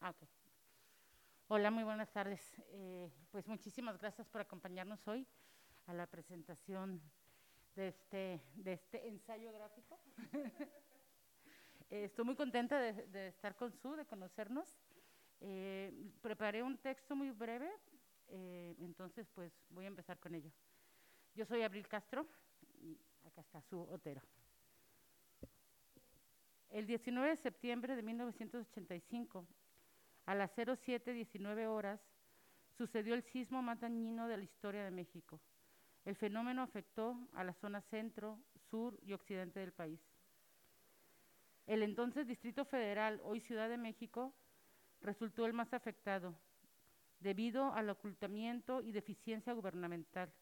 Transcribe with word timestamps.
Ah, 0.00 0.10
ok. 0.10 0.28
Hola, 1.48 1.70
muy 1.70 1.84
buenas 1.84 2.12
tardes. 2.12 2.54
Eh, 2.72 3.10
pues 3.30 3.48
muchísimas 3.48 3.98
gracias 3.98 4.28
por 4.28 4.40
acompañarnos 4.42 5.06
hoy 5.08 5.26
a 5.86 5.94
la 5.94 6.06
presentación 6.06 7.00
de 7.74 7.88
este, 7.88 8.42
de 8.54 8.72
este 8.74 9.08
ensayo 9.08 9.52
gráfico. 9.52 9.98
Eh, 11.90 12.04
estoy 12.04 12.24
muy 12.24 12.34
contenta 12.34 12.80
de, 12.80 13.28
estar 13.28 13.54
con 13.54 13.70
Su, 13.70 13.94
de 13.94 14.06
conocernos. 14.06 14.78
Eh, 15.40 15.92
preparé 16.22 16.62
un 16.62 16.78
texto 16.78 17.14
muy 17.14 17.30
breve, 17.32 17.70
entonces 18.78 19.28
pues 19.34 19.52
voy 19.68 19.84
a 19.84 19.88
empezar 19.88 20.18
con 20.18 20.34
ello. 20.34 20.50
Yo 21.34 21.44
soy 21.44 21.60
Abril 21.60 21.86
Castro 21.86 22.26
y 22.80 22.98
acá 23.26 23.42
está 23.42 23.60
Su 23.60 23.82
Otero. 23.90 24.22
El 26.70 26.86
19 26.86 27.28
de 27.28 27.36
septiembre 27.36 27.94
de 27.94 28.02
1985, 28.02 29.46
a 30.26 30.34
las 30.34 30.54
07.19 30.56 31.66
horas, 31.66 32.00
sucedió 32.76 33.14
el 33.14 33.22
sismo 33.22 33.62
más 33.62 33.80
dañino 33.80 34.28
de 34.28 34.36
la 34.36 34.44
historia 34.44 34.84
de 34.84 34.90
México. 34.90 35.40
El 36.04 36.16
fenómeno 36.16 36.62
afectó 36.62 37.16
a 37.34 37.44
la 37.44 37.54
zona 37.54 37.80
centro, 37.82 38.38
sur 38.70 38.98
y 39.02 39.12
occidente 39.12 39.60
del 39.60 39.72
país. 39.72 40.00
El 41.66 41.82
entonces 41.82 42.26
Distrito 42.26 42.64
Federal, 42.64 43.20
hoy 43.22 43.40
Ciudad 43.40 43.68
de 43.68 43.76
México, 43.76 44.34
resultó 45.00 45.46
el 45.46 45.52
más 45.52 45.72
afectado, 45.72 46.34
debido 47.20 47.72
al 47.72 47.88
ocultamiento 47.88 48.82
y 48.82 48.92
deficiencia 48.92 49.52
gubernamental. 49.52 50.32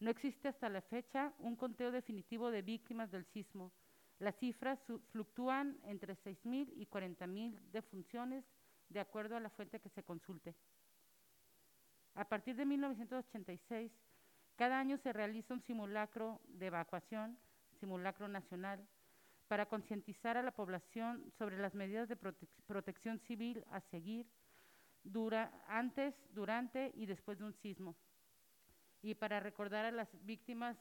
No 0.00 0.10
existe 0.10 0.48
hasta 0.48 0.68
la 0.68 0.82
fecha 0.82 1.32
un 1.38 1.56
conteo 1.56 1.90
definitivo 1.90 2.50
de 2.50 2.62
víctimas 2.62 3.10
del 3.10 3.24
sismo. 3.24 3.72
Las 4.18 4.36
cifras 4.36 4.78
fluctúan 5.10 5.78
entre 5.84 6.16
6.000 6.16 6.72
y 6.76 6.86
40.000 6.86 7.58
defunciones 7.72 8.44
de 8.88 9.00
acuerdo 9.00 9.36
a 9.36 9.40
la 9.40 9.50
fuente 9.50 9.80
que 9.80 9.88
se 9.90 10.02
consulte. 10.02 10.54
A 12.14 12.24
partir 12.28 12.56
de 12.56 12.66
1986, 12.66 13.92
cada 14.56 14.78
año 14.78 14.98
se 14.98 15.12
realiza 15.12 15.54
un 15.54 15.62
simulacro 15.62 16.40
de 16.48 16.66
evacuación, 16.66 17.38
simulacro 17.78 18.26
nacional, 18.28 18.86
para 19.46 19.66
concientizar 19.66 20.36
a 20.36 20.42
la 20.42 20.50
población 20.50 21.32
sobre 21.38 21.58
las 21.58 21.74
medidas 21.74 22.08
de 22.08 22.16
protección 22.16 23.18
civil 23.20 23.64
a 23.70 23.80
seguir 23.80 24.26
antes, 25.68 26.14
durante 26.34 26.92
y 26.94 27.06
después 27.06 27.38
de 27.38 27.44
un 27.44 27.54
sismo, 27.54 27.94
y 29.00 29.14
para 29.14 29.40
recordar 29.40 29.84
a 29.84 29.90
las 29.90 30.08
víctimas 30.24 30.76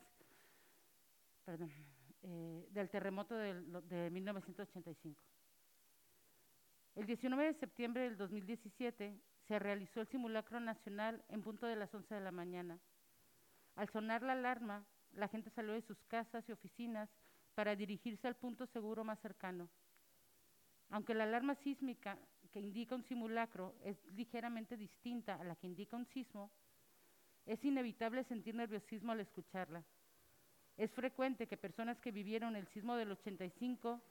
eh, 2.23 2.67
del 2.71 2.89
terremoto 2.89 3.35
de 3.35 4.09
1985. 4.11 5.23
El 6.97 7.05
19 7.05 7.45
de 7.45 7.53
septiembre 7.53 8.01
del 8.01 8.17
2017 8.17 9.15
se 9.47 9.59
realizó 9.59 10.01
el 10.01 10.07
simulacro 10.07 10.59
nacional 10.59 11.23
en 11.29 11.43
punto 11.43 11.67
de 11.67 11.75
las 11.75 11.93
11 11.93 12.15
de 12.15 12.21
la 12.21 12.31
mañana. 12.31 12.79
Al 13.75 13.87
sonar 13.89 14.23
la 14.23 14.33
alarma, 14.33 14.83
la 15.13 15.27
gente 15.27 15.51
salió 15.51 15.73
de 15.73 15.83
sus 15.83 16.01
casas 16.05 16.49
y 16.49 16.53
oficinas 16.53 17.07
para 17.53 17.75
dirigirse 17.75 18.27
al 18.27 18.35
punto 18.35 18.65
seguro 18.65 19.03
más 19.03 19.19
cercano. 19.19 19.69
Aunque 20.89 21.13
la 21.13 21.25
alarma 21.25 21.53
sísmica 21.53 22.17
que 22.51 22.61
indica 22.61 22.95
un 22.95 23.03
simulacro 23.03 23.75
es 23.83 24.03
ligeramente 24.13 24.75
distinta 24.75 25.35
a 25.35 25.43
la 25.43 25.55
que 25.55 25.67
indica 25.67 25.97
un 25.97 26.07
sismo, 26.07 26.49
es 27.45 27.63
inevitable 27.63 28.23
sentir 28.23 28.55
nerviosismo 28.55 29.11
al 29.11 29.19
escucharla. 29.19 29.83
Es 30.77 30.91
frecuente 30.93 31.45
que 31.45 31.57
personas 31.57 31.99
que 31.99 32.11
vivieron 32.11 32.55
el 32.55 32.65
sismo 32.69 32.95
del 32.95 33.11
85 33.11 34.01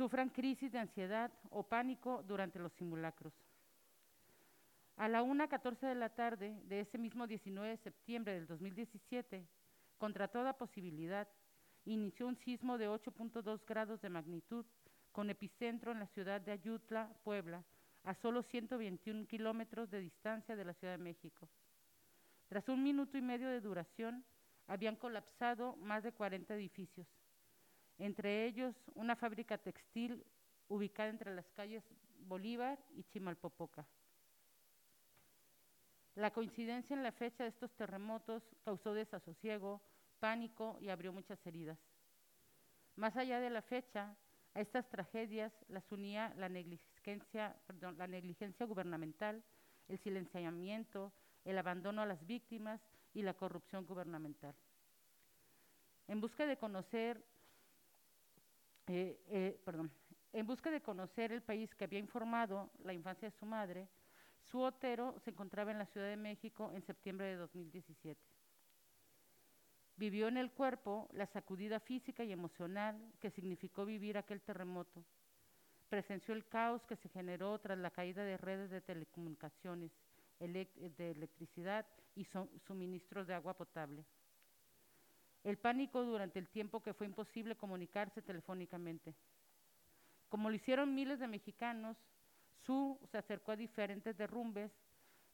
sufran 0.00 0.30
crisis 0.30 0.72
de 0.72 0.78
ansiedad 0.78 1.30
o 1.50 1.62
pánico 1.62 2.24
durante 2.26 2.58
los 2.58 2.72
simulacros. 2.72 3.34
A 4.96 5.08
la 5.08 5.22
1.14 5.22 5.88
de 5.88 5.94
la 5.94 6.08
tarde 6.08 6.58
de 6.64 6.80
ese 6.80 6.96
mismo 6.96 7.26
19 7.26 7.68
de 7.68 7.76
septiembre 7.76 8.32
del 8.32 8.46
2017, 8.46 9.46
contra 9.98 10.28
toda 10.28 10.56
posibilidad, 10.56 11.28
inició 11.84 12.28
un 12.28 12.38
sismo 12.38 12.78
de 12.78 12.88
8.2 12.88 13.60
grados 13.66 14.00
de 14.00 14.08
magnitud 14.08 14.64
con 15.12 15.28
epicentro 15.28 15.92
en 15.92 15.98
la 15.98 16.06
ciudad 16.06 16.40
de 16.40 16.52
Ayutla, 16.52 17.12
Puebla, 17.22 17.62
a 18.04 18.14
solo 18.14 18.42
121 18.42 19.26
kilómetros 19.26 19.90
de 19.90 20.00
distancia 20.00 20.56
de 20.56 20.64
la 20.64 20.72
Ciudad 20.72 20.96
de 20.96 21.04
México. 21.04 21.46
Tras 22.48 22.66
un 22.70 22.82
minuto 22.82 23.18
y 23.18 23.20
medio 23.20 23.50
de 23.50 23.60
duración, 23.60 24.24
habían 24.66 24.96
colapsado 24.96 25.76
más 25.76 26.02
de 26.02 26.12
40 26.12 26.54
edificios 26.54 27.19
entre 28.00 28.46
ellos 28.46 28.74
una 28.94 29.14
fábrica 29.14 29.58
textil 29.58 30.24
ubicada 30.68 31.10
entre 31.10 31.34
las 31.34 31.48
calles 31.50 31.84
Bolívar 32.20 32.78
y 32.94 33.04
Chimalpopoca. 33.04 33.86
La 36.14 36.32
coincidencia 36.32 36.94
en 36.94 37.02
la 37.02 37.12
fecha 37.12 37.44
de 37.44 37.50
estos 37.50 37.70
terremotos 37.72 38.42
causó 38.64 38.94
desasosiego, 38.94 39.80
pánico 40.18 40.78
y 40.80 40.88
abrió 40.88 41.12
muchas 41.12 41.44
heridas. 41.46 41.78
Más 42.96 43.16
allá 43.16 43.38
de 43.40 43.50
la 43.50 43.62
fecha, 43.62 44.16
a 44.54 44.60
estas 44.60 44.88
tragedias 44.88 45.52
las 45.68 45.90
unía 45.92 46.34
la 46.36 46.48
negligencia, 46.48 47.56
gubernamental, 48.66 49.42
el 49.88 49.98
silenciamiento, 49.98 51.12
el 51.44 51.58
abandono 51.58 52.02
a 52.02 52.06
las 52.06 52.26
víctimas 52.26 52.80
y 53.14 53.22
la 53.22 53.34
corrupción 53.34 53.86
gubernamental. 53.86 54.54
En 56.08 56.20
busca 56.20 56.46
de 56.46 56.56
conocer 56.56 57.24
eh, 58.92 59.20
eh, 59.28 59.60
perdón, 59.64 59.88
en 60.32 60.46
busca 60.46 60.68
de 60.68 60.80
conocer 60.80 61.30
el 61.30 61.42
país 61.42 61.72
que 61.76 61.84
había 61.84 62.00
informado 62.00 62.72
la 62.82 62.92
infancia 62.92 63.30
de 63.30 63.36
su 63.36 63.46
madre, 63.46 63.88
su 64.42 64.60
Otero 64.60 65.14
se 65.20 65.30
encontraba 65.30 65.70
en 65.70 65.78
la 65.78 65.86
Ciudad 65.86 66.08
de 66.08 66.16
México 66.16 66.72
en 66.74 66.82
septiembre 66.82 67.26
de 67.26 67.36
2017. 67.36 68.20
Vivió 69.94 70.26
en 70.26 70.38
el 70.38 70.50
cuerpo 70.50 71.08
la 71.12 71.26
sacudida 71.26 71.78
física 71.78 72.24
y 72.24 72.32
emocional 72.32 72.96
que 73.20 73.30
significó 73.30 73.84
vivir 73.84 74.18
aquel 74.18 74.40
terremoto. 74.40 75.04
Presenció 75.88 76.34
el 76.34 76.46
caos 76.48 76.84
que 76.84 76.96
se 76.96 77.08
generó 77.10 77.60
tras 77.60 77.78
la 77.78 77.92
caída 77.92 78.24
de 78.24 78.38
redes 78.38 78.70
de 78.70 78.80
telecomunicaciones, 78.80 79.92
de 80.40 81.10
electricidad 81.10 81.86
y 82.16 82.26
suministros 82.66 83.28
de 83.28 83.34
agua 83.34 83.54
potable 83.54 84.04
el 85.44 85.56
pánico 85.56 86.02
durante 86.02 86.38
el 86.38 86.48
tiempo 86.48 86.82
que 86.82 86.94
fue 86.94 87.06
imposible 87.06 87.56
comunicarse 87.56 88.22
telefónicamente. 88.22 89.14
Como 90.28 90.48
lo 90.48 90.56
hicieron 90.56 90.94
miles 90.94 91.18
de 91.18 91.28
mexicanos, 91.28 91.96
Su 92.66 92.98
se 93.10 93.16
acercó 93.16 93.52
a 93.52 93.56
diferentes 93.56 94.16
derrumbes 94.18 94.70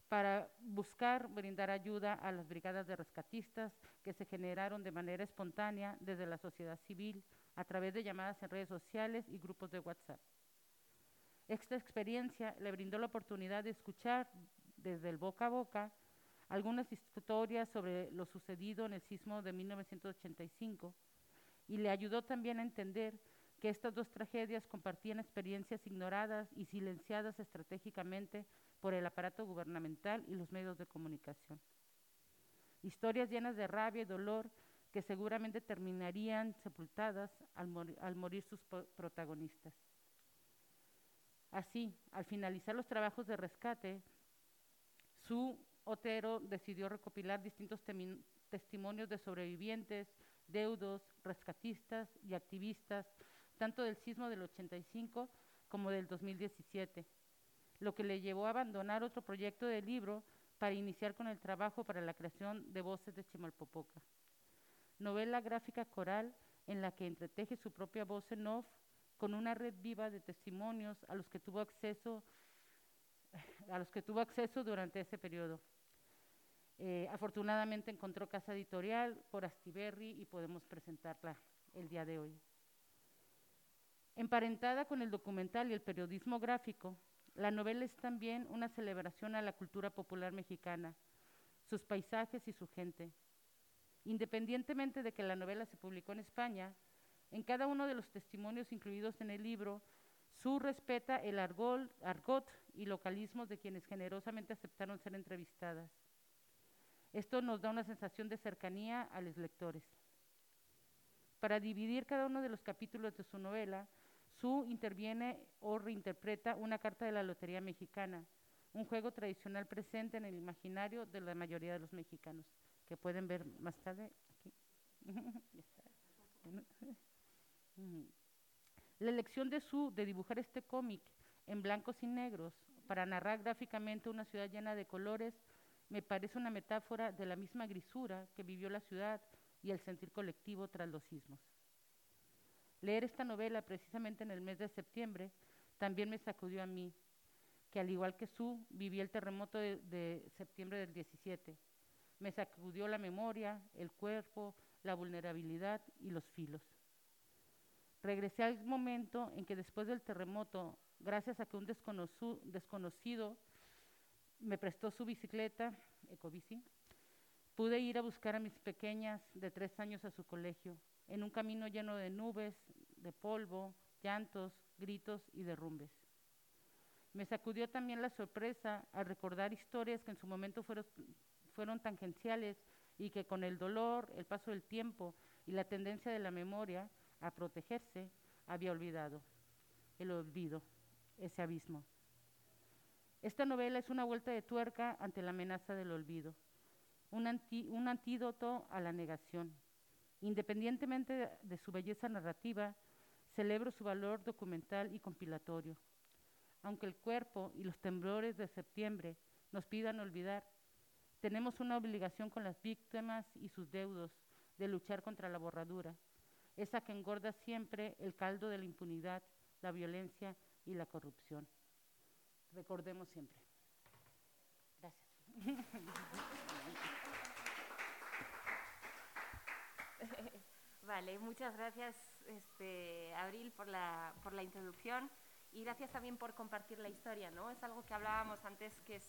para 0.09 0.49
buscar 0.61 1.27
brindar 1.28 1.71
ayuda 1.71 2.15
a 2.15 2.31
las 2.31 2.49
brigadas 2.49 2.87
de 2.87 2.94
rescatistas 2.94 3.72
que 4.05 4.12
se 4.12 4.25
generaron 4.27 4.84
de 4.84 4.93
manera 4.93 5.25
espontánea 5.25 5.97
desde 6.00 6.27
la 6.27 6.38
sociedad 6.38 6.78
civil 6.87 7.25
a 7.56 7.65
través 7.65 7.94
de 7.94 8.05
llamadas 8.05 8.41
en 8.43 8.50
redes 8.50 8.69
sociales 8.69 9.25
y 9.28 9.38
grupos 9.38 9.73
de 9.73 9.81
WhatsApp. 9.81 10.21
Esta 11.49 11.77
experiencia 11.77 12.55
le 12.61 12.71
brindó 12.71 12.99
la 12.99 13.06
oportunidad 13.06 13.65
de 13.65 13.71
escuchar 13.71 14.28
desde 14.77 15.09
el 15.09 15.17
boca 15.17 15.47
a 15.47 15.50
boca 15.50 15.93
algunas 16.49 16.91
historias 16.93 17.69
sobre 17.71 18.11
lo 18.12 18.25
sucedido 18.27 18.87
en 18.87 18.93
el 18.93 19.03
sismo 19.03 19.43
de 19.43 19.53
1985 19.53 20.95
y 21.69 21.79
le 21.79 21.91
ayudó 21.91 22.23
también 22.23 22.61
a 22.61 22.62
entender 22.62 23.19
que 23.59 23.71
estas 23.71 23.95
dos 23.95 24.11
tragedias 24.11 24.67
compartían 24.67 25.19
experiencias 25.19 25.85
ignoradas 25.87 26.49
y 26.55 26.67
silenciadas 26.67 27.39
estratégicamente 27.41 28.45
por 28.81 28.95
el 28.95 29.06
aparato 29.06 29.45
gubernamental 29.45 30.23
y 30.29 30.35
los 30.35 30.53
medios 30.53 30.79
de 30.79 30.87
comunicación. 30.87 31.59
Historias 32.83 33.31
llenas 33.31 33.56
de 33.56 33.67
rabia 33.67 34.03
y 34.03 34.05
dolor 34.05 34.49
que 34.93 35.03
seguramente 35.03 35.61
terminarían 35.61 36.55
sepultadas 36.62 37.31
al, 37.55 38.17
morir 38.17 38.45
sus 38.45 38.61
protagonistas. 38.97 39.75
Así, 41.50 41.94
al 42.12 42.25
finalizar 42.25 42.75
los 42.75 42.87
trabajos 42.87 43.26
de 43.26 43.37
rescate, 43.37 44.03
su 45.26 45.59
Otero 45.88 46.41
decidió 46.41 46.88
recopilar 46.88 47.41
distintos 47.41 47.81
testimonios 48.50 49.09
de 49.09 49.19
sobrevivientes, 49.19 50.09
deudos, 50.49 51.00
rescatistas 51.23 52.09
y 52.25 52.35
activistas, 52.35 53.06
tanto 53.56 53.85
del 53.85 53.97
sismo 53.97 54.29
del 54.29 54.43
85 54.43 55.29
como 55.69 55.91
del 55.91 56.09
2017, 56.09 57.06
lo 57.79 57.94
que 57.94 58.03
le 58.03 58.21
llevó 58.21 58.47
a 58.47 58.50
abandonar 58.50 59.05
otro 59.05 59.23
proyecto 59.23 59.67
de 59.67 59.81
libro 59.81 60.25
para 60.59 60.75
iniciar 60.75 61.15
con 61.15 61.29
el 61.29 61.38
trabajo 61.38 61.85
para 61.85 62.00
la 62.00 62.15
creación 62.15 62.73
de 62.73 62.81
Voces 62.81 63.15
de 63.15 63.25
Chimalpopoca. 63.25 64.03
Novela 64.99 65.41
gráfica 65.41 65.85
coral 65.85 66.35
en 66.67 66.82
la 66.82 66.91
que 66.91 67.06
entreteje 67.06 67.56
su 67.56 67.71
propia 67.71 68.05
voz 68.05 68.25
en 68.32 68.44
off 68.49 68.67
con 69.19 69.35
una 69.35 69.55
red 69.55 69.75
viva 69.82 70.11
de 70.11 70.19
testimonios 70.19 70.99
a 71.06 71.15
los 71.15 71.29
que 71.29 71.39
tuvo 71.39 71.61
acceso 71.61 72.25
a 73.71 73.79
los 73.79 73.89
que 73.91 74.03
tuvo 74.03 74.21
acceso 74.21 74.65
durante 74.65 75.00
ese 75.00 75.19
periodo. 75.19 75.61
Eh, 76.78 77.08
afortunadamente 77.11 77.90
encontró 77.90 78.28
casa 78.28 78.55
editorial, 78.55 79.19
por 79.31 79.44
Astiberri, 79.44 80.20
y 80.20 80.26
podemos 80.26 80.64
presentarla 80.64 81.37
el 81.75 81.88
día 81.88 82.05
de 82.05 82.19
hoy. 82.19 82.38
Emparentada 84.14 84.84
con 84.84 85.02
el 85.02 85.11
documental 85.11 85.70
y 85.70 85.75
el 85.75 85.82
periodismo 85.82 86.38
gráfico, 86.38 86.96
la 87.34 87.50
novela 87.50 87.84
es 87.84 87.94
también 87.96 88.46
una 88.49 88.69
celebración 88.69 89.34
a 89.34 89.43
la 89.43 89.52
cultura 89.52 89.90
popular 89.90 90.32
mexicana, 90.32 90.94
sus 91.69 91.84
paisajes 91.84 92.46
y 92.49 92.52
su 92.52 92.67
gente. 92.69 93.12
Independientemente 94.05 95.02
de 95.02 95.12
que 95.12 95.22
la 95.22 95.37
novela 95.37 95.67
se 95.67 95.76
publicó 95.76 96.12
en 96.12 96.20
España, 96.20 96.75
en 97.31 97.43
cada 97.43 97.67
uno 97.67 97.87
de 97.87 97.94
los 97.94 98.08
testimonios 98.08 98.72
incluidos 98.72 99.20
en 99.20 99.31
el 99.31 99.43
libro, 99.43 99.82
su 100.43 100.58
respeta 100.58 101.17
el 101.17 101.38
argot 101.38 102.49
y 102.75 102.87
localismos 102.87 103.49
de 103.49 103.58
quienes 103.58 103.84
generosamente 103.84 104.52
aceptaron 104.52 104.99
ser 104.99 105.14
entrevistadas. 105.14 105.90
Esto 107.17 107.41
nos 107.41 107.63
da 107.63 107.71
una 107.71 107.83
sensación 107.83 108.29
de 108.29 108.37
cercanía 108.37 109.09
a 109.11 109.23
los 109.23 109.39
lectores. 109.39 109.83
Para 111.41 111.59
dividir 111.59 112.05
cada 112.05 112.27
uno 112.27 112.43
de 112.43 112.51
los 112.51 112.61
capítulos 112.63 113.17
de 113.17 113.25
su 113.25 113.39
novela, 113.39 113.89
Su 114.39 114.67
interviene 114.69 115.41
o 115.61 115.79
reinterpreta 115.79 116.57
una 116.57 116.79
carta 116.79 117.07
de 117.07 117.13
la 117.13 117.23
Lotería 117.23 117.63
Mexicana, 117.63 118.23
un 118.75 118.85
juego 118.85 119.11
tradicional 119.13 119.67
presente 119.67 120.19
en 120.19 120.27
el 120.27 120.35
imaginario 120.35 121.07
de 121.07 121.23
la 121.23 121.35
mayoría 121.35 121.73
de 121.73 121.79
los 121.79 121.95
mexicanos, 121.95 122.45
que 122.87 122.99
pueden 122.99 123.27
ver 123.27 123.47
más 123.61 123.75
tarde 123.77 124.11
aquí. 124.31 124.53
La 128.99 129.09
elección 129.09 129.49
de 129.49 129.61
Su 129.61 129.91
de 129.91 130.05
dibujar 130.05 130.39
este 130.39 130.61
cómic 130.61 131.01
en 131.47 131.63
blancos 131.63 131.97
y 132.03 132.07
negros 132.07 132.53
para 132.87 133.07
narrar 133.07 133.39
gráficamente 133.39 134.11
una 134.11 134.27
ciudad 134.27 134.51
llena 134.51 134.75
de 134.75 134.85
colores 134.85 135.33
me 135.88 136.03
parece 136.03 136.38
una 136.38 136.50
metáfora 136.50 137.12
de 137.12 137.27
la 137.27 137.37
misma 137.37 137.67
grisura 137.67 138.27
que 138.35 138.43
vivió 138.43 138.69
la 138.69 138.81
ciudad 138.81 139.21
y 139.62 139.71
el 139.71 139.81
sentir 139.81 140.12
colectivo 140.12 140.69
tras 140.69 140.88
los 140.88 141.03
sismos. 141.05 141.41
Leer 142.81 143.05
esta 143.05 143.25
novela 143.25 143.62
precisamente 143.62 144.25
en 144.25 144.31
el 144.31 144.41
mes 144.41 144.59
de 144.59 144.69
septiembre 144.69 145.31
también 145.79 146.11
me 146.11 146.19
sacudió 146.19 146.62
a 146.62 146.67
mí, 146.67 146.93
que 147.71 147.81
al 147.81 147.91
igual 147.91 148.17
que 148.17 148.27
Su, 148.27 148.65
viví 148.71 149.00
el 149.00 149.11
terremoto 149.11 149.59
de, 149.59 149.77
de, 149.83 150.31
septiembre 150.37 150.79
del 150.79 150.93
17. 150.93 151.56
Me 152.19 152.32
sacudió 152.32 152.89
la 152.89 152.99
memoria, 152.99 153.61
el 153.75 153.91
cuerpo, 153.91 154.55
la 154.82 154.94
vulnerabilidad 154.94 155.81
y 156.00 156.11
los 156.11 156.25
filos. 156.31 156.62
Regresé 158.03 158.44
al 158.44 158.65
momento 158.65 159.32
en 159.35 159.44
que 159.44 159.56
después 159.56 159.89
del 159.89 160.00
terremoto, 160.00 160.79
gracias 161.00 161.41
a 161.41 161.47
que 161.47 161.56
un 161.56 161.67
desconocido 161.67 163.37
me 164.41 164.59
prestó 164.59 164.91
su 164.91 165.05
bicicleta, 165.05 165.77
ecobici, 166.09 166.62
pude 167.55 167.79
ir 167.79 167.99
a 167.99 168.03
buscar 168.03 168.37
a 168.37 168.41
mis 168.41 168.59
pequeñas 168.59 169.21
de 169.35 169.50
tres 169.50 169.79
años 169.81 170.05
a 170.05 170.11
su 170.11 170.25
colegio, 170.25 170.79
en 171.09 171.23
un 171.23 171.31
camino 171.31 171.67
lleno 171.69 171.97
de 171.97 172.11
nubes, 172.11 172.55
de 172.97 173.12
polvo, 173.12 173.75
llantos, 174.03 174.53
gritos 174.79 175.23
y 175.33 175.43
derrumbes. 175.43 175.91
Me 177.12 177.25
sacudió 177.25 177.69
también 177.69 178.03
la 178.03 178.11
sorpresa 178.11 178.87
al 178.93 179.06
recordar 179.06 179.53
historias 179.53 180.03
que 180.03 180.11
en 180.11 180.19
su 180.19 180.27
momento 180.27 180.62
fueron, 180.62 180.85
fueron 181.55 181.81
tangenciales 181.81 182.59
y 182.99 183.11
que 183.11 183.25
con 183.25 183.43
el 183.43 183.59
dolor, 183.59 184.12
el 184.17 184.27
paso 184.27 184.50
del 184.50 184.62
tiempo 184.62 185.15
y 185.47 185.53
la 185.53 185.65
tendencia 185.65 186.12
de 186.12 186.19
la 186.19 186.31
memoria 186.31 186.91
a 187.21 187.31
protegerse 187.31 188.11
había 188.47 188.73
olvidado. 188.73 189.23
El 189.99 190.11
olvido, 190.11 190.62
ese 191.17 191.41
abismo. 191.41 191.85
Esta 193.26 193.44
novela 193.44 193.81
es 193.81 193.90
una 193.90 194.05
vuelta 194.05 194.31
de 194.31 194.40
tuerca 194.40 194.96
ante 195.00 195.20
la 195.20 195.31
amenaza 195.31 195.75
del 195.75 195.90
olvido, 195.90 196.37
un, 197.11 197.26
antídoto 197.26 198.69
a 198.70 198.78
la 198.78 198.93
negación. 198.93 199.52
Independientemente 200.20 201.12
de, 201.12 201.31
de 201.43 201.58
su 201.58 201.73
belleza 201.73 202.08
narrativa, 202.08 202.76
celebro 203.34 203.73
su 203.73 203.82
valor 203.82 204.23
documental 204.23 204.94
y 204.94 205.00
compilatorio. 205.00 205.76
Aunque 206.62 206.87
el 206.87 206.94
cuerpo 206.94 207.50
y 207.56 207.64
los 207.64 207.76
temblores 207.81 208.37
de 208.37 208.46
septiembre 208.46 209.17
nos 209.50 209.67
pidan 209.67 209.99
olvidar, 209.99 210.44
tenemos 211.19 211.58
una 211.58 211.79
obligación 211.79 212.31
con 212.31 212.44
las 212.44 212.62
víctimas 212.62 213.26
y 213.34 213.49
sus 213.49 213.69
deudos 213.72 214.12
de 214.56 214.69
luchar 214.69 215.02
contra 215.02 215.29
la 215.29 215.38
borradura, 215.38 215.96
esa 216.55 216.81
que 216.81 216.93
engorda 216.93 217.32
siempre 217.32 217.96
el 217.99 218.14
caldo 218.14 218.49
de 218.49 218.58
la 218.58 218.64
impunidad, 218.64 219.25
la 219.62 219.72
violencia 219.72 220.37
y 220.64 220.75
la 220.75 220.87
corrupción. 220.87 221.49
Recordemos 222.56 223.08
siempre. 223.11 223.38
Gracias. 224.81 225.05
Vale, 230.82 231.19
muchas 231.19 231.55
gracias, 231.55 231.94
este, 232.26 233.14
Abril, 233.17 233.53
por 233.53 233.69
la, 233.69 234.14
por 234.23 234.32
la 234.32 234.43
introducción 234.43 235.11
y 235.53 235.64
gracias 235.64 235.91
también 235.91 236.17
por 236.17 236.32
compartir 236.32 236.79
la 236.79 236.88
historia, 236.88 237.31
¿no? 237.31 237.50
Es 237.50 237.62
algo 237.62 237.85
que 237.85 237.93
hablábamos 237.93 238.43
antes, 238.44 238.73
que 238.87 238.97
es 238.97 239.05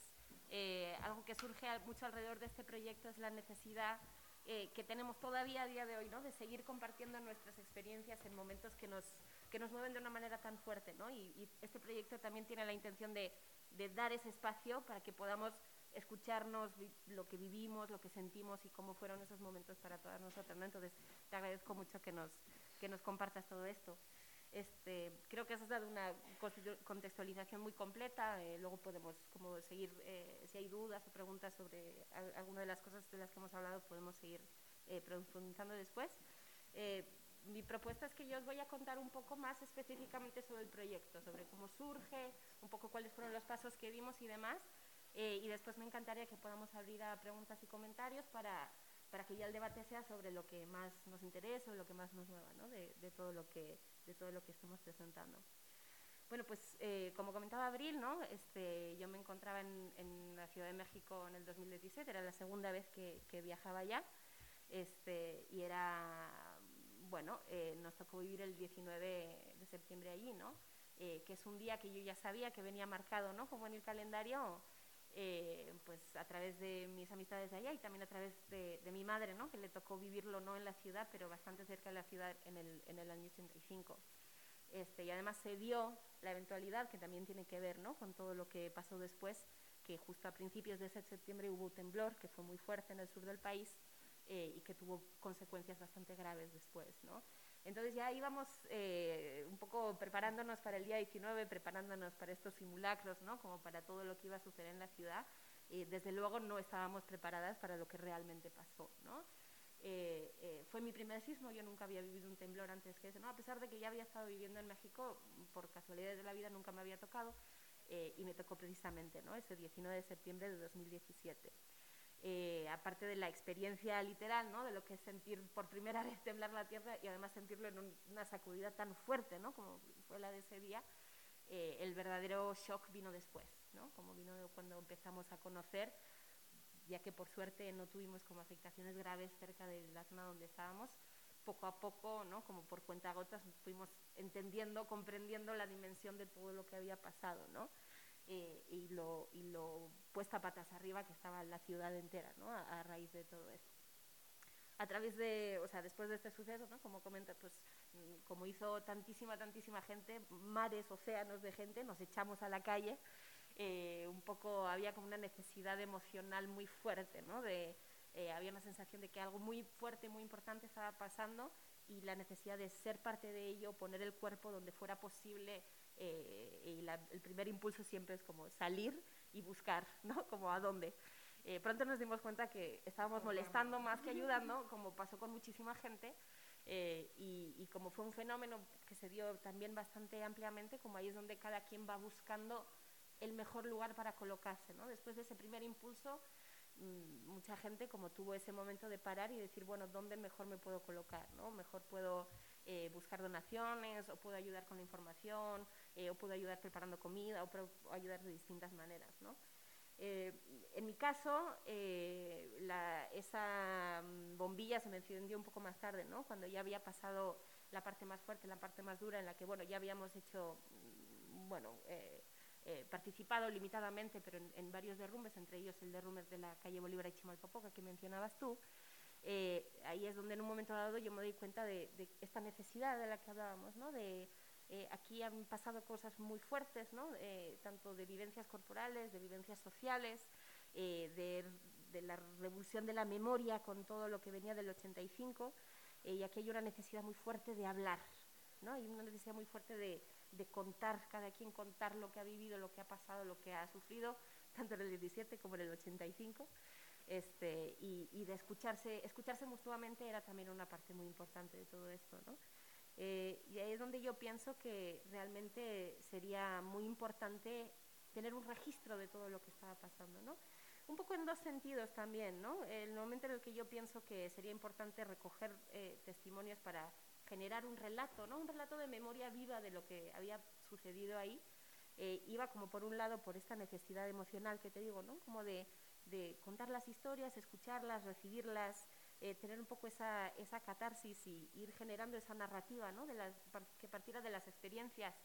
eh, 0.49 0.93
algo 1.03 1.23
que 1.23 1.35
surge 1.35 1.67
mucho 1.85 2.05
alrededor 2.05 2.39
de 2.39 2.47
este 2.47 2.65
proyecto, 2.65 3.07
es 3.07 3.17
la 3.17 3.29
necesidad 3.29 3.97
eh, 4.45 4.69
que 4.73 4.83
tenemos 4.83 5.17
todavía 5.19 5.63
a 5.63 5.67
día 5.67 5.85
de 5.85 5.97
hoy, 5.97 6.09
¿no? 6.09 6.21
De 6.21 6.33
seguir 6.33 6.65
compartiendo 6.65 7.19
nuestras 7.21 7.57
experiencias 7.59 8.25
en 8.25 8.35
momentos 8.35 8.75
que 8.75 8.87
nos, 8.87 9.05
que 9.49 9.59
nos 9.59 9.71
mueven 9.71 9.93
de 9.93 9.99
una 9.99 10.09
manera 10.09 10.39
tan 10.39 10.57
fuerte, 10.57 10.93
¿no? 10.93 11.09
Y, 11.09 11.49
este 11.61 11.79
proyecto 11.79 12.19
también 12.19 12.45
tiene 12.45 12.65
la 12.65 12.73
intención 12.73 13.13
de, 13.13 13.31
de, 13.71 13.89
dar 13.89 14.11
ese 14.11 14.29
espacio 14.29 14.81
para 14.81 15.01
que 15.01 15.13
podamos 15.13 15.53
escucharnos 15.93 16.71
lo 17.07 17.27
que 17.27 17.37
vivimos, 17.37 17.89
lo 17.89 17.99
que 17.99 18.09
sentimos 18.09 18.63
y 18.65 18.69
cómo 18.69 18.93
fueron 18.93 19.21
esos 19.21 19.39
momentos 19.39 19.77
para 19.77 19.97
todas 19.97 20.21
nosotras, 20.21 20.57
¿no? 20.57 20.65
Entonces, 20.65 20.93
te 21.29 21.35
agradezco 21.35 21.73
mucho 21.73 22.01
que 22.01 22.11
nos, 22.11 22.31
que 22.79 22.87
nos 22.87 23.01
compartas 23.01 23.47
todo 23.47 23.65
esto. 23.65 23.97
Este, 24.51 25.11
creo 25.27 25.45
que 25.45 25.53
has 25.53 25.67
dado 25.67 25.87
una 25.87 26.13
contextualización 26.83 27.61
muy 27.61 27.73
completa. 27.73 28.41
Eh, 28.43 28.57
luego 28.59 28.77
podemos 28.77 29.15
como 29.31 29.59
seguir, 29.61 29.91
eh, 30.05 30.43
si 30.45 30.57
hay 30.57 30.67
dudas 30.67 31.05
o 31.05 31.11
preguntas 31.11 31.53
sobre 31.53 32.05
alguna 32.35 32.61
de 32.61 32.67
las 32.67 32.79
cosas 32.79 33.09
de 33.11 33.17
las 33.17 33.29
que 33.31 33.39
hemos 33.39 33.53
hablado, 33.53 33.81
podemos 33.81 34.15
seguir 34.15 34.41
eh, 34.87 35.01
profundizando 35.01 35.73
después. 35.73 36.09
Mi 37.47 37.63
propuesta 37.63 38.05
es 38.05 38.13
que 38.13 38.27
yo 38.27 38.37
os 38.37 38.45
voy 38.45 38.59
a 38.59 38.65
contar 38.67 38.97
un 38.99 39.09
poco 39.09 39.35
más 39.35 39.61
específicamente 39.61 40.41
sobre 40.41 40.63
el 40.63 40.69
proyecto, 40.69 41.21
sobre 41.21 41.45
cómo 41.45 41.67
surge, 41.69 42.33
un 42.61 42.69
poco 42.69 42.89
cuáles 42.89 43.13
fueron 43.13 43.33
los 43.33 43.43
pasos 43.43 43.75
que 43.77 43.91
dimos 43.91 44.21
y 44.21 44.27
demás. 44.27 44.57
Eh, 45.13 45.39
y 45.41 45.47
después 45.47 45.77
me 45.77 45.85
encantaría 45.85 46.27
que 46.27 46.37
podamos 46.37 46.73
abrir 46.75 47.01
a 47.01 47.19
preguntas 47.19 47.61
y 47.63 47.67
comentarios 47.67 48.27
para, 48.27 48.69
para 49.09 49.25
que 49.25 49.35
ya 49.35 49.47
el 49.47 49.53
debate 49.53 49.83
sea 49.85 50.03
sobre 50.03 50.31
lo 50.31 50.45
que 50.45 50.65
más 50.65 50.93
nos 51.07 51.23
interesa 51.23 51.71
o 51.71 51.75
lo 51.75 51.87
que 51.87 51.93
más 51.93 52.13
nos 52.13 52.27
mueva 52.27 52.53
¿no? 52.55 52.67
de, 52.69 52.93
de, 52.95 53.11
todo 53.11 53.31
lo 53.31 53.49
que, 53.49 53.79
de 54.05 54.13
todo 54.13 54.31
lo 54.31 54.43
que 54.43 54.51
estamos 54.51 54.79
presentando. 54.81 55.39
Bueno, 56.29 56.43
pues 56.43 56.75
eh, 56.79 57.13
como 57.15 57.31
comentaba 57.31 57.67
Abril, 57.67 58.01
¿no? 58.01 58.21
este, 58.25 58.97
yo 58.97 59.07
me 59.07 59.17
encontraba 59.17 59.61
en, 59.61 59.93
en, 59.95 60.35
la 60.35 60.47
Ciudad 60.49 60.67
de 60.67 60.73
México 60.73 61.25
en 61.27 61.35
el 61.35 61.45
2017, 61.45 62.09
era 62.09 62.21
la 62.21 62.33
segunda 62.33 62.69
vez 62.71 62.85
que, 62.89 63.23
que 63.29 63.41
viajaba 63.41 63.79
allá, 63.79 64.03
este, 64.69 65.47
y 65.51 65.61
era, 65.61 66.29
bueno, 67.09 67.39
eh, 67.49 67.75
nos 67.81 67.95
tocó 67.95 68.19
vivir 68.19 68.41
el 68.41 68.55
19 68.55 69.55
de 69.59 69.65
septiembre 69.65 70.09
allí, 70.09 70.33
¿no? 70.33 70.55
Eh, 70.99 71.23
que 71.25 71.33
es 71.33 71.45
un 71.45 71.57
día 71.59 71.77
que 71.77 71.93
yo 71.93 71.99
ya 71.99 72.15
sabía 72.15 72.51
que 72.51 72.61
venía 72.61 72.87
marcado, 72.87 73.31
¿no? 73.33 73.47
Como 73.47 73.67
en 73.67 73.73
el 73.73 73.83
calendario, 73.83 74.61
eh, 75.11 75.73
pues 75.85 76.15
a 76.15 76.25
través 76.25 76.59
de 76.59 76.87
mis 76.87 77.11
amistades 77.11 77.51
de 77.51 77.57
allá 77.57 77.71
y 77.71 77.77
también 77.77 78.01
a 78.01 78.07
través 78.07 78.33
de, 78.49 78.79
mi 78.91 79.03
madre, 79.03 79.35
¿no? 79.35 79.49
que 79.49 79.57
le 79.57 79.69
tocó 79.69 79.97
vivirlo 79.97 80.39
no 80.39 80.57
en 80.57 80.65
la 80.65 80.73
ciudad, 80.73 81.07
pero 81.11 81.29
bastante 81.29 81.65
cerca 81.65 81.89
de 81.89 81.95
la 81.95 82.03
ciudad 82.03 82.35
en 82.45 82.57
el, 82.57 82.83
en 82.87 82.99
el 82.99 83.11
año 83.11 83.27
85. 83.27 83.97
Este, 84.69 85.03
y 85.05 85.11
además 85.11 85.37
se 85.37 85.55
dio 85.55 85.97
la 86.21 86.31
eventualidad, 86.31 86.89
que 86.89 86.97
también 86.97 87.25
tiene 87.25 87.45
que 87.45 87.59
ver 87.59 87.79
¿no? 87.79 87.95
con 87.97 88.13
todo 88.13 88.33
lo 88.33 88.49
que 88.49 88.69
pasó 88.71 88.97
después, 88.97 89.47
que 89.85 89.97
justo 89.97 90.27
a 90.27 90.33
principios 90.33 90.79
de 90.79 90.87
ese 90.87 91.01
septiembre 91.01 91.49
hubo 91.49 91.65
un 91.65 91.73
temblor 91.73 92.15
que 92.17 92.27
fue 92.27 92.43
muy 92.43 92.57
fuerte 92.57 92.93
en 92.93 92.99
el 92.99 93.07
sur 93.07 93.23
del 93.25 93.39
país 93.39 93.77
eh, 94.27 94.53
y 94.55 94.61
que 94.61 94.75
tuvo 94.75 95.03
consecuencias 95.19 95.79
bastante 95.79 96.15
graves 96.15 96.51
después. 96.53 97.03
¿no? 97.03 97.23
Entonces 97.63 97.93
ya 97.93 98.11
íbamos 98.11 98.47
eh, 98.69 99.45
un 99.49 99.57
poco 99.57 99.97
preparándonos 99.99 100.59
para 100.59 100.77
el 100.77 100.85
día 100.85 100.97
19, 100.97 101.47
preparándonos 101.47 102.13
para 102.15 102.31
estos 102.31 102.53
simulacros, 102.55 103.21
¿no? 103.21 103.39
como 103.39 103.61
para 103.61 103.81
todo 103.81 104.03
lo 104.03 104.17
que 104.17 104.27
iba 104.27 104.37
a 104.37 104.39
suceder 104.39 104.71
en 104.71 104.79
la 104.79 104.87
ciudad. 104.87 105.25
Y 105.69 105.83
desde 105.85 106.13
luego 106.13 106.39
no 106.39 106.59
estábamos 106.59 107.03
preparadas 107.03 107.57
para 107.57 107.75
lo 107.75 107.87
que 107.87 107.97
realmente 107.97 108.49
pasó. 108.49 108.89
¿no? 109.03 109.25
Eh, 109.79 110.33
eh, 110.39 110.65
fue 110.71 110.81
mi 110.81 110.91
primer 110.91 111.21
sismo, 111.21 111.51
yo 111.51 111.61
nunca 111.61 111.85
había 111.85 112.01
vivido 112.01 112.27
un 112.27 112.35
temblor 112.35 112.69
antes 112.71 112.97
que 112.99 113.09
ese, 113.09 113.19
¿no? 113.19 113.29
a 113.29 113.35
pesar 113.35 113.59
de 113.59 113.69
que 113.69 113.79
ya 113.79 113.89
había 113.89 114.03
estado 114.03 114.27
viviendo 114.27 114.59
en 114.59 114.67
México, 114.67 115.21
por 115.53 115.69
casualidades 115.69 116.17
de 116.17 116.23
la 116.23 116.33
vida 116.33 116.49
nunca 116.49 116.71
me 116.71 116.81
había 116.81 116.97
tocado 116.97 117.35
eh, 117.87 118.13
y 118.17 118.23
me 118.23 118.33
tocó 118.33 118.55
precisamente 118.57 119.21
¿no? 119.21 119.35
ese 119.35 119.55
19 119.55 119.97
de 119.97 120.03
septiembre 120.03 120.49
de 120.49 120.57
2017 120.57 121.53
eh, 122.23 122.67
aparte 122.69 123.05
de 123.05 123.15
la 123.15 123.29
experiencia 123.29 124.01
literal, 124.01 124.51
¿no? 124.51 124.63
de 124.63 124.71
lo 124.71 124.83
que 124.83 124.95
es 124.95 125.01
sentir 125.01 125.41
por 125.53 125.69
primera 125.69 126.03
vez 126.03 126.21
temblar 126.23 126.51
la 126.51 126.67
tierra 126.67 126.97
y 127.01 127.07
además 127.07 127.31
sentirlo 127.31 127.67
en 127.67 127.77
un, 127.77 127.97
una 128.09 128.25
sacudida 128.25 128.71
tan 128.71 128.95
fuerte 128.95 129.39
como 129.55 129.79
fue 130.07 130.19
la 130.19 130.31
de 130.31 130.39
ese 130.39 130.59
día, 130.59 130.83
eh, 131.47 131.77
el 131.79 131.93
verdadero 131.93 132.53
shock 132.55 132.91
vino 132.91 133.11
después, 133.11 133.47
como 133.95 134.13
vino 134.13 134.49
cuando 134.53 134.77
empezamos 134.79 135.31
a 135.31 135.37
conocer, 135.37 135.93
ya 136.87 136.99
que 136.99 137.11
por 137.11 137.29
suerte 137.29 137.71
no 137.71 137.87
tuvimos 137.87 138.23
como 138.23 138.41
afectaciones 138.41 138.97
graves 138.97 139.31
cerca 139.39 139.65
de 139.65 139.87
la 139.89 140.03
zona 140.05 140.23
donde 140.23 140.45
estábamos, 140.45 140.89
poco 141.45 141.65
a 141.65 141.79
poco, 141.79 142.25
¿no? 142.25 142.43
como 142.43 142.63
por 142.65 142.81
cuenta 142.81 143.13
gotas, 143.13 143.41
fuimos 143.63 143.89
entendiendo, 144.15 144.85
comprendiendo 144.87 145.53
la 145.53 145.65
dimensión 145.65 146.17
de 146.17 146.25
todo 146.25 146.51
lo 146.51 146.67
que 146.67 146.75
había 146.75 146.99
pasado, 147.01 147.47
¿no? 147.53 147.69
Eh, 148.29 148.65
y, 148.69 148.89
lo, 148.89 149.29
y 149.31 149.43
lo 149.43 149.89
puesta 150.11 150.41
patas 150.41 150.71
arriba 150.73 151.05
que 151.05 151.13
estaba 151.13 151.43
la 151.45 151.59
ciudad 151.59 151.95
entera, 151.95 152.33
¿no? 152.37 152.51
A, 152.51 152.83
raíz 152.83 153.11
de 153.13 153.23
todo 153.23 153.49
esto. 153.51 153.73
A 154.79 154.85
través 154.85 155.15
de, 155.15 155.59
o 155.63 155.67
sea, 155.69 155.81
después 155.81 156.09
de 156.09 156.15
este 156.15 156.29
suceso, 156.31 156.67
¿no? 156.69 156.79
Como 156.81 157.01
comenta, 157.01 157.33
pues 157.35 157.53
mm, 157.93 158.25
como 158.25 158.45
hizo 158.45 158.83
tantísima, 158.83 159.37
tantísima 159.37 159.81
gente, 159.81 160.21
mares, 160.29 160.91
océanos 160.91 161.41
de 161.41 161.53
gente, 161.53 161.85
nos 161.85 162.01
echamos 162.01 162.43
a 162.43 162.49
la 162.49 162.61
calle. 162.61 162.97
Eh, 163.55 164.05
un 164.09 164.21
poco 164.21 164.67
había 164.67 164.93
como 164.93 165.07
una 165.07 165.17
necesidad 165.17 165.79
emocional 165.79 166.49
muy 166.49 166.67
fuerte, 166.67 167.21
¿no? 167.21 167.41
De, 167.41 167.77
eh, 168.13 168.31
había 168.31 168.51
una 168.51 168.61
sensación 168.61 169.01
de 169.01 169.09
que 169.09 169.21
algo 169.21 169.39
muy 169.39 169.63
fuerte, 169.63 170.09
muy 170.09 170.21
importante 170.21 170.65
estaba 170.65 170.91
pasando 170.97 171.51
y 171.87 172.01
la 172.01 172.15
necesidad 172.15 172.57
de 172.57 172.69
ser 172.69 172.99
parte 173.01 173.31
de 173.31 173.47
ello, 173.47 173.73
poner 173.73 174.01
el 174.01 174.13
cuerpo 174.13 174.51
donde 174.51 174.71
fuera 174.71 174.99
posible. 174.99 175.63
Eh, 175.97 176.61
y 176.65 177.13
el 177.13 177.21
primer 177.21 177.47
impulso 177.47 177.83
siempre 177.83 178.15
es 178.15 178.23
como 178.23 178.49
salir 178.51 179.03
y 179.33 179.41
buscar, 179.41 179.87
¿no? 180.03 180.27
Como 180.27 180.51
a 180.51 180.59
dónde. 180.59 180.93
Eh, 181.43 181.59
pronto 181.59 181.85
nos 181.85 181.99
dimos 181.99 182.21
cuenta 182.21 182.49
que 182.49 182.81
estábamos 182.85 183.23
molestando 183.23 183.79
más 183.79 184.01
que 184.01 184.09
ayudando, 184.09 184.67
como 184.69 184.93
pasó 184.95 185.17
con 185.17 185.31
muchísima 185.31 185.75
gente. 185.75 186.13
y, 186.65 187.55
y, 187.57 187.67
como 187.71 187.89
fue 187.89 188.03
un 188.03 188.11
fenómeno 188.11 188.59
que 188.85 188.95
se 188.95 189.07
dio 189.07 189.37
también 189.37 189.73
bastante 189.73 190.21
ampliamente, 190.23 190.79
como 190.79 190.97
ahí 190.97 191.07
es 191.07 191.15
donde 191.15 191.37
cada 191.37 191.61
quien 191.61 191.87
va 191.87 191.95
buscando 191.95 192.65
el 193.21 193.33
mejor 193.33 193.65
lugar 193.65 193.95
para 193.95 194.13
colocarse. 194.13 194.73
¿no? 194.73 194.85
Después 194.87 195.15
de 195.15 195.21
ese 195.21 195.35
primer 195.35 195.63
impulso, 195.63 196.19
Mm, 196.79 197.25
mucha 197.27 197.57
gente 197.57 197.87
como 197.87 198.11
tuvo 198.11 198.35
ese 198.35 198.51
momento 198.51 198.87
de 198.87 198.99
parar 198.99 199.31
y 199.31 199.35
decir, 199.35 199.65
bueno, 199.65 199.87
¿dónde 199.87 200.15
mejor 200.15 200.45
me 200.45 200.57
puedo 200.57 200.81
colocar? 200.83 201.27
¿no? 201.35 201.49
Mejor 201.49 201.81
puedo 201.83 202.27
eh, 202.65 202.89
buscar 202.93 203.21
donaciones, 203.21 204.07
o 204.09 204.15
puedo 204.17 204.37
ayudar 204.37 204.65
con 204.65 204.77
la 204.77 204.83
información, 204.83 205.65
eh, 205.97 206.09
o 206.09 206.15
puedo 206.15 206.33
ayudar 206.33 206.61
preparando 206.61 206.97
comida, 206.97 207.43
o 207.43 207.47
puedo 207.47 207.69
ayudar 207.91 208.21
de 208.23 208.31
distintas 208.31 208.71
maneras. 208.71 209.13
¿no? 209.21 209.35
Eh, 209.97 210.31
en 210.73 210.85
mi 210.85 210.93
caso, 210.93 211.55
la, 212.61 213.09
esa 213.13 214.01
mm, 214.03 214.37
bombilla 214.37 214.79
se 214.79 214.89
me 214.89 214.97
encendió 214.97 215.37
un 215.37 215.43
poco 215.43 215.59
más 215.59 215.77
tarde, 215.79 216.05
¿no? 216.05 216.23
cuando 216.23 216.47
ya 216.47 216.61
había 216.61 216.83
pasado 216.83 217.39
la 217.71 217.83
parte 217.83 218.05
más 218.05 218.21
fuerte, 218.21 218.47
la 218.47 218.59
parte 218.59 218.81
más 218.81 218.99
dura, 218.99 219.19
en 219.19 219.25
la 219.25 219.35
que 219.35 219.45
bueno, 219.45 219.63
ya 219.63 219.77
habíamos 219.77 220.15
hecho, 220.15 220.57
mm, 221.33 221.49
bueno, 221.49 221.75
eh, 222.69 222.85
participado 222.89 223.49
limitadamente, 223.49 224.19
pero 224.19 224.39
en, 224.53 224.71
varios 224.73 224.97
derrumbes, 224.97 225.37
entre 225.37 225.57
ellos 225.57 225.81
el 225.81 225.89
derrumbe 225.89 226.23
de 226.23 226.37
la 226.37 226.53
calle 226.61 226.81
Bolívar 226.81 227.07
y 227.07 227.13
Chimalpopoca 227.13 227.71
que 227.71 227.81
mencionabas 227.81 228.37
tú. 228.37 228.59
Eh, 229.23 229.71
ahí 229.85 230.05
es 230.05 230.17
donde 230.17 230.33
en 230.33 230.41
un 230.41 230.47
momento 230.47 230.73
dado 230.73 230.97
yo 230.97 231.09
me 231.13 231.21
doy 231.21 231.31
cuenta 231.31 231.63
de, 231.63 231.89
esta 232.19 232.41
necesidad 232.41 232.97
de 232.97 233.07
la 233.07 233.21
que 233.21 233.31
hablábamos, 233.31 233.77
¿no? 233.77 233.93
de 233.93 234.29
eh, 234.69 234.87
aquí 234.91 235.21
han 235.23 235.45
pasado 235.45 235.83
cosas 235.85 236.19
muy 236.19 236.39
fuertes, 236.39 236.91
¿no? 236.93 237.11
tanto 237.61 237.93
de 237.95 238.05
vivencias 238.05 238.45
corporales, 238.47 239.11
de 239.11 239.19
vivencias 239.19 239.59
sociales, 239.59 240.27
de, 240.73 241.51
de, 241.91 242.01
la 242.01 242.15
revolución 242.39 242.85
de 242.85 242.93
la 242.93 243.05
memoria 243.05 243.59
con 243.59 243.85
todo 243.85 244.07
lo 244.07 244.21
que 244.21 244.29
venía 244.29 244.53
del 244.53 244.69
85, 244.69 245.53
y 246.03 246.23
aquí 246.23 246.39
hay 246.39 246.49
una 246.49 246.61
necesidad 246.61 247.03
muy 247.03 247.13
fuerte 247.13 247.55
de 247.55 247.65
hablar, 247.65 247.99
¿no? 248.61 248.73
hay 248.73 248.85
una 248.85 249.03
necesidad 249.03 249.35
muy 249.35 249.45
fuerte 249.45 249.75
de, 249.77 250.03
contar, 250.51 251.07
cada 251.09 251.31
quien 251.31 251.51
contar 251.51 251.95
lo 251.95 252.11
que 252.11 252.19
ha 252.19 252.23
vivido, 252.23 252.57
lo 252.57 252.71
que 252.71 252.81
ha 252.81 252.87
pasado, 252.87 253.25
lo 253.25 253.39
que 253.39 253.53
ha 253.53 253.67
sufrido, 253.67 254.17
tanto 254.53 254.75
en 254.75 254.81
el 254.81 254.89
17 254.89 255.37
como 255.37 255.55
en 255.55 255.61
el 255.61 255.71
85. 255.71 256.47
Este, 257.07 257.77
y, 257.79 258.25
de 258.25 258.33
escucharse, 258.33 259.05
escucharse 259.05 259.45
mutuamente 259.45 260.07
era 260.07 260.21
también 260.21 260.49
una 260.49 260.67
parte 260.67 260.93
muy 260.93 261.07
importante 261.07 261.55
de 261.55 261.65
todo 261.65 261.89
esto. 261.89 262.19
Eh, 262.97 263.43
y 263.47 263.59
ahí 263.59 263.73
es 263.73 263.79
donde 263.79 264.01
yo 264.01 264.17
pienso 264.17 264.57
que 264.57 265.03
realmente 265.09 265.99
sería 266.09 266.61
muy 266.61 266.85
importante 266.85 267.71
tener 268.11 268.33
un 268.33 268.43
registro 268.43 268.97
de 268.97 269.07
todo 269.07 269.29
lo 269.29 269.41
que 269.41 269.51
estaba 269.51 269.75
pasando, 269.75 270.21
¿no? 270.21 270.37
Un 270.87 270.95
poco 270.95 271.13
en 271.13 271.25
dos 271.25 271.37
sentidos 271.39 271.93
también, 271.93 272.41
¿no? 272.41 272.63
El 272.65 272.93
momento 272.93 273.27
en 273.27 273.33
el 273.33 273.41
que 273.41 273.53
yo 273.53 273.69
pienso 273.69 274.05
que 274.05 274.29
sería 274.29 274.51
importante 274.51 275.03
recoger 275.03 275.55
eh, 275.69 275.99
testimonios 276.05 276.57
para 276.59 276.91
generar 277.27 277.65
un 277.65 277.77
relato, 277.77 278.25
¿no? 278.25 278.39
un 278.39 278.47
relato 278.47 278.77
de 278.77 278.87
memoria 278.87 279.29
viva 279.29 279.61
de 279.61 279.69
lo 279.69 279.85
que 279.85 280.11
había 280.15 280.39
sucedido 280.69 281.19
ahí, 281.19 281.41
eh, 281.97 282.23
iba 282.27 282.47
como 282.47 282.69
por 282.69 282.83
un 282.83 282.97
lado 282.97 283.21
por 283.21 283.35
esta 283.35 283.55
necesidad 283.55 284.07
emocional 284.07 284.59
que 284.59 284.71
te 284.71 284.79
digo, 284.79 285.03
¿no? 285.03 285.19
como 285.19 285.43
de, 285.43 285.67
de 286.05 286.39
contar 286.43 286.69
las 286.69 286.87
historias, 286.87 287.35
escucharlas, 287.37 288.03
recibirlas, 288.05 288.87
eh, 289.19 289.35
tener 289.35 289.59
un 289.59 289.65
poco 289.65 289.87
esa, 289.87 290.27
esa 290.37 290.59
catarsis 290.59 291.25
y 291.27 291.49
ir 291.55 291.73
generando 291.73 292.17
esa 292.17 292.33
narrativa 292.33 292.91
¿no? 292.91 293.05
de 293.07 293.15
que 293.79 293.87
partiera 293.87 294.21
de 294.21 294.29
las 294.29 294.47
experiencias 294.47 295.15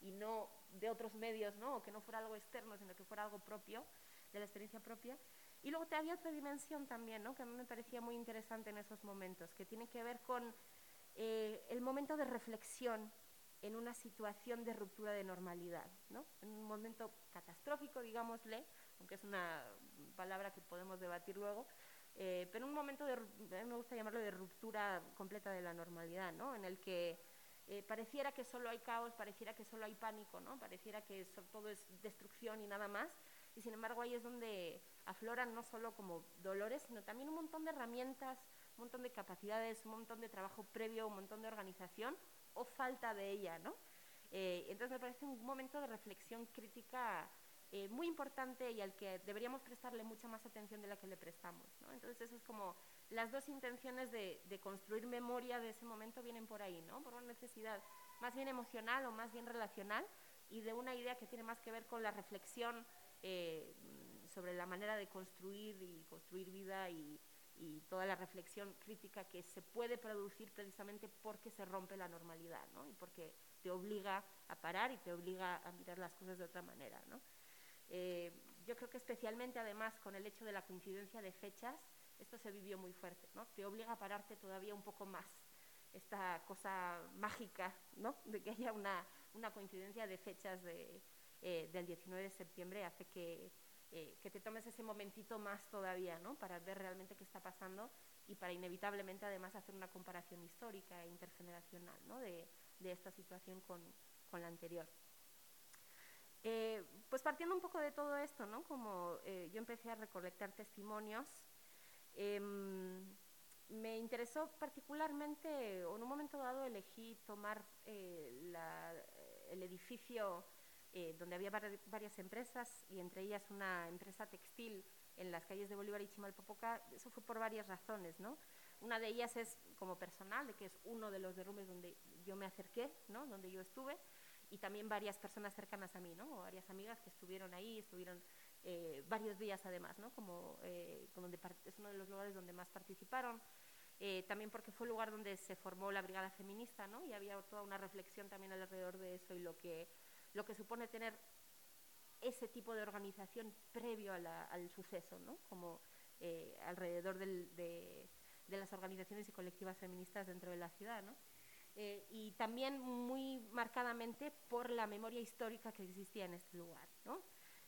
y 0.00 0.10
no 0.10 0.50
de 0.70 0.90
otros 0.90 1.14
medios, 1.14 1.56
¿no? 1.56 1.76
o 1.76 1.82
que 1.82 1.92
no 1.92 2.00
fuera 2.00 2.18
algo 2.18 2.36
externo, 2.36 2.76
sino 2.76 2.94
que 2.94 3.04
fuera 3.04 3.24
algo 3.24 3.38
propio, 3.38 3.84
de 4.32 4.40
la 4.40 4.44
experiencia 4.44 4.80
propia. 4.80 5.16
Y 5.62 5.70
luego 5.70 5.86
había 5.92 6.14
otra 6.14 6.30
dimensión 6.30 6.86
también, 6.86 7.22
¿no? 7.22 7.34
que 7.34 7.42
a 7.42 7.46
mí 7.46 7.54
me 7.54 7.64
parecía 7.64 8.00
muy 8.00 8.14
interesante 8.14 8.70
en 8.70 8.78
esos 8.78 9.02
momentos, 9.04 9.54
que 9.54 9.64
tiene 9.64 9.88
que 9.88 10.02
ver 10.02 10.20
con 10.20 10.54
eh, 11.14 11.64
el 11.70 11.80
momento 11.80 12.16
de 12.16 12.24
reflexión 12.24 13.10
en 13.62 13.74
una 13.74 13.94
situación 13.94 14.64
de 14.64 14.74
ruptura 14.74 15.12
de 15.12 15.24
normalidad, 15.24 15.86
¿no? 16.10 16.26
en 16.42 16.50
un 16.50 16.64
momento 16.64 17.10
catastrófico, 17.32 18.00
digámosle, 18.00 18.66
aunque 18.98 19.14
es 19.14 19.24
una 19.24 19.64
palabra 20.14 20.52
que 20.52 20.60
podemos 20.60 21.00
debatir 21.00 21.36
luego, 21.36 21.66
eh, 22.18 22.48
pero 22.50 22.66
un 22.66 22.72
momento 22.72 23.04
de, 23.04 23.16
me 23.64 23.74
gusta 23.74 23.94
llamarlo 23.94 24.20
de 24.20 24.30
ruptura 24.30 25.02
completa 25.14 25.50
de 25.50 25.60
la 25.60 25.74
normalidad, 25.74 26.32
¿no? 26.32 26.54
en 26.54 26.64
el 26.64 26.78
que 26.78 27.20
eh, 27.66 27.82
pareciera 27.82 28.32
que 28.32 28.44
solo 28.44 28.70
hay 28.70 28.78
caos, 28.78 29.12
pareciera 29.12 29.54
que 29.54 29.64
solo 29.64 29.84
hay 29.84 29.94
pánico, 29.94 30.40
¿no? 30.40 30.58
pareciera 30.58 31.02
que 31.02 31.26
todo 31.52 31.68
es 31.68 31.86
destrucción 32.00 32.62
y 32.62 32.66
nada 32.66 32.88
más, 32.88 33.10
y 33.54 33.62
sin 33.62 33.74
embargo 33.74 34.02
ahí 34.02 34.14
es 34.14 34.22
donde 34.22 34.80
afloran 35.04 35.54
no 35.54 35.62
solo 35.62 35.94
como 35.94 36.24
dolores, 36.38 36.82
sino 36.82 37.02
también 37.02 37.28
un 37.28 37.34
montón 37.34 37.64
de 37.64 37.70
herramientas, 37.70 38.38
un 38.76 38.84
montón 38.84 39.02
de 39.02 39.10
capacidades, 39.10 39.84
un 39.84 39.92
montón 39.92 40.20
de 40.20 40.28
trabajo 40.28 40.64
previo, 40.64 41.08
un 41.08 41.14
montón 41.14 41.42
de 41.42 41.48
organización 41.48 42.16
o 42.54 42.64
falta 42.64 43.14
de 43.14 43.30
ella, 43.30 43.58
¿no? 43.58 43.74
Eh, 44.30 44.66
entonces 44.68 44.92
me 44.92 45.00
parece 45.00 45.24
un 45.24 45.42
momento 45.42 45.80
de 45.80 45.86
reflexión 45.86 46.46
crítica 46.46 47.28
eh, 47.72 47.88
muy 47.88 48.06
importante 48.06 48.70
y 48.70 48.80
al 48.80 48.94
que 48.94 49.18
deberíamos 49.20 49.60
prestarle 49.60 50.04
mucha 50.04 50.28
más 50.28 50.46
atención 50.46 50.80
de 50.82 50.88
la 50.88 50.96
que 50.96 51.08
le 51.08 51.16
prestamos, 51.16 51.66
¿no? 51.80 51.92
Entonces 51.92 52.20
eso 52.20 52.36
es 52.36 52.42
como 52.44 52.76
las 53.10 53.32
dos 53.32 53.48
intenciones 53.48 54.12
de, 54.12 54.60
construir 54.62 55.06
memoria 55.06 55.58
de 55.58 55.70
ese 55.70 55.84
momento 55.84 56.22
vienen 56.22 56.46
por 56.46 56.62
ahí, 56.62 56.80
¿no? 56.82 57.02
Por 57.02 57.14
una 57.14 57.26
necesidad 57.26 57.82
más 58.20 58.34
bien 58.34 58.48
emocional 58.48 59.04
o 59.06 59.10
más 59.10 59.32
bien 59.32 59.46
relacional 59.46 60.06
y 60.48 60.60
de 60.60 60.72
una 60.72 60.94
idea 60.94 61.18
que 61.18 61.26
tiene 61.26 61.42
más 61.42 61.60
que 61.60 61.72
ver 61.72 61.86
con 61.86 62.02
la 62.02 62.12
reflexión 62.12 62.86
eh, 63.22 63.74
sobre 64.28 64.54
la 64.54 64.66
manera 64.66 64.96
de 64.96 65.08
construir 65.08 65.82
y 65.82 66.04
construir 66.08 66.50
vida 66.50 66.88
y, 66.88 67.20
y 67.58 67.80
toda 67.82 68.06
la 68.06 68.14
reflexión 68.14 68.74
crítica 68.78 69.24
que 69.24 69.42
se 69.42 69.62
puede 69.62 69.98
producir 69.98 70.52
precisamente 70.52 71.08
porque 71.08 71.50
se 71.50 71.64
rompe 71.64 71.96
la 71.96 72.08
normalidad, 72.08 72.66
¿no? 72.74 72.86
Y 72.86 72.92
porque 72.92 73.34
te 73.60 73.70
obliga 73.70 74.24
a 74.48 74.56
parar 74.56 74.92
y 74.92 74.98
te 74.98 75.12
obliga 75.12 75.56
a 75.64 75.72
mirar 75.72 75.98
las 75.98 76.12
cosas 76.14 76.38
de 76.38 76.44
otra 76.44 76.62
manera, 76.62 77.02
¿no? 77.08 77.20
Eh, 77.88 78.32
yo 78.64 78.76
creo 78.76 78.90
que 78.90 78.96
especialmente 78.96 79.58
además 79.58 79.98
con 80.00 80.14
el 80.14 80.26
hecho 80.26 80.44
de 80.44 80.52
la 80.52 80.62
coincidencia 80.62 81.22
de 81.22 81.32
fechas, 81.32 81.76
esto 82.18 82.38
se 82.38 82.50
vivió 82.50 82.78
muy 82.78 82.92
fuerte, 82.92 83.28
¿no? 83.34 83.46
Te 83.48 83.64
obliga 83.64 83.92
a 83.92 83.98
pararte 83.98 84.36
todavía 84.36 84.74
un 84.74 84.82
poco 84.82 85.06
más, 85.06 85.26
esta 85.92 86.42
cosa 86.46 87.00
mágica, 87.14 87.74
¿no? 87.96 88.16
De 88.24 88.42
que 88.42 88.50
haya 88.50 88.72
una, 88.72 89.06
una 89.34 89.52
coincidencia 89.52 90.06
de 90.06 90.18
fechas 90.18 90.60
eh, 90.64 91.70
del 91.72 91.86
19 91.86 92.24
de 92.24 92.30
septiembre 92.30 92.84
hace 92.84 93.06
que 93.06 93.52
eh, 93.92 94.18
que 94.20 94.30
te 94.30 94.40
tomes 94.40 94.66
ese 94.66 94.82
momentito 94.82 95.38
más 95.38 95.70
todavía, 95.70 96.18
¿no? 96.18 96.34
Para 96.34 96.58
ver 96.58 96.78
realmente 96.78 97.14
qué 97.14 97.22
está 97.22 97.40
pasando 97.40 97.90
y 98.26 98.34
para 98.34 98.52
inevitablemente 98.52 99.24
además 99.24 99.54
hacer 99.54 99.74
una 99.74 99.88
comparación 99.88 100.42
histórica 100.42 101.04
e 101.04 101.08
intergeneracional, 101.08 101.96
¿no? 102.08 102.18
De, 102.18 102.48
de 102.80 102.92
esta 102.92 103.12
situación 103.12 103.60
con, 103.60 103.80
con 104.28 104.42
la 104.42 104.48
anterior. 104.48 104.88
Eh, 106.48 106.80
pues 107.08 107.22
partiendo 107.22 107.56
un 107.56 107.60
poco 107.60 107.80
de 107.80 107.90
todo 107.90 108.16
esto, 108.16 108.46
¿no? 108.46 108.62
Como 108.62 109.18
eh, 109.24 109.50
yo 109.52 109.58
empecé 109.58 109.90
a 109.90 109.96
recolectar 109.96 110.52
testimonios, 110.52 111.26
em, 112.14 113.04
me 113.68 113.98
interesó 113.98 114.48
particularmente, 114.60 115.84
o 115.84 115.96
en 115.96 116.02
un 116.04 116.08
momento 116.08 116.38
dado 116.38 116.64
elegí 116.64 117.16
tomar 117.26 117.66
la, 117.84 118.94
el 119.50 119.60
edificio 119.60 120.44
eh, 120.92 121.16
donde 121.18 121.34
había 121.34 121.50
varias 121.50 122.16
empresas 122.20 122.86
y 122.88 123.00
entre 123.00 123.22
ellas 123.22 123.50
una 123.50 123.88
empresa 123.88 124.26
textil 124.26 124.84
en 125.16 125.32
las 125.32 125.44
calles 125.46 125.68
de 125.68 125.74
Bolívar 125.74 126.00
y 126.00 126.06
Chimalpopoca. 126.06 126.80
Eso 126.92 127.10
fue 127.10 127.24
por 127.24 127.40
varias 127.40 127.66
razones, 127.66 128.20
¿no? 128.20 128.38
Una 128.78 129.00
de 129.00 129.08
ellas 129.08 129.36
es 129.36 129.58
como 129.74 129.98
personal, 129.98 130.46
de 130.46 130.54
que 130.54 130.66
es 130.66 130.78
uno 130.84 131.10
de 131.10 131.18
los 131.18 131.34
derrumbes 131.34 131.66
donde 131.66 131.96
yo 132.24 132.36
me 132.36 132.46
acerqué, 132.46 132.88
¿no? 133.08 133.26
Donde 133.26 133.50
yo 133.50 133.60
estuve 133.60 133.98
y 134.50 134.58
también 134.58 134.88
varias 134.88 135.18
personas 135.18 135.54
cercanas 135.54 135.94
a 135.96 136.00
mí, 136.00 136.14
¿no? 136.14 136.38
O 136.38 136.42
varias 136.42 136.68
amigas 136.70 137.00
que 137.00 137.10
estuvieron 137.10 137.52
ahí, 137.54 137.78
estuvieron 137.78 138.22
eh, 138.64 139.04
varios 139.08 139.38
días 139.38 139.64
además, 139.66 139.98
¿no? 139.98 140.10
Como, 140.12 140.58
eh, 140.62 141.08
es 141.64 141.78
uno 141.78 141.88
de 141.88 141.98
los 141.98 142.08
lugares 142.08 142.34
donde 142.34 142.52
más 142.52 142.68
participaron. 142.68 143.40
eh, 143.98 144.24
también 144.28 144.50
porque 144.50 144.72
fue 144.72 144.84
el 144.86 144.90
lugar 144.90 145.10
donde 145.10 145.38
se 145.38 145.56
formó 145.56 145.90
la 145.90 146.02
brigada 146.02 146.30
feminista, 146.30 146.86
¿no? 146.86 147.06
Y 147.06 147.14
había 147.14 147.40
toda 147.42 147.62
una 147.62 147.78
reflexión 147.78 148.28
también 148.28 148.52
alrededor 148.52 148.98
de 148.98 149.14
eso 149.14 149.34
y 149.34 149.38
lo 149.38 149.58
que, 149.58 149.88
lo 150.34 150.44
que 150.44 150.54
supone 150.54 150.86
tener 150.86 151.18
ese 152.20 152.48
tipo 152.48 152.74
de 152.74 152.82
organización 152.82 153.54
previo 153.72 154.12
al 154.12 154.70
suceso, 154.70 155.18
¿no? 155.20 155.38
Como 155.48 155.80
eh, 156.20 156.56
alrededor 156.64 157.18
de, 157.18 158.08
las 158.48 158.72
organizaciones 158.72 159.28
y 159.28 159.32
colectivas 159.32 159.76
feministas 159.76 160.26
dentro 160.26 160.50
de 160.50 160.56
la 160.56 160.70
ciudad, 160.70 161.02
¿no? 161.02 161.14
Eh, 161.78 162.06
y 162.08 162.32
también 162.32 162.80
muy 162.80 163.38
marcadamente 163.52 164.32
por 164.48 164.70
la 164.70 164.86
memoria 164.86 165.20
histórica 165.20 165.72
que 165.72 165.84
existía 165.84 166.24
en 166.24 166.32
este 166.32 166.56
lugar, 166.56 166.88
¿no? 167.04 167.22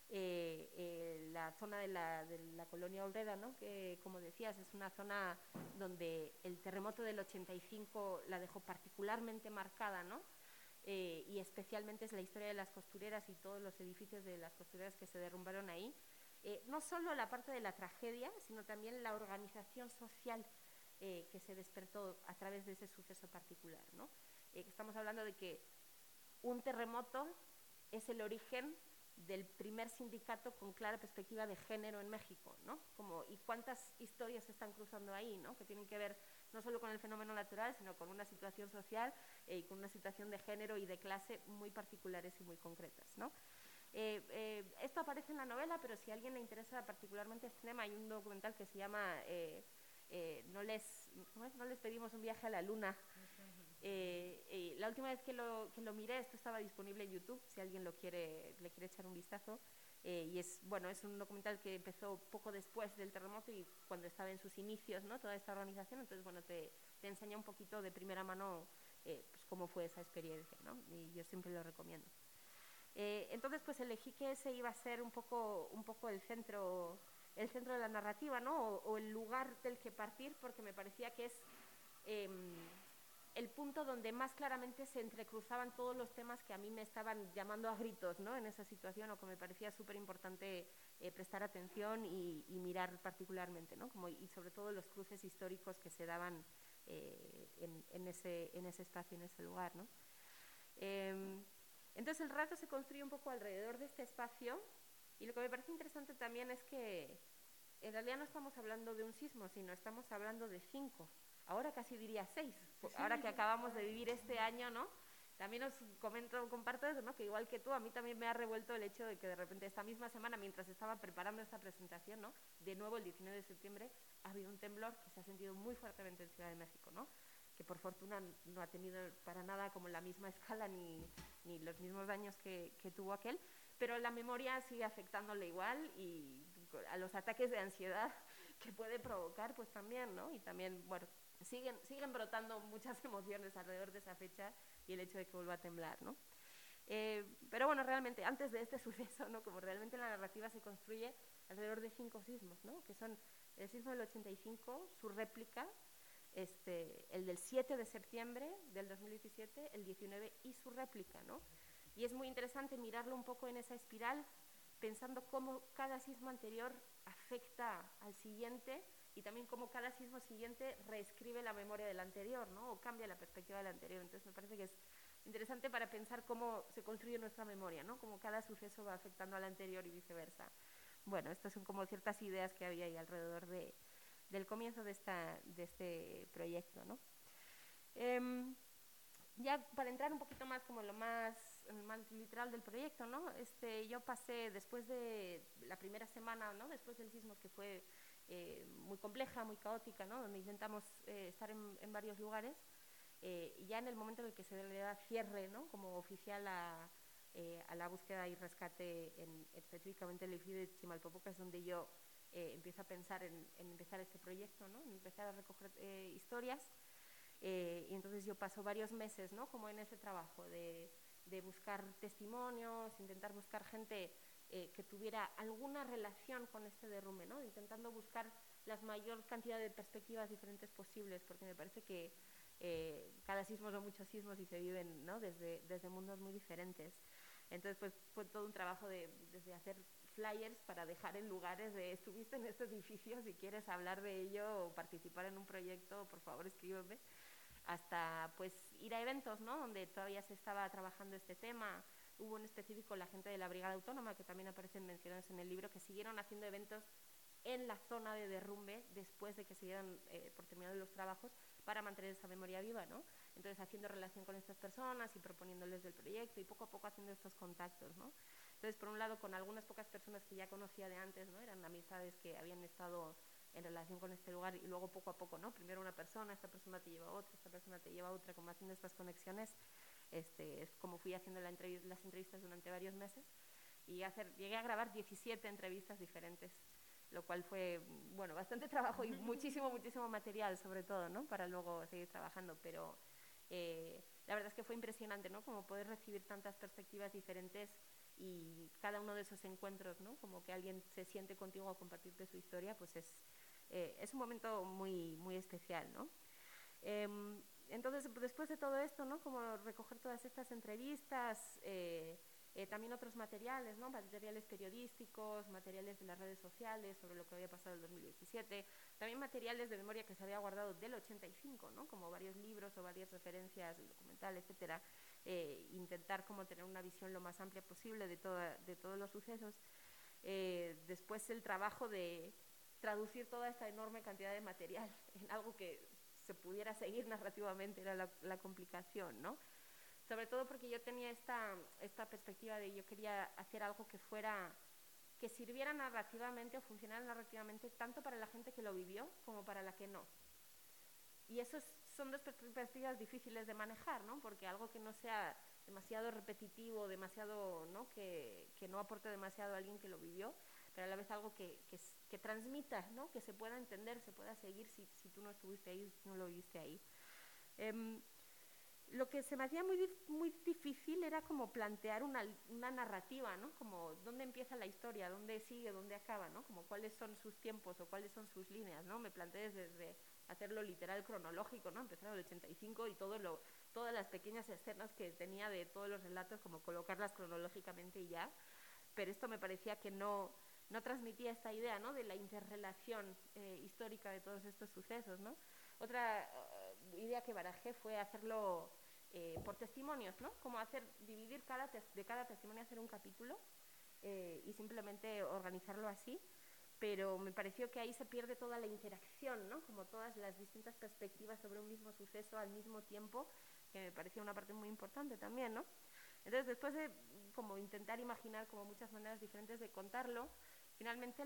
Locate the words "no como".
32.64-33.24, 93.76-94.08, 149.28-149.60, 205.48-205.96, 219.32-219.68, 295.30-295.66, 300.00-300.44, 309.04-309.56, 321.72-322.10, 373.38-373.96, 376.28-376.62, 400.20-400.58, 409.48-409.86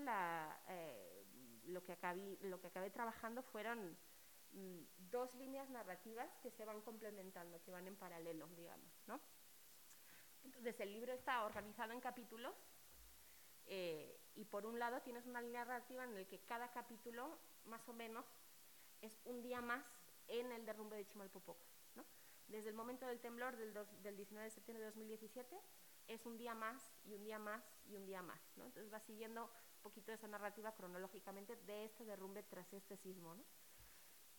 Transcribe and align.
eh, 0.67 1.25
lo, 1.65 1.83
que 1.83 1.93
acabé, 1.93 2.89
trabajando 2.89 3.41
fueron 3.43 3.97
Mm, 4.53 4.81
dos 5.09 5.33
líneas 5.35 5.67
narrativas 5.71 6.29
que 6.43 6.51
se 6.51 6.63
van 6.63 6.81
complementando, 6.81 7.61
que 7.63 7.71
van 7.71 7.87
en 7.87 7.95
paralelo, 7.95 8.47
digamos. 8.55 8.91
Entonces 10.43 10.79
el 10.79 10.93
libro 10.93 11.11
está 11.11 11.43
organizado 11.43 11.91
en 11.91 12.01
capítulos 12.01 12.53
eh, 13.65 14.19
y 14.35 14.45
por 14.45 14.65
un 14.65 14.77
lado 14.77 15.01
tienes 15.01 15.25
una 15.25 15.41
línea 15.41 15.65
narrativa 15.65 16.03
en 16.03 16.13
la 16.13 16.25
que 16.25 16.39
cada 16.41 16.71
capítulo, 16.71 17.39
más 17.65 17.87
o 17.89 17.93
menos, 17.93 18.25
es 19.01 19.19
un 19.25 19.41
día 19.41 19.61
más 19.61 19.83
en 20.27 20.51
el 20.51 20.65
derrumbe 20.65 20.97
de 20.97 21.07
Chimalpopoca. 21.07 21.65
Desde 22.47 22.69
el 22.69 22.75
momento 22.75 23.07
del 23.07 23.21
temblor 23.21 23.55
del, 23.55 23.73
del 24.03 24.17
19 24.17 24.43
de 24.43 24.51
septiembre 24.51 24.83
de 24.83 24.91
2017 24.91 25.59
es 26.07 26.25
un 26.25 26.37
día 26.37 26.53
más 26.53 26.91
y 27.05 27.13
un 27.13 27.23
día 27.23 27.39
más 27.39 27.63
y 27.87 27.95
un 27.95 28.05
día 28.05 28.21
más. 28.21 28.41
Entonces 28.55 28.91
va 28.91 28.99
siguiendo 29.01 29.43
un 29.43 29.81
poquito 29.81 30.11
esa 30.11 30.27
narrativa 30.27 30.73
cronológicamente 30.73 31.55
de 31.55 31.85
este 31.85 32.05
derrumbe 32.05 32.43
tras 32.43 32.71
este 32.73 32.97
sismo, 32.97 33.35
¿no? 33.35 33.43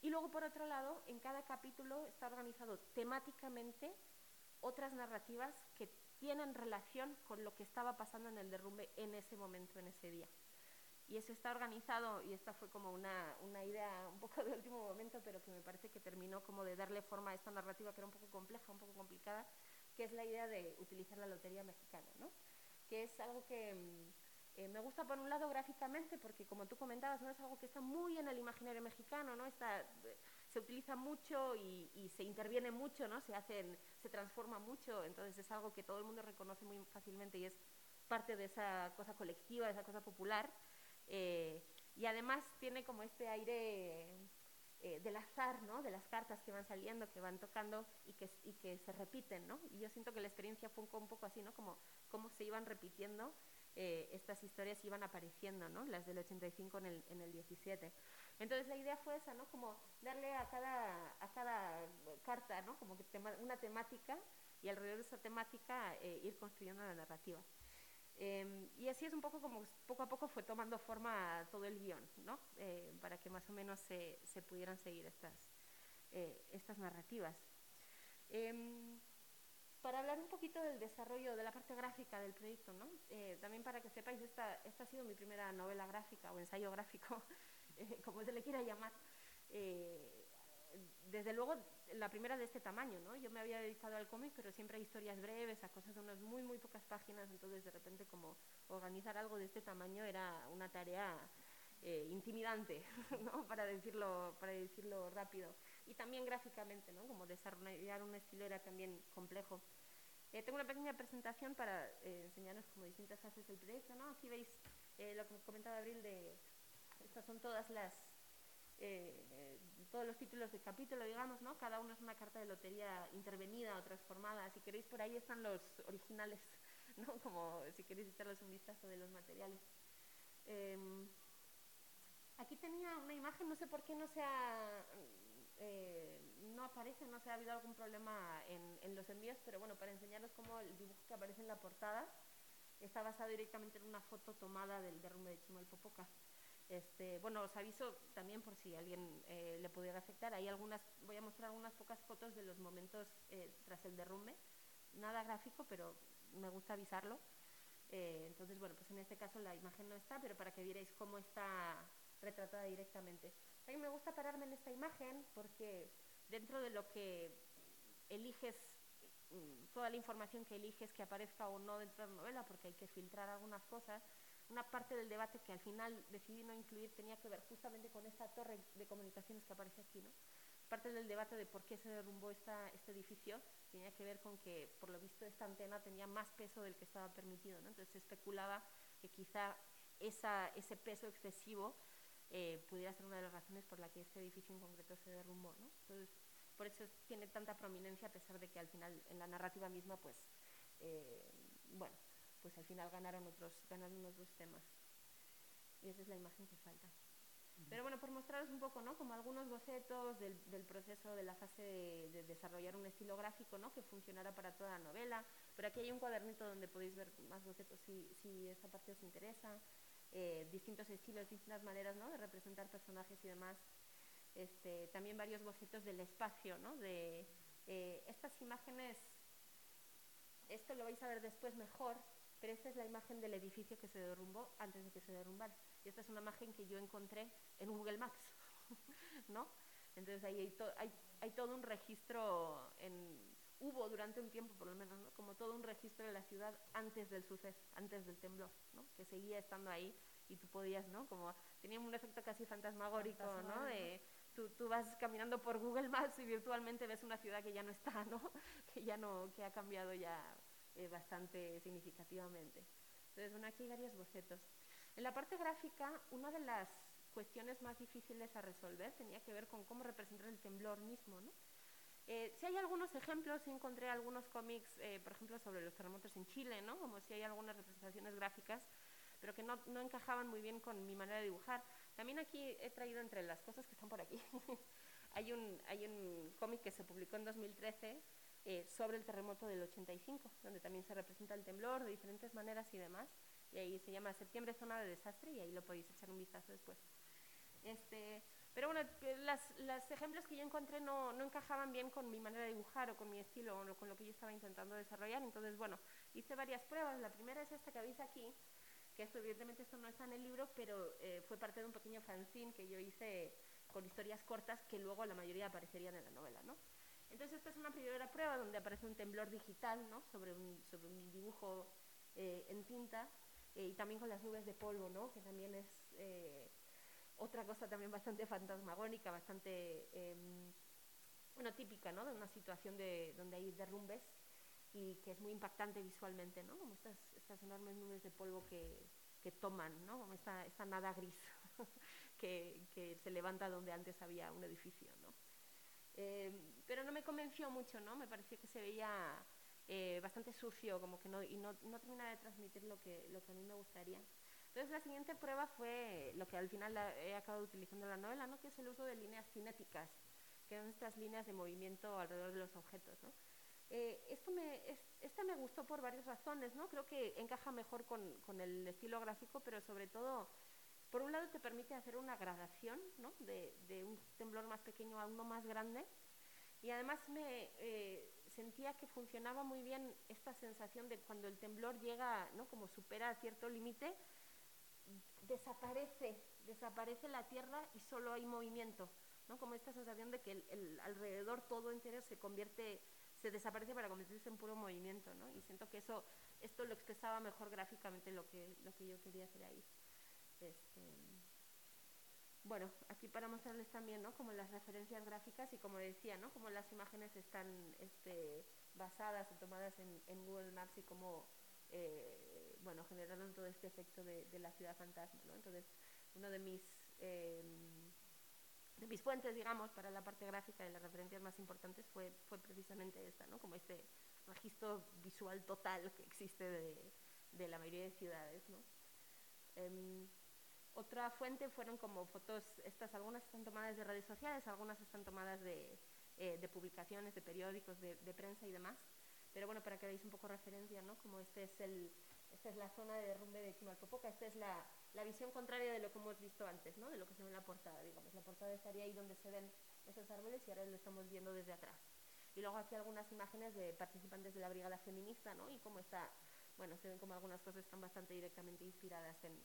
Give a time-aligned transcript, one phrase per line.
[0.00, 3.94] Y luego, por otro lado, en cada capítulo está organizado temáticamente
[4.60, 5.86] otras narrativas que
[6.18, 10.10] tienen relación con lo que estaba pasando en el derrumbe en ese momento, en ese
[10.10, 10.28] día.
[11.06, 14.78] Y eso está organizado, y esta fue como una, una, idea un poco de último
[14.88, 18.00] momento, pero que me parece que terminó como de darle forma a esta narrativa que
[18.00, 19.46] era un poco compleja, un poco complicada,
[19.96, 22.30] que es la idea de utilizar la lotería mexicana, ¿no?
[22.88, 24.24] Que es algo que mm,
[24.56, 27.66] eh, me gusta por un lado gráficamente porque como tú comentabas no es algo que
[27.66, 30.16] está muy en el imaginario mexicano no está eh,
[30.46, 35.50] se utiliza mucho y, se interviene mucho no se hacen se transforma mucho entonces es
[35.50, 37.54] algo que todo el mundo reconoce muy fácilmente y es
[38.06, 40.48] parte de esa cosa colectiva de esa cosa popular
[41.08, 41.60] eh,
[41.96, 44.08] y además tiene como este aire
[45.02, 45.82] del azar, ¿no?
[45.82, 49.46] de las cartas que van saliendo, que van tocando y que, y que se repiten.
[49.48, 49.58] ¿no?
[49.70, 51.54] Y yo siento que la experiencia fue un poco así, ¿no?
[51.54, 51.78] como,
[52.14, 53.34] como se iban repitiendo
[53.74, 55.84] eh, estas historias iban apareciendo, ¿no?
[55.86, 57.92] las del 85 en el, en el 17.
[58.38, 59.46] Entonces la idea fue esa, ¿no?
[59.46, 61.84] como darle a cada, a cada
[62.22, 62.78] carta ¿no?
[62.78, 63.04] como que
[63.40, 64.16] una temática
[64.62, 67.42] y alrededor de esa temática eh, ir construyendo la narrativa.
[68.16, 71.80] Eh, y así es un poco como poco a poco fue tomando forma todo el
[71.80, 72.38] guion, ¿no?
[72.58, 75.34] Eh, para que más o menos se, se pudieran seguir estas,
[76.52, 77.36] estas narrativas.
[79.84, 82.88] Para hablar un poquito del desarrollo de la parte gráfica del proyecto, ¿no?
[83.10, 86.70] Eh, también para que sepáis, esta, esta ha sido mi primera novela gráfica o ensayo
[86.70, 87.22] gráfico,
[87.76, 88.92] eh, como se le quiera llamar.
[89.50, 90.24] Eh,
[91.10, 91.56] desde luego,
[91.96, 93.14] la primera de este tamaño, ¿no?
[93.16, 96.18] Yo me había dedicado al cómic, pero siempre hay historias breves, a cosas de unas
[96.18, 100.70] muy, muy pocas páginas, entonces de repente como organizar algo de este tamaño era una
[100.70, 101.14] tarea
[101.82, 102.82] intimidante,
[103.20, 103.46] ¿no?
[103.46, 105.54] Para decirlo, para decirlo rápido
[105.86, 107.06] y también gráficamente, ¿no?
[107.06, 109.60] como desarrollar un estilo era también complejo.
[110.34, 113.94] Eh, tengo una pequeña presentación para eh, enseñaros como distintas fases del proyecto.
[113.94, 114.10] ¿no?
[114.10, 114.48] Aquí veis
[114.98, 116.34] eh, lo que comentaba Abril de
[117.04, 117.94] estas son todas las,
[118.78, 119.14] eh,
[119.92, 121.56] todos los títulos de capítulo, digamos, ¿no?
[121.58, 124.50] Cada uno es una carta de lotería intervenida o transformada.
[124.50, 126.40] Si queréis, por ahí están los originales,
[126.96, 127.20] ¿no?
[127.20, 129.60] Como si queréis echarles un vistazo de los materiales.
[130.46, 131.08] Em,
[132.38, 134.84] aquí tenía una imagen, no sé por qué no se ha,
[136.44, 139.92] no aparece, no sé, ha habido algún problema en, en, los envíos, pero bueno, para
[139.92, 142.06] enseñaros cómo el dibujo que aparece en la portada
[142.80, 146.06] está basado directamente en una foto tomada del derrumbe de Chimalpopoca.
[146.68, 150.32] Este, bueno, os aviso también por si alguien eh, le pudiera afectar.
[150.32, 154.34] Hay algunas, voy a mostrar algunas pocas fotos de los momentos eh, tras el derrumbe.
[154.94, 155.94] Nada gráfico, pero
[156.32, 157.18] me gusta avisarlo.
[157.90, 160.88] Eh, entonces, bueno, pues en este caso la imagen no está, pero para que vierais
[160.98, 161.76] cómo está
[162.22, 163.32] retratada directamente.
[163.66, 165.90] A mí me gusta pararme en esta imagen porque
[166.34, 167.32] dentro de lo que
[168.08, 168.56] eliges,
[169.30, 172.68] mm, toda la información que eliges que aparezca o no dentro de la novela, porque
[172.68, 174.02] hay que filtrar algunas cosas,
[174.48, 178.04] una parte del debate que al final decidí no incluir tenía que ver justamente con
[178.06, 180.10] esta torre de comunicaciones que aparece aquí, ¿no?
[180.68, 184.36] Parte del debate de por qué se derrumbó esta, este edificio tenía que ver con
[184.38, 187.68] que, por lo visto, esta antena tenía más peso del que estaba permitido, ¿no?
[187.68, 188.60] Entonces se especulaba
[189.00, 189.54] que quizá
[190.00, 191.76] esa, ese peso excesivo
[192.30, 195.10] eh, pudiera ser una de las razones por la que este edificio en concreto se
[195.10, 195.70] derrumbó, ¿no?
[195.82, 196.08] Entonces,
[196.56, 199.96] por eso tiene tanta prominencia a pesar de que al final en la narrativa misma,
[199.96, 200.16] pues,
[200.80, 201.32] eh,
[201.72, 201.94] bueno,
[202.42, 204.62] pues al final ganaron otros, ganaron otros temas.
[205.82, 206.88] Y esa es la imagen que falta.
[207.68, 208.96] Pero bueno, por mostraros un poco, ¿no?
[208.96, 213.58] Como algunos bocetos del, del proceso, de la fase de, de, desarrollar un estilo gráfico,
[213.58, 213.72] ¿no?
[213.72, 215.24] Que funcionara para toda la novela.
[215.54, 219.02] Pero aquí hay un cuadernito donde podéis ver más bocetos si, si esta parte os
[219.02, 219.60] interesa.
[220.16, 222.08] Eh, distintos estilos, distintas maneras, ¿no?
[222.08, 223.58] De representar personajes y demás.
[224.36, 226.76] Este, también varios bocetos del espacio, ¿no?
[226.76, 227.26] De
[227.66, 228.96] eh, estas imágenes,
[230.48, 231.96] esto lo vais a ver después mejor,
[232.40, 235.56] pero esta es la imagen del edificio que se derrumbó antes de que se derrumbara.
[235.84, 238.20] Y esta es una imagen que yo encontré en Google Maps,
[239.28, 239.48] ¿no?
[239.96, 244.68] Entonces ahí hay, to hay, hay, todo un registro, en, hubo durante un tiempo por
[244.68, 245.10] lo menos, ¿no?
[245.12, 248.84] como todo un registro de la ciudad antes del suceso, antes del temblor, ¿no?
[248.96, 249.94] que seguía estando ahí
[250.28, 251.06] y tú podías, ¿no?
[251.08, 253.64] Como tenía un efecto casi fantasmagórico, ¿no?
[253.64, 254.00] De,
[254.34, 257.72] tú, tú, vas caminando por Google Maps y virtualmente ves una ciudad que ya no
[257.72, 258.20] está, ¿no?
[258.72, 260.18] Que ya no, que ha cambiado ya
[260.76, 262.64] eh, bastante significativamente.
[263.08, 264.40] Entonces, bueno, aquí hay varios bocetos.
[264.96, 266.68] En la parte gráfica, una de las
[267.12, 271.32] cuestiones más difíciles a resolver tenía que ver con cómo representar el temblor mismo, ¿no?
[272.06, 276.26] Eh, si hay algunos ejemplos, encontré algunos cómics, eh, por ejemplo, sobre los terremotos en
[276.26, 276.78] Chile, ¿no?
[276.78, 278.62] Como si hay algunas representaciones gráficas,
[279.20, 281.64] pero que no, no encajaban muy bien con mi manera de dibujar.
[281.96, 284.20] También aquí he traído entre las cosas que están por aquí,
[285.14, 288.02] hay un, hay un cómic que se publicó en 2013
[288.46, 292.66] eh, sobre el terremoto del 85, donde también se representa el temblor de diferentes maneras
[292.74, 293.08] y demás.
[293.52, 296.52] Y ahí se llama Septiembre Zona de Desastre y ahí lo podéis echar un vistazo
[296.52, 296.76] después.
[297.62, 298.22] Este,
[298.54, 298.80] pero bueno,
[299.58, 302.96] los ejemplos que yo encontré no, no, encajaban bien con mi manera de dibujar o
[302.96, 305.22] con mi estilo o con lo que yo estaba intentando desarrollar.
[305.22, 305.78] Entonces, bueno,
[306.14, 306.98] hice varias pruebas.
[307.00, 308.32] La primera es esta que veis aquí,
[308.96, 311.72] que esto, evidentemente esto no está en el libro, pero eh, fue parte de un
[311.72, 313.34] pequeño fanzine que yo hice
[313.72, 316.56] con historias cortas que luego la mayoría aparecerían en la novela, ¿no?
[317.10, 320.02] Entonces esta es una primera prueba donde aparece un temblor digital ¿no?
[320.10, 321.66] sobre, un, sobre un dibujo
[322.16, 323.08] eh, en tinta
[323.54, 325.12] eh, y también con las nubes de polvo, ¿no?
[325.12, 325.66] que también es
[327.16, 330.52] otra cosa también bastante fantasmagónica, bastante em,
[331.34, 332.04] bueno, típica ¿no?
[332.04, 334.02] de una situación de, donde hay derrumbes
[334.72, 336.58] y que es muy impactante visualmente, ¿no?
[336.58, 336.96] como estas,
[337.42, 338.86] enormes nubes de polvo que,
[339.22, 339.98] que toman, ¿no?
[339.98, 341.14] como esta, nada gris
[342.18, 344.90] que, que se levanta donde antes había un edificio.
[345.02, 345.14] ¿no?
[345.94, 346.32] Eh,
[346.66, 347.94] pero no me convenció mucho, ¿no?
[347.94, 349.24] Me pareció que se veía
[349.68, 353.34] eh, bastante sucio, como que no, y no, no terminaba de transmitir lo que a
[353.34, 354.00] mí me gustaría.
[354.54, 358.28] Entonces la siguiente prueba fue lo que al final he acabado utilizando en la novela,
[358.28, 358.38] ¿no?
[358.38, 359.90] Que es el uso de líneas cinéticas,
[360.48, 362.96] que son estas líneas de movimiento alrededor de los objetos.
[363.70, 366.68] Eh, esto me, es, esta me gustó por varias razones, ¿no?
[366.68, 370.30] Creo que encaja mejor con, con el estilo gráfico, pero sobre todo
[370.92, 373.12] por un lado te permite hacer una gradación ¿no?
[373.18, 375.84] de, de, un temblor más pequeño a uno más grande
[376.62, 381.76] y además me eh, sentía que funcionaba muy bien esta sensación de cuando el temblor
[381.80, 382.46] llega, ¿no?
[382.46, 383.92] como supera cierto límite,
[385.26, 388.88] desaparece, desaparece la tierra y solo hay movimiento,
[389.28, 389.38] ¿no?
[389.38, 392.80] como esta sensación de que el, alrededor todo entero se convierte,
[393.20, 395.32] se desaparece para convertirse en puro movimiento, ¿no?
[395.34, 396.04] y siento que eso,
[396.40, 399.64] esto lo expresaba mejor gráficamente lo que, lo que yo quería hacer ahí.
[400.40, 400.82] Este,
[402.44, 404.14] bueno, aquí para mostrarles también, ¿no?
[404.14, 406.30] Como las referencias gráficas y como decía, ¿no?
[406.32, 411.26] Como las imágenes están este, basadas o tomadas en, Google Maps y cómo,
[411.70, 412.33] eh,
[412.64, 415.34] bueno, generaron todo este efecto de, de, la ciudad fantasma, ¿no?
[415.34, 415.64] Entonces,
[416.14, 416.62] uno de mis
[416.98, 417.92] em,
[418.76, 422.38] de mis fuentes, digamos, para la parte gráfica de las referencias más importantes fue, fue
[422.38, 423.38] precisamente esta, ¿no?
[423.38, 423.84] como este
[424.26, 426.92] registro visual total que existe de,
[427.32, 428.48] de la mayoría de ciudades.
[428.48, 428.58] ¿no?
[429.54, 430.08] Em,
[430.74, 435.40] otra fuente fueron como fotos, estas algunas están tomadas de redes sociales, algunas están tomadas
[435.40, 435.78] de,
[436.16, 438.76] eh, de publicaciones, de periódicos, de, de, prensa y demás.
[439.32, 440.96] Pero bueno, para que veáis un poco referencia, ¿no?
[440.98, 441.92] Como este es el,
[442.34, 444.66] esta es la zona de derrumbe de Chimalpopoca, esta es la,
[445.04, 446.90] visión contraria de lo que hemos visto antes, ¿no?
[446.90, 448.12] De lo que se ve en la portada, digamos.
[448.14, 449.50] La portada estaría ahí donde se ven
[449.86, 451.76] esos árboles y ahora lo estamos viendo desde atrás.
[452.34, 455.48] Y luego aquí algunas imágenes de participantes de la brigada feminista, ¿no?
[455.50, 456.10] Y cómo está,
[456.56, 459.40] bueno, se ven como algunas cosas están bastante directamente inspiradas en,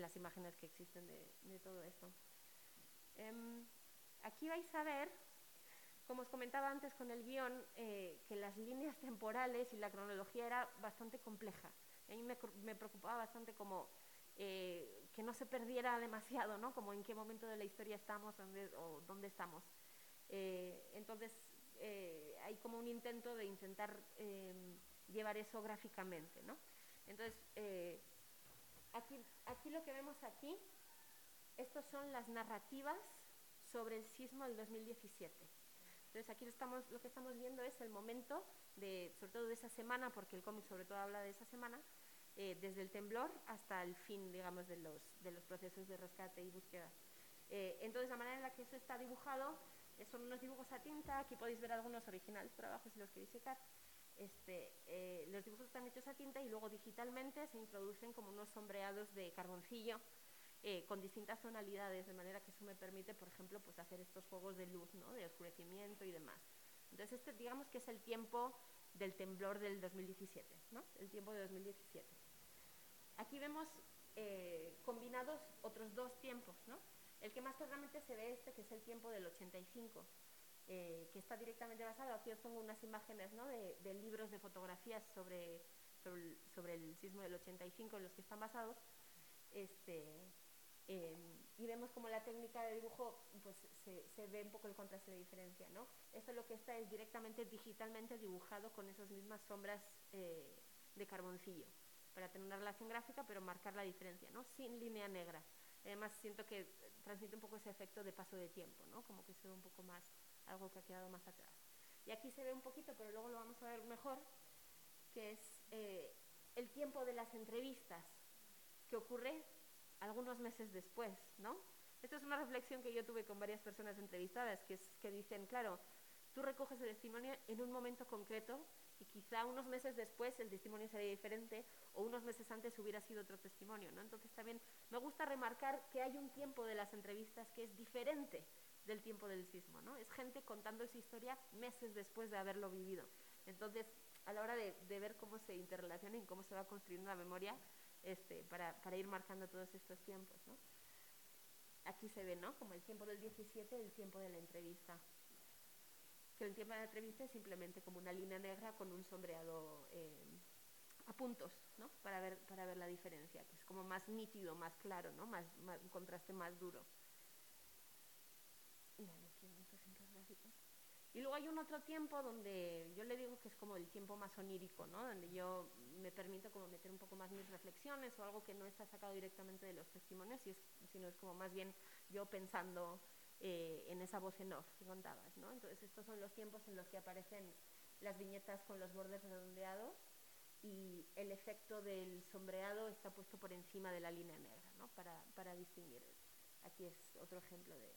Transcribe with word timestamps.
las 0.00 0.16
imágenes 0.16 0.56
que 0.56 0.66
existen 0.66 1.06
de, 1.06 1.58
todo 1.60 1.82
esto. 1.82 2.10
Eh, 3.16 3.64
aquí 4.22 4.48
vais 4.48 4.74
a 4.74 4.82
ver, 4.82 5.12
como 6.06 6.22
os 6.22 6.28
comentaba 6.28 6.70
antes 6.70 6.94
con 6.94 7.10
el 7.10 7.22
guion, 7.22 7.64
eh, 7.76 8.24
que 8.26 8.36
las 8.36 8.56
líneas 8.56 8.96
temporales 9.00 9.72
y 9.72 9.76
la 9.76 9.90
cronología 9.90 10.46
era 10.46 10.68
bastante 10.80 11.20
compleja. 11.20 11.70
A 12.12 12.16
mí 12.16 12.22
me, 12.22 12.74
preocupaba 12.74 13.16
bastante 13.16 13.54
como 13.54 13.88
eh, 14.36 15.08
que 15.14 15.22
no 15.22 15.32
se 15.32 15.46
perdiera 15.46 15.98
demasiado, 16.00 16.58
¿no? 16.58 16.74
Como 16.74 16.92
en 16.92 17.02
qué 17.02 17.14
momento 17.14 17.46
de 17.46 17.56
la 17.56 17.64
historia 17.64 17.96
estamos 17.96 18.36
dónde, 18.36 18.70
o 18.76 19.00
dónde 19.06 19.28
estamos. 19.28 19.64
Eh, 20.28 20.90
entonces, 20.94 21.36
eh, 21.80 22.36
hay 22.44 22.56
como 22.56 22.78
un 22.78 22.86
intento 22.86 23.34
de 23.34 23.44
intentar 23.44 23.98
em, 24.16 24.78
llevar 25.08 25.36
eso 25.36 25.60
gráficamente, 25.62 26.42
¿no? 26.42 26.56
Entonces, 27.06 27.34
Aquí, 28.92 29.70
lo 29.70 29.82
que 29.84 29.92
vemos 29.92 30.22
aquí, 30.22 30.58
estos 31.56 31.84
son 31.86 32.12
las 32.12 32.28
narrativas 32.28 32.98
sobre 33.64 33.96
el 33.96 34.06
sismo 34.06 34.44
del 34.44 34.56
2017. 34.56 35.48
Entonces 36.06 36.28
aquí 36.28 36.44
estamos, 36.44 36.88
lo 36.90 37.00
que 37.00 37.08
estamos 37.08 37.36
viendo 37.38 37.62
es 37.62 37.80
el 37.80 37.88
momento, 37.88 38.44
de, 38.76 39.14
sobre 39.18 39.32
todo 39.32 39.46
de 39.46 39.54
esa 39.54 39.70
semana, 39.70 40.10
porque 40.10 40.36
el 40.36 40.42
cómic 40.42 40.66
sobre 40.66 40.84
todo 40.84 40.98
habla 40.98 41.22
de 41.22 41.30
esa 41.30 41.46
semana, 41.46 41.80
eh, 42.36 42.56
desde 42.60 42.80
el 42.80 42.90
temblor 42.90 43.30
hasta 43.46 43.82
el 43.82 43.94
fin, 43.94 44.32
digamos, 44.32 44.66
de 44.66 44.76
los, 44.78 45.02
de 45.22 45.30
los 45.32 45.44
procesos 45.44 45.86
de 45.86 45.98
rescate 45.98 46.42
y 46.42 46.50
búsqueda. 46.50 46.90
Eh, 47.50 47.78
entonces 47.82 48.08
la 48.08 48.16
manera 48.16 48.36
en 48.36 48.42
la 48.42 48.54
que 48.54 48.62
eso 48.62 48.74
está 48.74 48.96
dibujado 48.96 49.58
eh, 49.98 50.06
son 50.06 50.22
unos 50.22 50.40
dibujos 50.40 50.70
a 50.72 50.82
tinta, 50.82 51.18
aquí 51.18 51.36
podéis 51.36 51.60
ver 51.60 51.72
algunos 51.72 52.06
originales 52.08 52.52
trabajos 52.54 52.90
si 52.92 52.98
los 52.98 53.10
queréis 53.10 53.30
checar. 53.30 53.58
Este, 54.16 55.26
los 55.28 55.44
dibujos 55.44 55.66
están 55.66 55.86
hechos 55.86 56.06
a 56.06 56.14
tinta 56.14 56.42
y 56.42 56.48
luego 56.48 56.68
digitalmente 56.68 57.46
se 57.48 57.58
introducen 57.58 58.12
como 58.12 58.28
unos 58.28 58.48
sombreados 58.50 59.12
de 59.14 59.32
carboncillo 59.32 59.98
con 60.86 61.00
distintas 61.00 61.40
tonalidades, 61.40 62.06
de 62.06 62.12
manera 62.12 62.40
que 62.40 62.50
eso 62.50 62.64
me 62.64 62.74
permite, 62.74 63.14
por 63.14 63.28
ejemplo, 63.28 63.58
pues 63.60 63.78
hacer 63.78 64.00
estos 64.00 64.24
juegos 64.26 64.56
de 64.56 64.66
luz, 64.66 64.94
¿no? 64.94 65.10
de 65.12 65.26
oscurecimiento 65.26 66.04
y 66.04 66.12
demás. 66.12 66.40
Entonces, 66.92 67.18
este 67.18 67.32
digamos 67.32 67.68
que 67.68 67.78
es 67.78 67.88
el 67.88 68.00
tiempo 68.00 68.54
del 68.94 69.14
temblor 69.14 69.58
del 69.58 69.80
2017, 69.80 70.54
¿no? 70.70 70.84
el 70.96 71.08
tiempo 71.10 71.32
de 71.32 71.40
2017. 71.40 72.21
Aquí 73.16 73.38
vemos 73.38 73.68
eh, 74.16 74.78
combinados 74.84 75.40
otros 75.62 75.94
dos 75.94 76.18
tiempos, 76.20 76.56
¿no? 76.66 76.78
El 77.20 77.32
que 77.32 77.40
más 77.40 77.54
claramente 77.56 78.00
se 78.02 78.16
ve 78.16 78.32
este, 78.32 78.52
que 78.52 78.62
es 78.62 78.72
el 78.72 78.82
tiempo 78.82 79.08
del 79.10 79.24
85, 79.26 80.04
eh, 80.66 81.08
que 81.12 81.20
está 81.20 81.36
directamente 81.36 81.84
basado. 81.84 82.14
Aquí 82.14 82.32
os 82.32 82.38
pongo 82.40 82.60
unas 82.60 82.82
imágenes 82.82 83.32
¿no? 83.32 83.46
de, 83.46 83.94
libros 83.94 84.30
de 84.30 84.40
fotografías 84.40 85.02
sobre, 85.14 85.62
sobre, 86.02 86.74
el, 86.74 86.96
sismo 87.00 87.22
del 87.22 87.34
85 87.34 87.96
en 87.96 88.02
los 88.02 88.12
que 88.12 88.22
están 88.22 88.40
basados. 88.40 88.76
Este, 89.52 90.32
eh, 90.88 91.16
y 91.58 91.66
vemos 91.66 91.90
como 91.92 92.08
la 92.08 92.24
técnica 92.24 92.64
de 92.64 92.74
dibujo 92.74 93.24
pues, 93.42 93.56
se, 93.84 94.04
se, 94.16 94.26
ve 94.26 94.42
un 94.42 94.50
poco 94.50 94.66
el 94.66 94.74
contraste 94.74 95.12
de 95.12 95.18
diferencia. 95.18 95.68
¿no? 95.70 95.86
Esto 96.12 96.32
lo 96.32 96.44
que 96.46 96.54
está 96.54 96.76
es 96.76 96.90
directamente 96.90 97.44
digitalmente 97.44 98.18
dibujado 98.18 98.72
con 98.72 98.88
esas 98.88 99.08
mismas 99.10 99.40
sombras 99.42 99.80
eh, 100.12 100.58
de 100.96 101.06
carboncillo 101.06 101.66
para 102.14 102.30
tener 102.30 102.46
una 102.46 102.56
relación 102.56 102.88
gráfica 102.88 103.26
pero 103.26 103.40
marcar 103.40 103.74
la 103.74 103.82
diferencia, 103.82 104.30
¿no? 104.30 104.44
sin 104.44 104.78
línea 104.78 105.08
negra. 105.08 105.42
Además 105.84 106.12
siento 106.12 106.46
que 106.46 106.64
transmite 107.02 107.34
un 107.34 107.40
poco 107.40 107.56
ese 107.56 107.70
efecto 107.70 108.04
de 108.04 108.12
paso 108.12 108.36
de 108.36 108.48
tiempo, 108.48 108.86
¿no? 108.86 109.02
como 109.02 109.24
que 109.24 109.34
se 109.34 109.48
ve 109.48 109.54
un 109.54 109.62
poco 109.62 109.82
más 109.82 110.14
algo 110.46 110.70
que 110.70 110.78
ha 110.78 110.84
quedado 110.84 111.08
más 111.08 111.26
atrás. 111.26 111.52
Y 112.04 112.10
aquí 112.10 112.30
se 112.30 112.44
ve 112.44 112.52
un 112.52 112.60
poquito, 112.60 112.94
pero 112.96 113.10
luego 113.10 113.28
lo 113.28 113.38
vamos 113.38 113.62
a 113.62 113.68
ver 113.68 113.82
mejor, 113.84 114.18
que 115.12 115.32
es 115.32 115.64
eh, 115.70 116.14
el 116.56 116.70
tiempo 116.70 117.04
de 117.04 117.12
las 117.12 117.32
entrevistas, 117.34 118.04
que 118.88 118.96
ocurre 118.96 119.44
algunos 120.00 120.38
meses 120.38 120.72
después, 120.72 121.16
¿no? 121.38 121.56
Esto 122.02 122.16
es 122.16 122.24
una 122.24 122.36
reflexión 122.36 122.82
que 122.82 122.92
yo 122.92 123.04
tuve 123.04 123.24
con 123.24 123.38
varias 123.38 123.60
personas 123.60 123.96
entrevistadas, 123.98 124.64
que, 124.64 124.74
es, 124.74 124.96
que 125.00 125.10
dicen, 125.10 125.46
claro, 125.46 125.78
tú 126.34 126.42
recoges 126.42 126.80
el 126.80 126.88
testimonio 126.88 127.34
en 127.46 127.60
un 127.60 127.70
momento 127.70 128.06
concreto 128.06 128.66
y 129.02 129.04
quizá 129.06 129.44
unos 129.44 129.66
meses 129.66 129.96
después 129.96 130.38
el 130.38 130.48
testimonio 130.48 130.88
sería 130.88 131.10
diferente 131.10 131.64
o 131.94 132.02
unos 132.02 132.22
meses 132.22 132.48
antes 132.52 132.78
hubiera 132.78 133.00
sido 133.00 133.22
otro 133.22 133.36
testimonio, 133.38 133.90
¿no? 133.90 134.00
Entonces 134.00 134.30
también 134.32 134.60
me 134.90 134.98
gusta 134.98 135.24
remarcar 135.24 135.88
que 135.90 136.00
hay 136.00 136.16
un 136.16 136.30
tiempo 136.30 136.64
de 136.64 136.76
las 136.76 136.92
entrevistas 136.94 137.48
que 137.50 137.64
es 137.64 137.76
diferente 137.76 138.46
del 138.84 139.02
tiempo 139.02 139.26
del 139.26 139.44
sismo, 139.46 139.80
¿no? 139.82 139.96
Es 139.96 140.10
gente 140.12 140.42
contando 140.42 140.84
esa 140.84 140.98
historia 140.98 141.36
meses 141.52 141.94
después 141.94 142.30
de 142.30 142.38
haberlo 142.38 142.70
vivido. 142.70 143.04
Entonces, 143.46 143.86
a 144.24 144.32
la 144.32 144.42
hora 144.42 144.54
de, 144.54 145.00
ver 145.00 145.16
cómo 145.16 145.38
se 145.40 145.56
interrelaciona 145.56 146.16
y 146.16 146.22
cómo 146.22 146.44
se 146.44 146.54
va 146.54 146.68
construyendo 146.68 147.08
la 147.08 147.16
memoria, 147.16 147.56
este, 148.04 148.44
para, 148.44 148.80
para, 148.82 148.96
ir 148.96 149.06
marcando 149.08 149.48
todos 149.48 149.74
estos 149.74 149.98
tiempos, 150.00 150.38
¿no? 150.46 150.56
Aquí 151.84 152.08
se 152.08 152.22
ve, 152.22 152.36
¿no? 152.36 152.56
Como 152.58 152.74
el 152.74 152.82
tiempo 152.82 153.04
del 153.04 153.20
17 153.20 153.80
el 153.80 153.90
tiempo 153.92 154.20
de 154.20 154.28
la 154.28 154.38
entrevista. 154.38 155.00
Que 156.38 156.46
el 156.46 156.54
tiempo 156.54 156.72
de 156.72 156.80
la 156.80 156.84
entrevista 156.84 157.24
es 157.24 157.30
simplemente 157.30 157.82
como 157.82 157.98
una 157.98 158.12
línea 158.12 158.38
negra 158.38 158.72
con 158.72 158.92
un 158.92 159.04
sombreado 159.04 159.88
eh, 159.92 160.24
a 161.06 161.12
puntos, 161.12 161.52
¿no? 161.78 161.88
Para 162.02 162.20
ver, 162.20 162.38
para 162.48 162.66
ver 162.66 162.76
la 162.76 162.86
diferencia, 162.86 163.44
que 163.44 163.56
es 163.56 163.64
como 163.64 163.84
más 163.84 164.08
nítido, 164.08 164.54
más 164.54 164.72
claro, 164.82 165.12
¿no? 165.12 165.26
Más, 165.26 165.44
un 165.82 165.88
contraste 165.88 166.32
más 166.32 166.58
duro. 166.58 166.84
Y 171.14 171.20
luego 171.20 171.34
hay 171.34 171.46
un 171.46 171.58
otro 171.58 171.78
tiempo 171.82 172.22
donde 172.22 172.90
yo 172.96 173.04
le 173.04 173.16
digo 173.18 173.38
que 173.42 173.48
es 173.48 173.56
como 173.56 173.76
el 173.76 173.86
tiempo 173.88 174.16
más 174.16 174.36
onírico, 174.38 174.86
¿no? 174.86 175.06
Donde 175.06 175.30
yo 175.30 175.68
me 176.00 176.10
permito 176.10 176.50
como 176.50 176.66
meter 176.68 176.90
un 176.90 176.96
poco 176.96 177.16
más 177.16 177.30
mis 177.30 177.46
reflexiones 177.50 178.18
o 178.18 178.24
algo 178.24 178.42
que 178.44 178.54
no 178.54 178.64
está 178.64 178.86
sacado 178.86 179.12
directamente 179.12 179.66
de 179.66 179.74
los 179.74 179.86
testimonios, 179.88 180.40
sino 180.90 181.06
es 181.06 181.16
como 181.18 181.34
más 181.34 181.52
bien 181.52 181.74
yo 182.08 182.24
pensando 182.24 182.98
eh, 183.42 183.84
en 183.88 184.00
esa 184.00 184.20
voz 184.20 184.38
en 184.40 184.52
off 184.52 184.66
que 184.78 184.84
contabas, 184.84 185.36
¿no? 185.36 185.52
Entonces 185.52 185.82
estos 185.82 186.06
son 186.06 186.20
los 186.20 186.32
tiempos 186.32 186.66
en 186.68 186.76
los 186.76 186.88
que 186.88 186.96
aparecen 186.96 187.52
las 188.00 188.16
viñetas 188.16 188.62
con 188.62 188.78
los 188.78 188.92
bordes 188.92 189.22
redondeados 189.22 189.94
y 190.62 191.04
el 191.16 191.32
efecto 191.32 191.82
del 191.82 192.22
sombreado 192.30 192.88
está 192.88 193.10
puesto 193.10 193.36
por 193.38 193.52
encima 193.52 193.90
de 193.90 194.00
la 194.00 194.12
línea 194.12 194.38
negra, 194.38 194.70
¿no? 194.78 194.88
Para, 194.94 195.22
para 195.34 195.54
distinguir. 195.54 196.02
Aquí 196.62 196.86
es 196.86 197.16
otro 197.16 197.38
ejemplo 197.38 197.76
de, 197.76 197.92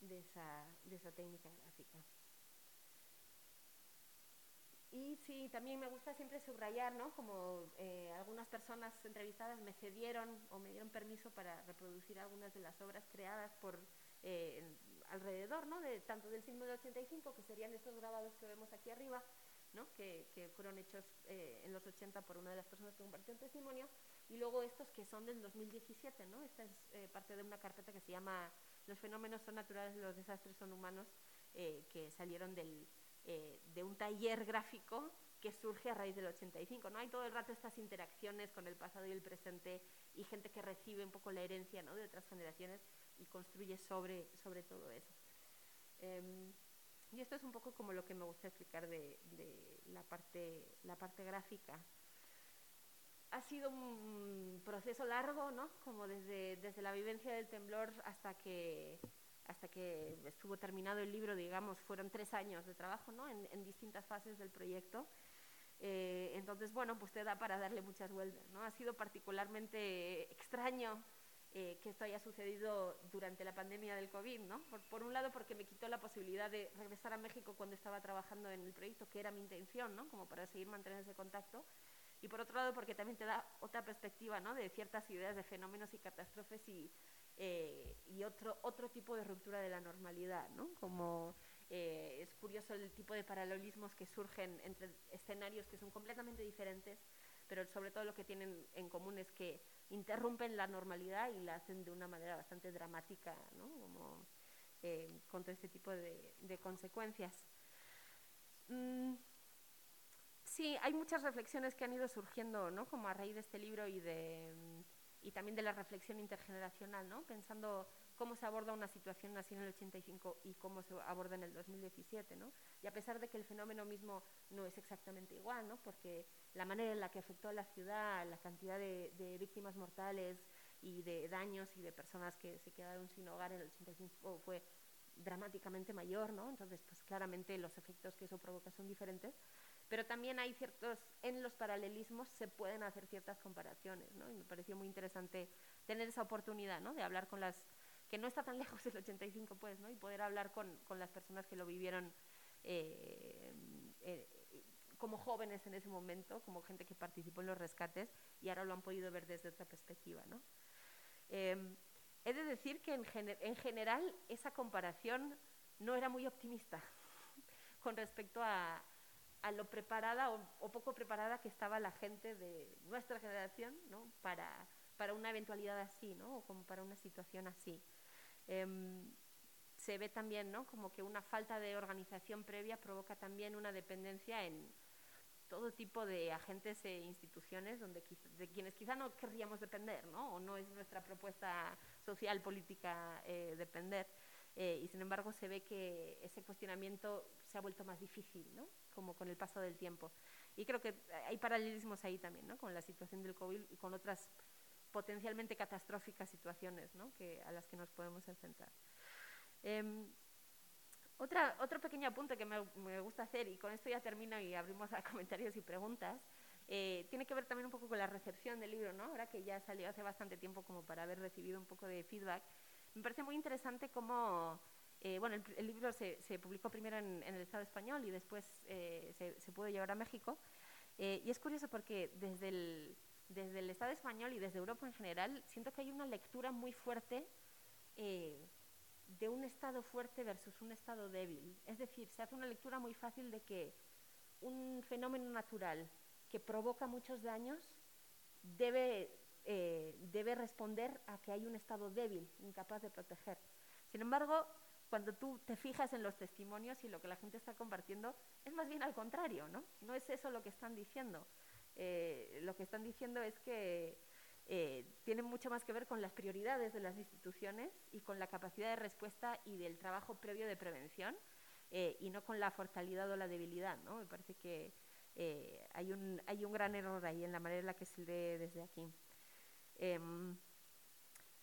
de 0.00 0.18
esa, 0.18 0.66
de 0.84 0.96
esa 0.96 1.12
técnica 1.12 1.48
gráfica. 1.62 1.98
Y 4.90 5.16
sí, 5.26 5.48
también 5.52 5.78
me 5.78 5.86
gusta 5.86 6.14
siempre 6.14 6.40
subrayar, 6.40 6.94
¿no? 6.94 7.14
Como 7.14 7.70
eh, 7.76 8.10
algunas 8.16 8.48
personas 8.48 8.92
entrevistadas 9.04 9.60
me 9.60 9.74
cedieron 9.74 10.40
o 10.50 10.58
me 10.58 10.70
dieron 10.70 10.88
permiso 10.88 11.30
para 11.30 11.62
reproducir 11.62 12.18
algunas 12.18 12.54
de 12.54 12.60
las 12.60 12.80
obras 12.80 13.04
creadas 13.12 13.52
por 13.60 13.78
eh, 14.22 14.62
alrededor, 15.10 15.66
¿no? 15.66 15.78
Tanto 16.06 16.28
del 16.28 16.42
siglo 16.42 16.66
de 16.66 16.72
85, 16.72 17.34
que 17.34 17.42
serían 17.42 17.74
estos 17.74 17.94
grabados 17.96 18.34
que 18.36 18.46
vemos 18.46 18.72
aquí 18.72 18.90
arriba, 18.90 19.22
¿no? 19.72 19.86
Que, 19.94 20.28
que 20.34 20.48
fueron 20.50 20.78
hechos 20.78 21.04
eh, 21.26 21.60
en 21.64 21.72
los 21.72 21.86
80 21.86 22.22
por 22.22 22.36
una 22.36 22.50
de 22.50 22.56
las 22.56 22.66
personas 22.66 22.94
que 22.94 23.02
compartió 23.02 23.36
testimonio, 23.36 23.88
y 24.28 24.36
luego 24.36 24.62
estos 24.62 24.88
que 24.90 25.04
son 25.06 25.24
del 25.24 25.40
2017, 25.40 26.26
¿no? 26.26 26.42
Esta 26.42 26.64
es 26.64 26.70
eh, 26.92 27.08
parte 27.12 27.36
de 27.36 27.42
una 27.42 27.58
carpeta 27.58 27.92
que 27.92 28.00
se 28.00 28.12
llama 28.12 28.50
Los 28.86 28.98
fenómenos 28.98 29.42
son 29.42 29.54
naturales, 29.54 29.96
los 29.96 30.16
desastres 30.16 30.56
son 30.56 30.72
humanos, 30.72 31.06
que 31.54 32.12
salieron 32.12 32.54
del, 32.54 32.86
de 33.24 33.82
un 33.82 33.96
taller 33.96 34.44
gráfico 34.44 35.10
que 35.40 35.52
surge 35.52 35.90
a 35.90 35.94
raíz 35.94 36.16
del 36.16 36.26
85. 36.26 36.90
¿no? 36.90 36.98
Hay 36.98 37.08
todo 37.08 37.24
el 37.24 37.32
rato 37.32 37.52
estas 37.52 37.76
interacciones 37.78 38.50
con 38.52 38.66
el 38.66 38.76
pasado 38.76 39.06
y 39.06 39.12
el 39.12 39.22
presente 39.22 39.80
y 40.14 40.24
gente 40.24 40.50
que 40.50 40.62
recibe 40.62 41.04
un 41.04 41.10
poco 41.10 41.32
la 41.32 41.42
herencia 41.42 41.82
¿no? 41.82 41.94
de 41.94 42.04
otras 42.04 42.26
generaciones 42.26 42.80
y 43.18 43.26
construye 43.26 43.76
sobre, 43.76 44.28
sobre 44.42 44.62
todo 44.62 44.90
eso. 44.90 45.14
Eh, 46.00 46.52
y 47.10 47.20
esto 47.20 47.36
es 47.36 47.42
un 47.42 47.52
poco 47.52 47.72
como 47.72 47.92
lo 47.92 48.04
que 48.04 48.14
me 48.14 48.24
gusta 48.24 48.48
explicar 48.48 48.86
de, 48.86 49.18
de 49.24 49.80
la, 49.86 50.02
parte, 50.02 50.78
la 50.84 50.96
parte 50.96 51.24
gráfica. 51.24 51.78
ha 53.30 53.40
sido 53.42 53.70
un 53.70 54.62
proceso 54.64 55.04
largo, 55.04 55.50
¿no? 55.50 55.68
Como 55.80 56.06
desde, 56.06 56.56
desde 56.56 56.82
la 56.82 56.92
vivencia 56.92 57.32
del 57.32 57.48
temblor 57.48 57.92
hasta 58.04 58.34
que, 58.34 58.98
hasta 59.44 59.68
que 59.68 60.18
estuvo 60.26 60.56
terminado 60.56 61.00
el 61.00 61.12
libro, 61.12 61.34
digamos, 61.34 61.78
fueron 61.80 62.10
tres 62.10 62.32
años 62.34 62.64
de 62.66 62.74
trabajo, 62.74 63.12
¿no? 63.12 63.28
En, 63.28 63.48
en 63.52 63.64
distintas 63.64 64.06
fases 64.06 64.38
del 64.38 64.50
proyecto. 64.50 65.06
Eh, 65.80 66.32
entonces, 66.34 66.72
bueno, 66.72 66.98
pues 66.98 67.12
te 67.12 67.22
da 67.22 67.38
para 67.38 67.58
darle 67.58 67.82
muchas 67.82 68.10
vueltas, 68.10 68.48
¿no? 68.50 68.62
Ha 68.62 68.70
sido 68.72 68.94
particularmente 68.94 70.30
extraño 70.32 71.02
eh, 71.52 71.78
que 71.82 71.90
esto 71.90 72.04
haya 72.04 72.20
sucedido 72.20 72.98
durante 73.10 73.42
la 73.42 73.54
pandemia 73.54 73.96
del 73.96 74.10
COVID, 74.10 74.40
¿no? 74.40 74.62
Por, 74.90 75.02
un 75.02 75.12
lado, 75.12 75.32
porque 75.32 75.54
me 75.54 75.64
quitó 75.64 75.88
la 75.88 75.98
posibilidad 75.98 76.50
de 76.50 76.70
regresar 76.76 77.12
a 77.12 77.16
México 77.16 77.54
cuando 77.56 77.74
estaba 77.74 78.02
trabajando 78.02 78.50
en 78.50 78.60
el 78.60 78.72
proyecto, 78.74 79.08
que 79.08 79.20
era 79.20 79.30
mi 79.30 79.40
intención, 79.40 79.96
¿no? 79.96 80.08
Como 80.10 80.26
para 80.26 80.46
seguir 80.46 80.66
manteniendo 80.66 81.10
ese 81.10 81.16
contacto. 81.16 81.64
Y 82.20 82.28
por 82.28 82.40
otro 82.40 82.56
lado, 82.56 82.74
porque 82.74 82.94
también 82.94 83.16
te 83.16 83.24
da 83.24 83.46
otra 83.60 83.84
perspectiva, 83.84 84.40
¿no? 84.40 84.54
De 84.54 84.68
ciertas 84.70 85.08
ideas 85.10 85.36
de 85.36 85.42
fenómenos 85.42 85.92
y 85.94 85.98
catástrofes 85.98 86.68
y, 86.68 86.90
eh, 87.36 87.96
y 88.06 88.24
otro, 88.24 88.58
otro 88.62 88.90
tipo 88.90 89.16
de 89.16 89.24
ruptura 89.24 89.60
de 89.60 89.70
la 89.70 89.80
normalidad, 89.80 90.48
¿no? 90.50 90.74
Como 90.74 91.34
eh, 91.70 92.18
es 92.20 92.34
curioso 92.36 92.74
el 92.74 92.90
tipo 92.92 93.14
de 93.14 93.24
paralelismos 93.24 93.94
que 93.94 94.06
surgen 94.06 94.60
entre 94.64 94.90
escenarios 95.12 95.66
que 95.68 95.78
son 95.78 95.90
completamente 95.90 96.42
diferentes, 96.42 96.98
pero 97.46 97.64
sobre 97.66 97.90
todo 97.90 98.04
lo 98.04 98.14
que 98.14 98.24
tienen 98.24 98.66
en 98.74 98.88
común 98.88 99.18
es 99.18 99.30
que 99.32 99.62
interrumpen 99.90 100.56
la 100.56 100.66
normalidad 100.66 101.30
y 101.30 101.40
la 101.40 101.56
hacen 101.56 101.84
de 101.84 101.90
una 101.90 102.08
manera 102.08 102.36
bastante 102.36 102.72
dramática, 102.72 103.36
¿no? 103.56 104.26
Eh, 104.82 105.22
con 105.28 105.42
todo 105.42 105.52
este 105.52 105.68
tipo 105.68 105.90
de, 105.90 106.58
consecuencias. 106.62 107.44
Mm, 108.68 109.14
sí, 110.44 110.76
hay 110.82 110.94
muchas 110.94 111.22
reflexiones 111.22 111.74
que 111.74 111.84
han 111.84 111.92
ido 111.92 112.06
surgiendo, 112.06 112.70
¿no? 112.70 112.86
Como 112.86 113.08
a 113.08 113.14
raíz 113.14 113.34
de 113.34 113.40
este 113.40 113.58
libro 113.58 113.88
y, 113.88 113.98
de, 113.98 114.54
y 115.22 115.32
también 115.32 115.56
de 115.56 115.62
la 115.62 115.72
reflexión 115.72 116.20
intergeneracional, 116.20 117.08
¿no? 117.08 117.22
Pensando 117.22 117.88
cómo 118.18 118.34
se 118.34 118.44
aborda 118.44 118.72
una 118.72 118.88
situación 118.88 119.36
así 119.38 119.54
en 119.54 119.62
el 119.62 119.68
85 119.68 120.40
y 120.44 120.54
cómo 120.54 120.82
se 120.82 120.94
aborda 121.06 121.36
en 121.36 121.44
el 121.44 121.54
2017, 121.54 122.36
¿no? 122.36 122.52
Y 122.82 122.86
a 122.86 122.92
pesar 122.92 123.20
de 123.20 123.28
que 123.28 123.36
el 123.36 123.44
fenómeno 123.44 123.84
mismo 123.84 124.24
no 124.50 124.66
es 124.66 124.76
exactamente 124.76 125.34
igual, 125.34 125.66
¿no? 125.68 125.78
Porque 125.78 126.26
la 126.54 126.64
manera 126.64 126.92
en 126.92 127.00
la 127.00 127.10
que 127.10 127.20
afectó 127.20 127.48
a 127.48 127.52
la 127.52 127.64
ciudad, 127.64 128.28
la 128.28 128.38
cantidad 128.38 128.78
de, 128.78 129.12
de 129.16 129.38
víctimas 129.38 129.76
mortales 129.76 130.38
y 130.82 131.02
de 131.02 131.28
daños 131.28 131.68
y 131.76 131.82
de 131.82 131.92
personas 131.92 132.36
que 132.36 132.58
se 132.58 132.72
quedaron 132.72 133.08
sin 133.08 133.28
hogar 133.28 133.52
en 133.52 133.62
el 133.62 133.68
85 133.68 134.40
fue 134.44 134.62
dramáticamente 135.16 135.92
mayor, 135.92 136.32
¿no? 136.32 136.48
Entonces, 136.48 136.80
pues 136.86 137.02
claramente 137.02 137.56
los 137.58 137.76
efectos 137.78 138.14
que 138.14 138.26
eso 138.26 138.38
provoca 138.38 138.70
son 138.70 138.86
diferentes, 138.86 139.34
pero 139.88 140.04
también 140.04 140.38
hay 140.38 140.54
ciertos, 140.54 140.98
en 141.22 141.42
los 141.42 141.54
paralelismos 141.54 142.28
se 142.38 142.46
pueden 142.46 142.82
hacer 142.82 143.06
ciertas 143.06 143.38
comparaciones, 143.38 144.12
¿no? 144.14 144.28
Y 144.30 144.34
me 144.34 144.44
pareció 144.44 144.76
muy 144.76 144.86
interesante 144.86 145.48
tener 145.86 146.08
esa 146.08 146.22
oportunidad, 146.22 146.80
¿no? 146.80 146.94
De 146.94 147.02
hablar 147.02 147.26
con 147.28 147.40
las, 147.40 147.56
que 148.08 148.18
no 148.18 148.26
está 148.26 148.42
tan 148.42 148.58
lejos 148.58 148.82
del 148.84 148.96
85, 148.96 149.56
pues, 149.56 149.78
¿no? 149.80 149.90
Y 149.90 149.94
poder 149.94 150.22
hablar 150.22 150.52
con, 150.52 150.76
con 150.84 150.98
las 150.98 151.10
personas 151.10 151.46
que 151.46 151.56
lo 151.56 151.66
vivieron 151.66 152.12
eh, 152.64 153.52
eh, 154.00 154.26
como 154.98 155.16
jóvenes 155.16 155.66
en 155.66 155.74
ese 155.74 155.88
momento, 155.88 156.40
como 156.42 156.62
gente 156.62 156.84
que 156.84 156.94
participó 156.94 157.40
en 157.40 157.46
los 157.46 157.58
rescates 157.58 158.12
y 158.40 158.48
ahora 158.48 158.64
lo 158.64 158.74
han 158.74 158.82
podido 158.82 159.10
ver 159.10 159.26
desde 159.26 159.48
otra 159.48 159.64
perspectiva, 159.64 160.24
¿no? 160.26 160.42
Eh, 161.28 161.76
he 162.24 162.32
de 162.32 162.44
decir 162.44 162.82
que 162.82 162.94
en, 162.94 163.04
gener 163.04 163.38
en 163.40 163.56
general 163.56 164.14
esa 164.28 164.50
comparación 164.50 165.38
no 165.78 165.94
era 165.94 166.08
muy 166.08 166.26
optimista 166.26 166.82
con 167.80 167.96
respecto 167.96 168.42
a, 168.42 168.82
a 169.42 169.52
lo 169.52 169.70
preparada 169.70 170.30
o, 170.30 170.40
o, 170.60 170.70
poco 170.70 170.94
preparada 170.94 171.40
que 171.40 171.48
estaba 171.48 171.78
la 171.78 171.92
gente 171.92 172.34
de 172.34 172.76
nuestra 172.84 173.20
generación 173.20 173.78
¿no? 173.88 174.10
para, 174.20 174.66
para 174.96 175.14
una 175.14 175.30
eventualidad 175.30 175.78
así, 175.78 176.14
¿no? 176.14 176.38
o 176.38 176.44
como 176.44 176.64
para 176.64 176.82
una 176.82 176.96
situación 176.96 177.46
así. 177.46 177.80
Eh, 178.48 178.66
se 179.78 179.96
ve 179.96 180.08
también 180.08 180.50
¿no? 180.50 180.66
como 180.66 180.92
que 180.92 181.02
una 181.02 181.22
falta 181.22 181.60
de 181.60 181.76
organización 181.76 182.44
previa 182.44 182.80
provoca 182.80 183.16
también 183.16 183.54
una 183.54 183.72
dependencia 183.72 184.44
en 184.44 184.70
todo 185.48 185.72
tipo 185.72 186.04
de 186.04 186.30
agentes 186.30 186.84
e 186.84 186.98
instituciones 186.98 187.80
donde, 187.80 188.02
de 188.36 188.48
quienes 188.48 188.74
quizá 188.74 188.94
no 188.96 189.16
querríamos 189.16 189.60
depender, 189.60 190.04
¿no? 190.08 190.34
o 190.34 190.40
no 190.40 190.56
es 190.56 190.68
nuestra 190.70 191.02
propuesta 191.02 191.78
social, 192.04 192.42
política 192.42 193.22
eh, 193.24 193.54
depender. 193.56 194.06
Eh, 194.56 194.80
y 194.82 194.88
sin 194.88 195.00
embargo 195.00 195.32
se 195.32 195.46
ve 195.46 195.62
que 195.62 196.18
ese 196.20 196.42
cuestionamiento 196.42 197.30
se 197.46 197.56
ha 197.56 197.60
vuelto 197.60 197.84
más 197.84 198.00
difícil, 198.00 198.52
¿no? 198.54 198.68
como 198.92 199.14
con 199.14 199.28
el 199.28 199.36
paso 199.36 199.60
del 199.60 199.76
tiempo. 199.76 200.10
Y 200.56 200.66
creo 200.66 200.80
que 200.80 200.94
hay 201.26 201.38
paralelismos 201.38 202.04
ahí 202.04 202.18
también, 202.18 202.46
¿no? 202.46 202.58
con 202.58 202.74
la 202.74 202.82
situación 202.82 203.22
del 203.22 203.34
COVID 203.34 203.62
y 203.70 203.76
con 203.76 203.94
otras 203.94 204.28
potencialmente 204.90 205.56
catastróficas 205.56 206.28
situaciones 206.28 206.94
¿no? 206.94 207.12
que, 207.14 207.42
a 207.42 207.52
las 207.52 207.66
que 207.66 207.76
nos 207.76 207.90
podemos 207.90 208.26
enfrentar. 208.28 208.72
Eh, 209.62 210.06
otra, 211.18 211.56
otro 211.60 211.80
pequeño 211.80 212.08
apunte 212.08 212.36
que 212.36 212.44
me, 212.44 213.00
gusta 213.00 213.24
hacer, 213.24 213.48
y 213.48 213.58
con 213.58 213.72
esto 213.72 213.90
ya 213.90 214.00
termino 214.00 214.38
y 214.38 214.54
abrimos 214.54 214.92
a 214.92 215.02
comentarios 215.10 215.56
y 215.56 215.62
preguntas, 215.62 216.20
eh, 216.68 217.06
tiene 217.10 217.26
que 217.26 217.34
ver 217.34 217.44
también 217.44 217.66
un 217.66 217.72
poco 217.72 217.88
con 217.88 217.98
la 217.98 218.06
recepción 218.06 218.60
del 218.60 218.70
libro, 218.70 218.92
¿no? 218.92 219.04
ahora 219.04 219.28
que 219.28 219.42
ya 219.42 219.60
salió 219.60 219.88
hace 219.88 220.02
bastante 220.02 220.36
tiempo 220.36 220.62
como 220.62 220.84
para 220.84 221.02
haber 221.02 221.18
recibido 221.18 221.58
un 221.58 221.66
poco 221.66 221.86
de 221.86 222.04
feedback. 222.04 222.42
Me 222.94 223.02
parece 223.02 223.24
muy 223.24 223.34
interesante 223.34 223.88
cómo, 223.88 224.60
eh, 225.00 225.18
bueno, 225.18 225.42
el, 225.56 225.66
libro 225.66 225.92
se, 225.92 226.16
publicó 226.40 226.70
primero 226.70 226.96
en, 226.98 227.22
el 227.22 227.40
Estado 227.40 227.64
español 227.64 228.04
y 228.04 228.10
después 228.10 228.64
eh, 228.68 229.12
se, 229.18 229.40
se, 229.40 229.52
pudo 229.52 229.68
llevar 229.68 229.90
a 229.90 229.94
México. 229.94 230.38
Y 231.00 231.30
es 231.30 231.38
curioso 231.38 231.68
porque 231.68 232.10
desde 232.16 232.48
el, 232.48 232.98
desde 233.28 233.58
el 233.58 233.70
Estado 233.70 233.92
español 233.92 234.32
y 234.32 234.38
desde 234.38 234.58
Europa 234.58 234.86
en 234.86 234.94
general, 234.94 235.42
siento 235.46 235.72
que 235.72 235.82
hay 235.82 235.90
una 235.90 236.06
lectura 236.06 236.50
muy 236.50 236.72
fuerte 236.72 237.26
eh, 237.96 238.48
de 239.06 239.28
un 239.28 239.44
estado 239.44 239.82
fuerte 239.82 240.22
versus 240.24 240.60
un 240.60 240.72
estado 240.72 241.08
débil. 241.08 241.56
Es 241.66 241.78
decir, 241.78 242.08
se 242.08 242.22
hace 242.22 242.34
una 242.34 242.46
lectura 242.46 242.78
muy 242.78 242.94
fácil 242.94 243.30
de 243.30 243.40
que 243.42 243.74
un 244.40 244.82
fenómeno 244.82 245.30
natural 245.30 245.88
que 246.30 246.40
provoca 246.40 246.86
muchos 246.86 247.22
daños 247.22 247.58
debe, 248.42 249.10
eh, 249.44 249.96
debe 250.12 250.34
responder 250.34 251.00
a 251.06 251.18
que 251.18 251.32
hay 251.32 251.46
un 251.46 251.56
estado 251.56 251.90
débil, 251.90 252.30
incapaz 252.40 252.82
de 252.82 252.90
proteger. 252.90 253.38
Sin 253.90 254.02
embargo, 254.02 254.46
cuando 254.90 255.14
tú 255.14 255.38
te 255.44 255.56
fijas 255.56 255.92
en 255.92 256.02
los 256.02 256.16
testimonios 256.16 256.82
y 256.84 256.88
lo 256.88 257.00
que 257.00 257.08
la 257.08 257.16
gente 257.16 257.36
está 257.36 257.54
compartiendo, 257.54 258.14
es 258.44 258.52
más 258.52 258.68
bien 258.68 258.82
al 258.82 258.94
contrario, 258.94 259.48
¿no? 259.48 259.64
No 259.80 259.94
es 259.94 260.08
eso 260.10 260.30
lo 260.30 260.42
que 260.42 260.48
están 260.50 260.74
diciendo. 260.74 261.26
Eh, 261.78 262.40
lo 262.42 262.54
que 262.54 262.64
están 262.64 262.84
diciendo 262.84 263.22
es 263.22 263.38
que 263.40 263.98
eh, 264.50 264.84
tiene 265.04 265.20
mucho 265.22 265.50
más 265.50 265.62
que 265.62 265.74
ver 265.74 265.86
con 265.86 266.00
las 266.00 266.10
prioridades 266.10 266.72
de 266.72 266.80
las 266.80 266.96
instituciones 266.96 267.70
y 267.92 268.00
con 268.00 268.18
la 268.18 268.28
capacidad 268.28 268.70
de 268.70 268.76
respuesta 268.76 269.38
y 269.44 269.58
del 269.58 269.76
trabajo 269.76 270.14
previo 270.14 270.46
de 270.46 270.56
prevención 270.56 271.14
eh, 271.70 271.98
y 272.00 272.08
no 272.08 272.24
con 272.24 272.40
la 272.40 272.50
fortalidad 272.50 273.10
o 273.10 273.16
la 273.16 273.28
debilidad. 273.28 273.76
¿no? 273.84 273.98
Me 273.98 274.06
parece 274.06 274.34
que 274.34 274.72
eh, 275.16 275.66
hay, 275.74 275.92
un, 275.92 276.22
hay 276.26 276.46
un 276.46 276.52
gran 276.52 276.74
error 276.74 277.04
ahí 277.04 277.24
en 277.24 277.32
la 277.32 277.40
manera 277.40 277.60
en 277.60 277.66
la 277.66 277.76
que 277.76 277.84
se 277.84 278.00
lee 278.00 278.38
desde 278.38 278.62
aquí. 278.62 278.90
Em, 279.74 280.34